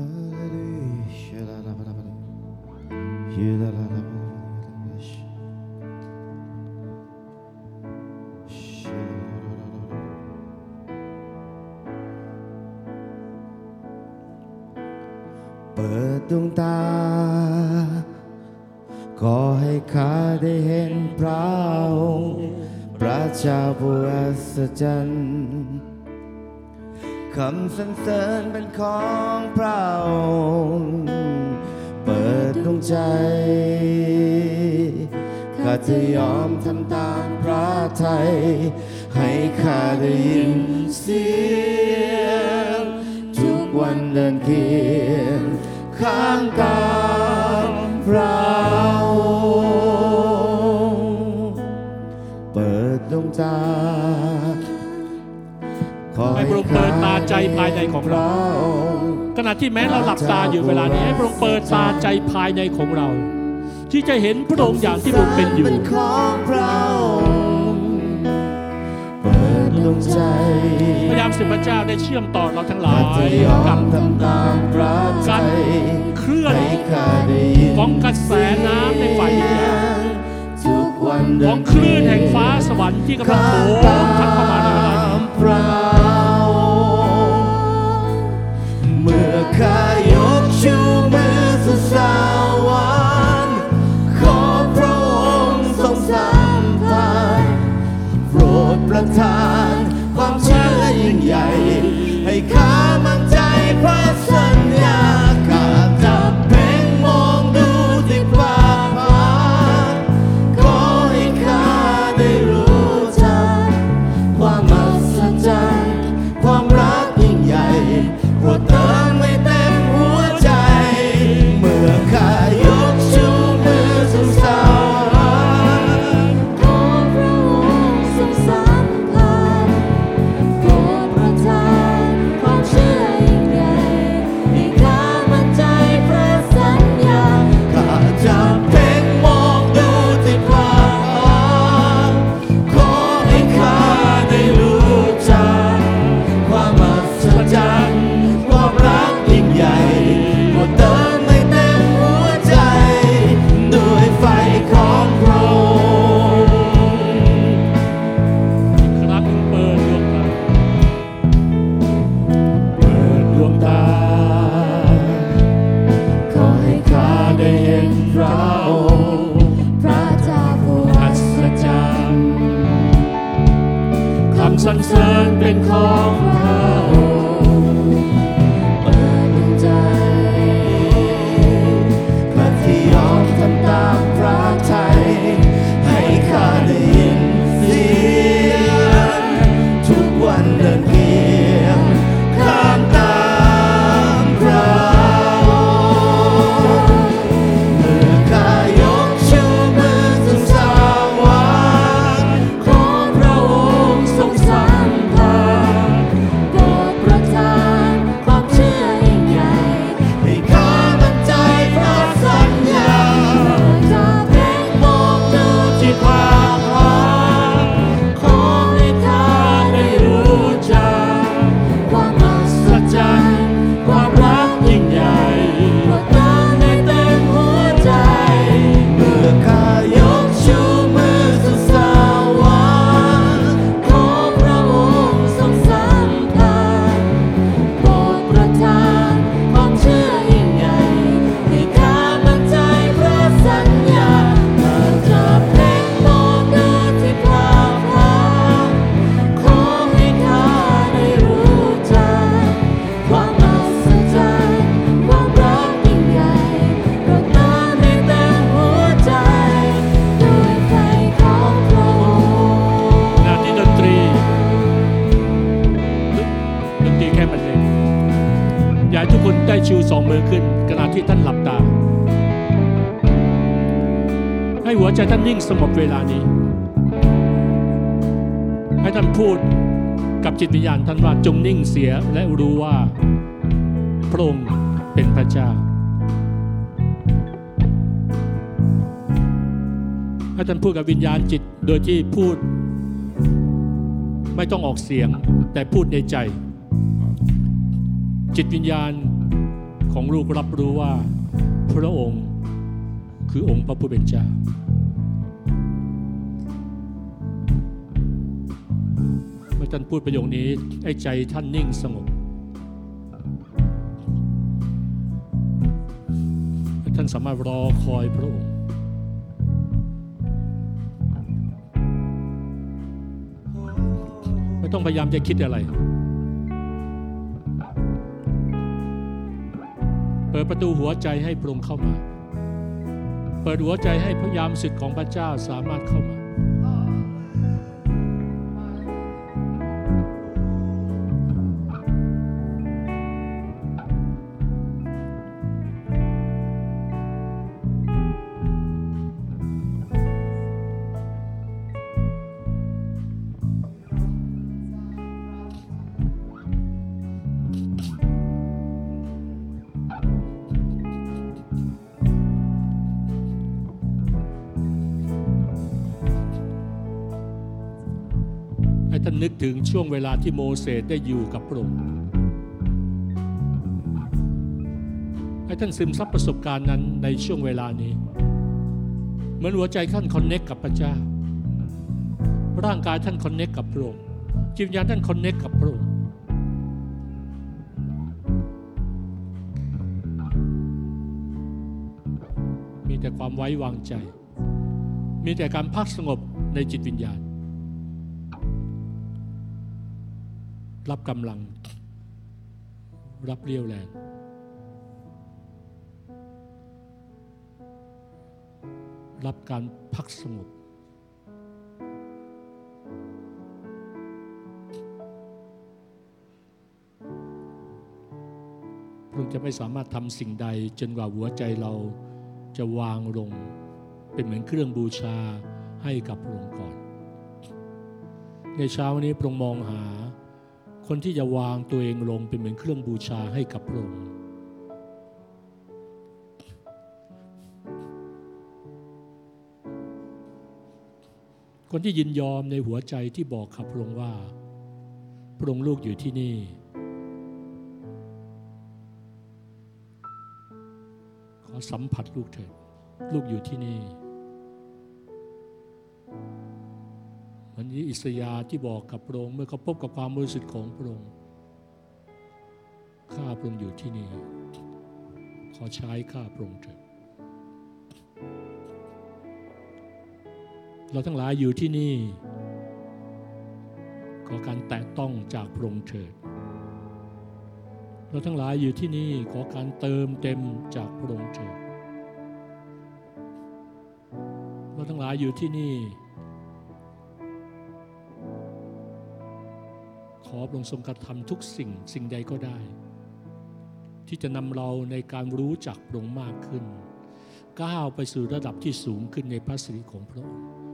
[16.32, 16.80] ดวงตา
[19.22, 21.46] ขอให้ข้าได้เห็นพระ
[22.00, 22.34] องค์
[22.98, 24.26] พระเจ้าผู้อั
[24.56, 25.28] ศจรรย์
[27.36, 29.06] คำสรรเสริญเป็นขอ
[29.38, 30.10] งพระอ
[30.76, 30.92] งค์
[32.04, 32.96] เปิดดวงใจ
[35.62, 37.68] ข้าจะยอมทำตามพระ
[38.04, 38.32] ทัย
[39.16, 39.30] ให้
[39.62, 40.54] ข้าได้ยิน
[41.00, 41.26] เสี
[41.96, 42.28] ย
[42.80, 42.82] ง
[43.38, 44.66] ทุกวันเดินเคี
[45.16, 45.42] ยง
[46.02, 46.80] ข้างกา
[47.62, 47.64] ย
[48.08, 48.38] พระ
[49.04, 49.08] อ
[50.89, 51.06] งค์
[52.54, 53.58] เปิดดวงตา
[56.16, 58.32] ขอให้พระองค์เปิดตาใจภายในของเรา
[59.38, 63.08] ขณะที่แม้เราหลับตาอยู่เวลานี้ให้พระองค์เปิดตาใจภายในของเรา
[63.91, 65.68] ที่จะเห็นพระองค์อย่างที่พระองค์เป็นอยู่
[69.88, 70.20] ดดวงใจ
[71.10, 74.96] พระยามสิพระเจ้าได้เชื่อมต่อเราทั้งหลาข้ายจะยอกัมบทำตามพระ
[75.28, 75.50] ทัย
[76.18, 78.32] เคลื่อนให้ข้าได้ยินของกระแส
[78.68, 80.04] น้ำในฝ่ายวิญญาณ
[80.64, 85.62] ทุกวันขเดิองนคลื่นแห่งฟ้าสวรรค์ที่กำลังโผล่ทัดเข้ามาในเวลานี้พระ
[86.50, 86.60] อ
[87.30, 87.46] งค์
[89.02, 89.82] เมื่อข้า
[90.14, 90.76] ยกชู
[91.14, 91.96] มือสู่ส
[92.68, 92.90] วร
[93.46, 93.58] รค์
[94.20, 94.40] ขอ
[94.76, 95.18] พระอ
[95.52, 96.30] งค์ทรงสั
[96.62, 97.44] มผัส
[98.30, 98.42] โปร
[98.76, 99.38] ดประทา
[99.76, 99.77] น
[290.89, 292.35] วิญญาณจิตโดยที่พูด
[294.35, 295.09] ไม่ต้องออกเสียง
[295.53, 296.15] แต่พูดในใจ
[298.35, 298.91] จิตวิญญาณ
[299.93, 300.93] ของลูกรับรู้ว่า
[301.73, 302.23] พระองค์
[303.31, 304.26] คือองค์พระผู้เป็นเจ้า
[309.55, 310.47] เมื่อท่านพูดประโยคนี้
[310.84, 312.05] ไอ้ใจท่านนิ่งสงบ
[316.95, 318.57] ท่านสามารถรอคอยพระองค์
[324.68, 325.57] ไม่ต้องพยายามจะคิดอะไร
[330.30, 331.94] เปิดประตูหัวใจให้พระองค์เข้ามา
[333.44, 336.16] เปิดหัวใจให้พระยามสิทธิ์ของพระเจ้าสามารถเข้ามา
[369.41, 371.77] ถึงช่วงเวลาที่โมเสสได้อยู่กับพระองค์
[375.45, 377.91] ให้ท่านซึมซับประสบการณ์นั้นในช่วงเวลานี้
[379.38, 380.93] เหมือนหัวใจท่านคอนเน็กกับพระเจ้า
[382.65, 384.01] ร่างกายท่านคอนเน็กกับพระองค์
[384.57, 385.88] จิตวิญญาณท่านคอนเน็กกับพระองค์
[392.88, 393.93] มีแต่ความไว้วางใจ
[395.26, 396.19] มีแต่การพักสงบ
[396.55, 397.19] ในจิตวิญญาณ
[400.89, 401.39] รับกำลัง
[403.30, 403.88] รับเรี่ยวแรง
[409.26, 410.47] รับการพักสงบ
[419.11, 420.47] พระองค์จะไม่สามารถทำสิ่งใด
[420.80, 421.73] จนกว่าหัวใจเรา
[422.57, 423.30] จะวางลง
[424.14, 425.18] เป็นเหมือนเครื่องบูชา
[425.84, 426.76] ให้กับพระองค์ก่อน
[428.57, 429.84] ในเช้าวันนี้พระองค์มองหา
[430.88, 434.01] คนที่จะวางตัวเองลงเป็นเหมือนเครื่องบูชาให้กับพระองค์
[441.72, 444.14] คนที่ยินยอมในหัวใจที่บอกขับพระองค์ว่า
[445.38, 446.35] พระองค์ลูกอยู่ที่นี่
[451.45, 452.51] ขอสัมผัสลูกเถิด
[453.14, 453.80] ลูกอยู่ที่นี่
[457.60, 461.10] มือนที่อิสยาที่บอกกับพระองค์เมื่อเขาพบกับความบริสุทธิ์ของพระองค์
[463.14, 464.10] ข้าพระองค์อยู่ที่นี่
[465.56, 466.80] ขอใช้ข้าพระองค์เถิด
[470.92, 471.94] เราทั้งหลายอยู่ที่นี่
[474.28, 476.12] ขอการแตะต้องจากพระองค์เถิด
[478.10, 480.40] เราทั้งหลายอยู่ที่นี่ขอการเติมเต็ม
[480.76, 481.56] จากพระองค์เถิด
[484.74, 485.76] เราทั้งหลายอยู่ที่นี่
[490.28, 492.58] ขอพระองค์ทรงกระทำทุกสิ่งสิ่งใดก็ได้
[494.08, 496.64] ที่จะนำเราในการรู้จักพระองค์มากขึ้น
[497.62, 500.66] ก้าวไปสู่ระดับที่สูงขึ้นในพระสิริของพระองค์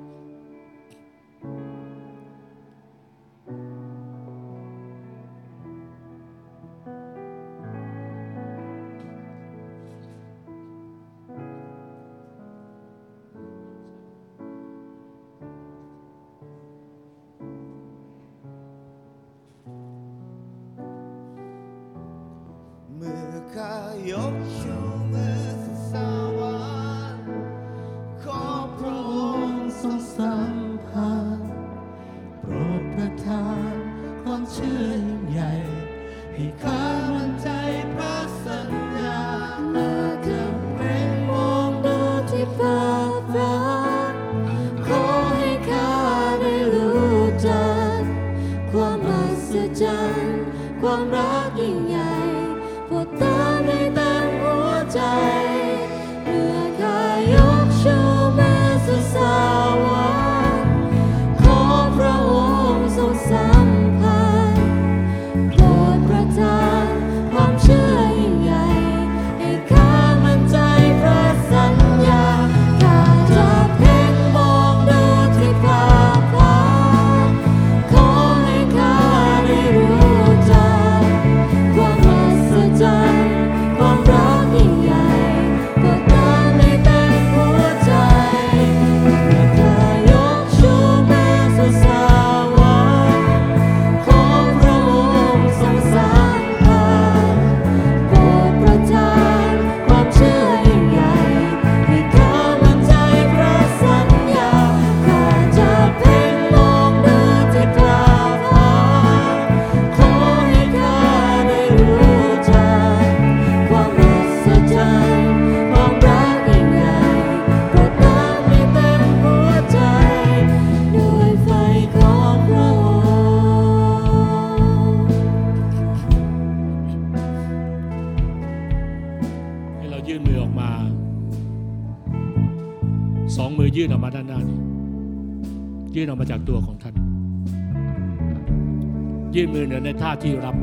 [140.04, 140.56] ท่าที่รับ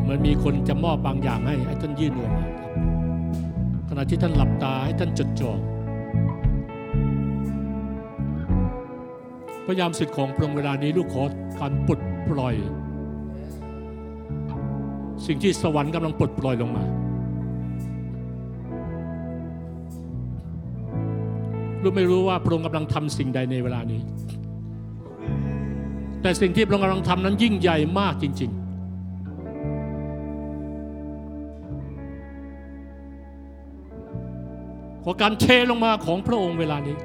[0.00, 2.72] เหมือนมีคนจะมอบบางอย่างให้ให้ท่านยื่นมือมาครับ
[3.88, 5.52] ขณะที่ท่านหลับตาให้ท่านจดจ่อ
[9.66, 11.22] พยายามสิทธิ์ของพระองค์เวลานี้ลูกขอ
[11.60, 12.54] การปลดปล่อย
[15.26, 16.84] สิ่งที่สวรรค์กำลังปลดปล่อยลงมา
[21.82, 24.00] ลูกไม่รู้ว่าพระองค์กำลังทำสิ่งใดในเวลานี้
[26.26, 28.64] แต่สิ่งที่พระองค์กำลังทำนั้นยิ่งใหญ่มากจริง ๆ
[35.04, 36.96] ขอการเทลงมาของพระองค์เวลานี้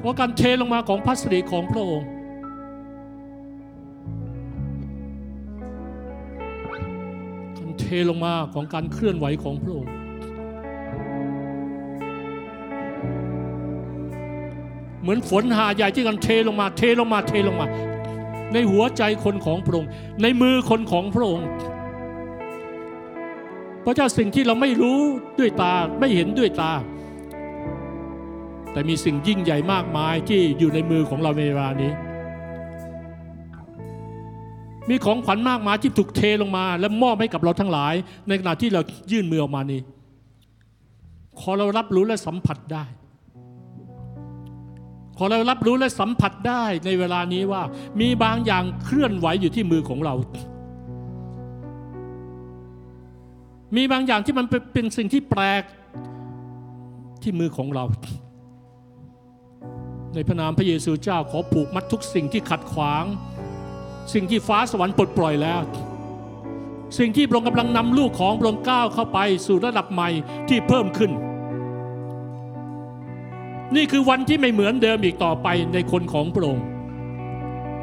[0.00, 2.08] ขอการเทลงมาของพระสิริของพระองค์
[7.58, 9.90] การเทลงมาของการเคลื่อนไหวของพระองค์
[15.02, 17.66] เหมือนฝนหาใหญ่ที่กันเทลงมา เทลงมาเทลงมา
[18.52, 19.90] ในหัวใจคนของพระองค์
[20.22, 21.46] ในมือคนของพระองค์
[23.84, 25.00] พระเจ้าสิ่งที่เราไม่รู้
[25.38, 26.72] ด้วยตาไม่เห็นด้วยตา
[28.72, 31.92] แต่มีสิ่งยิ่งใหญ่มากมายที่อยู่ในมือของเราในเวลานี้
[34.88, 37.94] มีของขวัญมากมายที่ถูกเทลงมา และมอบให้กับเราทั้งหลาย
[38.28, 38.80] ในขณะที่เรา
[39.12, 39.80] ยื่นมือออกมานี้
[41.40, 42.84] ขอเรารับรู้และสัมผัสได้
[45.22, 47.62] ขอเรารับรู้และสัมผัสได้ในเวลานี้ว่า
[48.00, 50.14] มีบางอย่างเคลื่อนไหวอยู่ที่มือของเรา
[53.76, 55.62] มีบางอย่างที่มันเป็นเป็นสิ่งที่แปลก
[57.22, 57.84] ที่มือของเรา
[60.14, 63.04] ในพระนามพระเยซูเจ้าขอผูกมัดทุกสิ่งที่ขัดขวาง
[64.14, 65.60] สิ่งที่ฟ้าสวรรค์ปลดปล่อยแล้ว
[66.98, 70.08] สิ่งที่พระองค์กำลังนำลูกของพระองค์ก้าวเข้าไปสู่ระดับใหม่
[70.48, 71.12] ที่เพิ่มขึ้น
[73.76, 76.64] นี่คือวันที่ไม่เหมือนเดิมอีกต่อไปในคนของพระองค์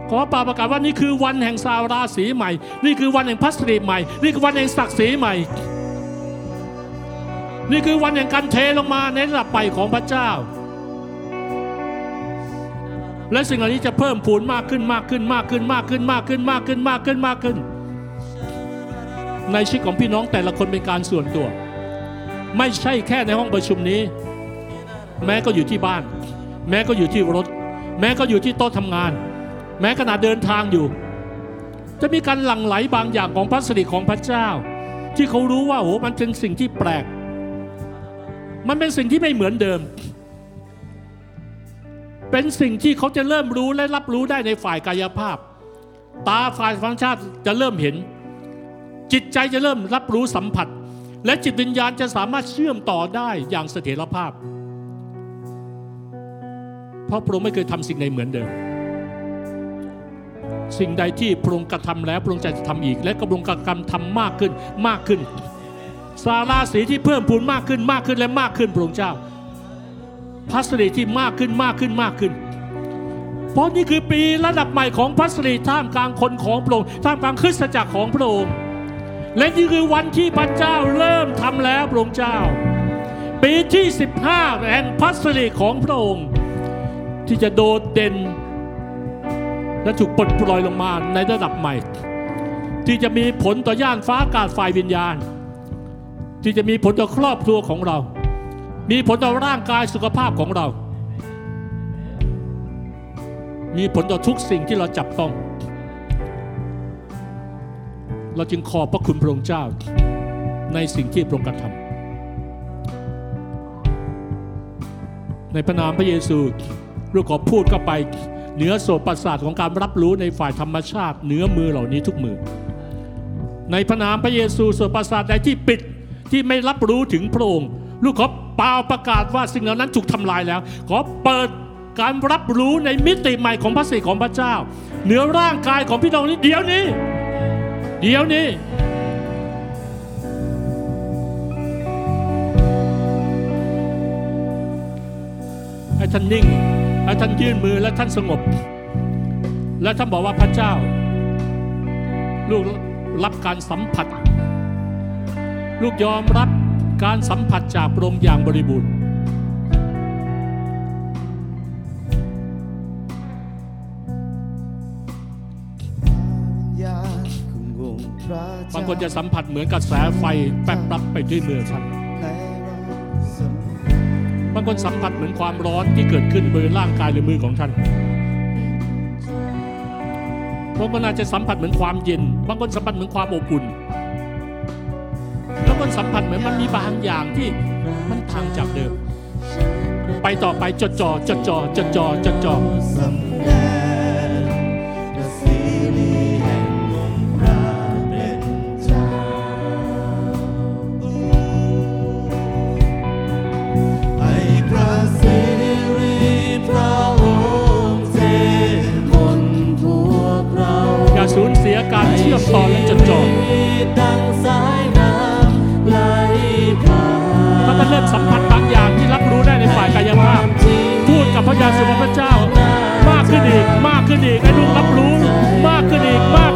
[0.09, 2.51] ขอป่าประกาศว่านี่คือวันแห่งสาราสีใหม่
[2.85, 5.33] นี่คือวันแห่งพัสรีใหม่ นี่คือวันแห่งศักดิ์ศรีใหม่
[7.71, 10.29] นี่คือวันแห่งการเทลงมาในระดับใหม่ของพระเจ้า
[13.31, 17.57] และสิ่งเหล่านี้จะเพิ่มพูนมากขึ้นมากขึ้นมากขึ้นมากขึ้นมากขึ้นมากขึ้นมากขึ้นมากขึ้น
[19.53, 21.47] ในชีวิตของพี่น้องแต่ละคนเป็นการส่วนตัว
[22.57, 24.01] ไม่ใช่แค่ในห้องประชุมนี้
[25.25, 26.01] แม้ก็อยู่ที่บ้าน
[26.69, 27.45] แม้ก็อยู่ที่รถ
[27.99, 29.11] แม้ก็อยู่ที่โต๊ะทำงาน
[29.81, 30.85] แม้ขณะเดินทางอยู่
[32.01, 34.47] จะมีการหลั่งไหลบางอย่างของพระสิริของพระเจ้า
[35.15, 37.05] ที่เขารู้ว่าโอ้มันเป็นสิ่งที่แปลก
[38.67, 39.79] มันเป็นสิ่งที่ไม่เหมือนเดิม
[42.31, 45.37] เป็นสิ่งที่เขาจะเริ่มรู้และรับรู้ได้ในฝ่ายกายภาพ
[46.27, 47.95] ตาฝ่ายฟังชาติจะเริ่มเห็น
[49.13, 50.67] จิตใจจะเริ่มรับรู้สัมผัส
[51.25, 54.31] และจิตวิญญาณจะสามารถเชื่อมต่อได้อย่างเสถียรภาพ
[57.07, 58.49] เพราะพระองค์ไม่เคยทำสิ่งใดเหมือนเดิม
[60.79, 64.51] สิ่งใดที่พระองค์กระทำแล้วพระองค์จะทำอีก และกระบวนการกรรมทำมากขึ้น
[64.87, 65.19] มากขึ้น
[66.23, 69.11] สาราสีที่เพิ่มพูนมากขึ้นมากขึ้นและมากขึ้นพระองค์เจ้า
[70.51, 72.33] พัสรีที่มากขึ้นมากขึ้นมากขึ้น
[73.51, 78.51] เพราะนี่คือปีระดับใหม่ของพัสรีท่ามกลางคนของพระองค์ท่ามกลางคริสตจักรของพระองค์
[79.37, 82.37] และนี่คือวันที่พระเจ้าเริ่มทำแล้วพระองค์เจ้า
[83.43, 83.85] ปีที่
[84.27, 86.25] 15 แห่งพัสรีของพระองค์
[87.27, 88.15] ที่จะโดดเด่น
[89.83, 91.75] และถูกปลดปล่อยลงมาในระดับใหม่
[92.87, 95.15] ที่จะมีผลต่อย่านฟ้าอากาศฝ่ายวิญญาณ
[96.43, 97.97] ที่จะมีผลต่อครอบครัวของเรา
[98.91, 100.65] มีผลต่อร่างกายสุขภาพของเรา
[103.77, 105.31] มีผลต่อทุกสิ่งที่เราจับต้อง
[108.35, 109.63] เราจึงขอบพระคุณพระองค์เจ้า
[110.73, 111.71] ในสิ่งที่พระองค์กระทำ
[115.53, 116.39] ในพระนามพระเยซู
[117.11, 117.91] เราขอพูดเข้าไป
[118.55, 122.35] เหนือโสประสาทของการรับรู้ในฝ่ายธรรมชาติเหนือมือเหล่านี้ทุกมือ
[123.71, 125.79] ในพระนามพระเยซูโสประสาทใดที่ปิด
[126.31, 127.69] ที่ไม่รับรู้ถึงพระองค์
[128.03, 128.27] ลูกขอ
[128.57, 130.59] เปล่าประกาศว่าสิ่งเหล่านั้นถูกทำลายแล้ว
[130.89, 131.47] ขอเปิด
[132.01, 134.53] การรับรู้ในมิติใหม่ของพระสิริของพระเจ้า
[135.05, 136.83] เหนือร่างกายของพี่น้องนี้เดี๋ยวนี้
[138.01, 138.47] เดี๋ยวนี้
[145.97, 146.45] ให้ท่านนิ่ง
[147.07, 148.41] ให้ท่านยื่นมือและท่านสงบ
[149.83, 150.71] และท่านบอกว่าพระเจ้า
[152.51, 152.63] ลูก
[153.23, 154.07] รับการสัมผัส
[155.81, 156.49] ลูกยอมรับ
[157.03, 158.89] การสัมผัสจากพระองค์อย่างบริบูรณ์
[168.73, 170.23] บางคนจะสัมผัสเหมือนกับแสไฟ
[170.63, 171.83] แป๊บรับไปที่มือท่าน
[174.59, 177.71] บางคนสัมผัสเหมือนความร้อนที่เกิดขึ้นบนร่างกายหรือมือของท่าน
[180.77, 183.63] บางคนอาจจะสัมผัสเหมือนความเย็น บางคนสัมผัสเหมือนความอบอุ่น
[185.63, 187.47] แล้วบางคนสัมผัสเหมือนมันมีบางอย่างที่
[188.09, 188.91] มันทางจากเดิม
[190.23, 192.55] ไปต่อไปจดจ่อจดจ่อจดจ่อจดจ่อ
[212.53, 213.19] ตอนและจดจ่อ
[213.99, 215.97] ดังสายน้ำไหล
[216.83, 217.03] ผ่า
[217.61, 220.43] นถ้าท่านเริ่มสัมผัสบางอย่างที่รับรู้ได้ในฝ่ายกายภาพ
[221.07, 222.33] พูดกับพระยาสุวพระเจ้า
[223.09, 225.13] มากขึ้นอีก มากขึ้นอีกให้ลูกรับรู้
[225.67, 226.51] มากขึ้นอีกมาก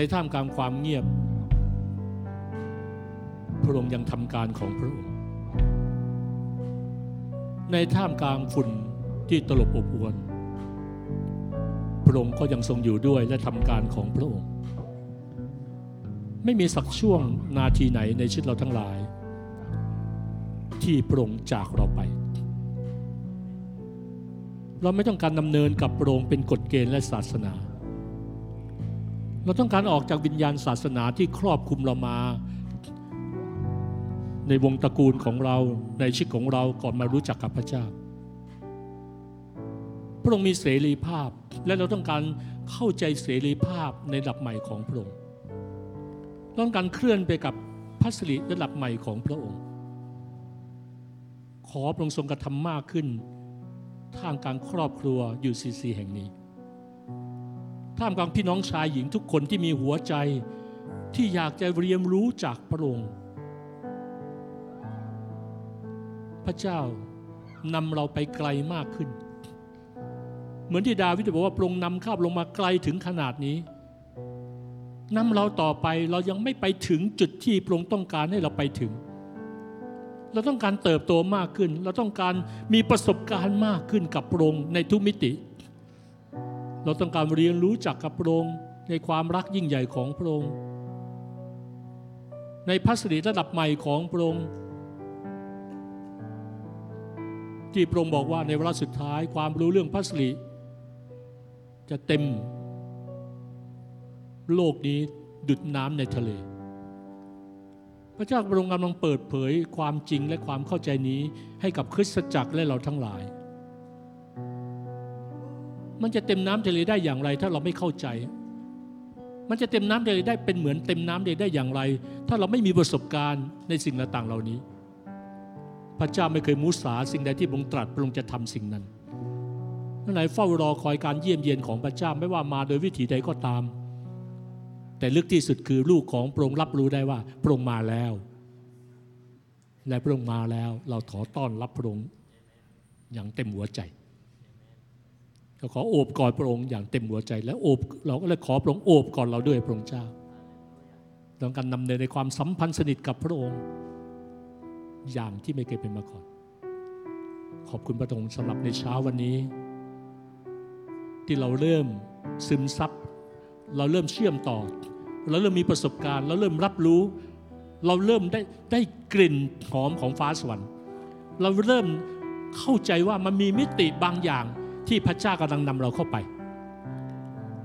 [0.00, 1.04] ในท่ามกลางความเงียบ
[3.62, 5.06] พระองค์ยังทำการของพระองค์
[7.72, 8.68] ในท่ามกลางฝุ่น
[9.28, 10.14] ที่ตลบอบอวน
[12.04, 14.48] พระองค์ก็ยังทรงอยู่ด้วยและทำการของพระองค์
[16.44, 17.20] ไม่มีสักช่วง
[17.58, 18.98] นาทีไหนในชีวิตเราทั้งหลาย
[20.82, 22.00] ที่พระองค์จากเราไป
[24.82, 27.54] เราไม่ต้องการดำเนินกับพระองค์เป็นกฎเกณฑ์และศาสนา
[29.48, 32.18] เราต้องการออกจากวิญญาณศาสนาที่ครอบคลุมเรามา
[34.48, 35.56] ในวงตระกูลของเรา
[36.00, 37.84] ในชีวิตของเราก่อนมารู้จักกับพระเจ้า
[40.22, 41.30] พระองค์มีเสรีภาพ
[41.66, 42.22] และเราต้องการ
[42.70, 45.16] เข้าใจเสรีภาพในระดับใหม่ของพระองค์
[46.58, 47.54] ต้องการเคลื่อนไปกับ
[48.00, 49.60] พัสริระดับใหม่ของพระองค์
[51.68, 53.06] ขอพระองค์ทรงกระทำมากขึ้น
[54.16, 56.28] ท่ามกลางครอบครัวอยู่ซีซีแห่งนี้
[57.98, 60.14] ท่ามกลางพี่น้องชายหญิงทุกคนที่มีหัวใจ
[61.14, 63.08] ที่อยากจะเรียนรู้จากพระองค์
[66.44, 66.80] พระเจ้า
[67.74, 69.08] นำเราไปไกลมากขึ้น
[70.66, 73.56] เหมือนที่ดาวิดบอกว่าพระองค์นำข้าพลงมาไกลถึงขนาดนี้
[75.16, 78.92] นำเราต่อไปเรายังไม่ไปถึงจุดที่พระองค์ต้องการให้เราไปถึง
[80.32, 82.34] เราต้องการเติบโตมากขึ้น เราต้องการ
[82.72, 85.32] มีประสบการณ์มากขึ้นกับพระองค์ในทุกมิติ
[86.84, 88.54] เราต้องการเรียนรู้จักกับพระองค์
[88.88, 90.50] ในความรักยิ่งใหญ่ของพระองค์
[92.66, 94.46] ในพัสดุระดับใหม่ของพระองค์
[97.72, 100.30] ที่พระองค์บอกว่าในเวลาสุดท้ายความรู้เรื่องพัสดุ
[101.90, 102.22] จะเต็ม
[104.54, 104.98] โลกนี้
[105.48, 106.30] ดุดน้ำในทะเล
[108.16, 111.20] พระเจ้าพระองค์กำลังเปิดเผยความจริงและความเข้าใจนี้
[111.60, 113.22] ให้กับคริสตจักรและเราทั้งหลาย
[116.02, 118.06] มันจะเต็มน้ำทะเลได้อย่างไร ถ้าเราไม่เข้าใจ
[119.50, 121.80] มันจะเต็มน้ำทะเลได้เป็นเหมือนเต็มน้ำทะเลได้อย่างไร
[122.28, 124.58] ถ้าเราไม่มีประสบการณ์ในสิ่งต่างๆเหล่านี้
[125.98, 128.84] พระเจ้าไม่เคยมุสาสิ่งใดที่พระองค์ตรัสพระองค์จะทำสิ่งนั้น
[130.04, 133.62] นั่นไหนเฝ้ารอคอยการเยี่ยมเยียนของพระเจ้าไม่ว่ามาโดยวิถีใดก็ตาม
[134.98, 138.12] แต่ลึกที่สุดคือลูกของพระองค์รับรู้ได้ว่าพระองค์มาแล้ว
[139.88, 142.06] และพระองค์มาแล้ว เราขอต้อนรับพระองค์
[143.12, 143.80] อย่างเต็มหัวใจ
[145.60, 150.04] ก็ขอโอบกอดพระองค์อย่างเต็มหัวใจ และโอบเราก็เลยขอพระองค์โอบกอดเราด้วยพระองค์เจ้า
[151.40, 153.60] ต้องการนำเนินในความสัมพันธ์สนิทกับพระองค์
[155.12, 156.24] อย่างที่ไม่เคยเป็นมาก่อน
[157.70, 159.36] ขอบคุณพระองค์สำหรับในเช้าวันนี้
[161.26, 161.86] ที่เราเริ่ม
[162.48, 162.90] ซึมซับ
[163.76, 164.58] เราเริ่มเชื่อมต่อ
[165.30, 167.00] เราเริ่มมีประสบการณ์ เราเริ่มรับรู้
[167.86, 168.40] เราเริ่มได้
[168.72, 168.80] ได้
[169.12, 169.34] กลิ่น
[169.70, 170.68] หอมของฟ้าสวรรค์
[171.42, 171.86] เราเริ่ม
[172.58, 174.44] เข้าใจว่ามันมีมิติบางอย่าง
[174.88, 176.16] ที่พระเจ้ากำลังนำเราเข้าไป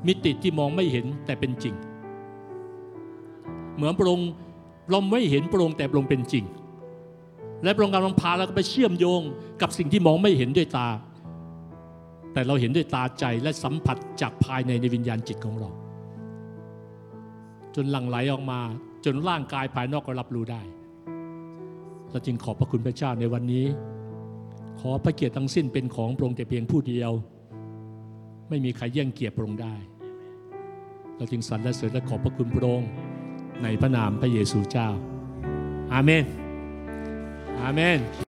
[0.08, 1.76] มิติที่มองไม่เห็นแต่เป็นจริง
[3.76, 4.30] เหมือนพระองค์
[4.90, 6.46] เราไม่เห็นพระองค์แต่พระองค์เป็นจริง
[7.64, 9.22] และพระองค์กำลังพาเราไปเชื่อมโยง
[9.62, 10.88] กับสิ่งที่มองไม่เห็นด้วยตา
[12.34, 15.70] แต่เราเห็นด้วยตาใจและสัมผัสจากภายในในวิญญาณจิตของเรา
[17.76, 18.60] จนหลั่งไหลออกมา
[19.06, 20.62] จนร่างกายภายนอกก็รับรู้ได้
[22.10, 23.66] เราจึงขอบพระคุณพระเจ้าในวันนี้
[24.80, 27.12] ขอพระเกียรติทั้งสิ้นเป็นของพระองค์แต่เพียงผู้เดียว
[28.50, 29.76] ไม่มีใครแย่งเกียรติพระองค์ได้
[31.16, 32.90] เราจึงสรรเสริญและขอบพระคุณพระองค์
[33.64, 34.90] ในพระนามพระเยซูเจ้า
[35.94, 36.26] อาเมน
[37.62, 38.00] อาเมน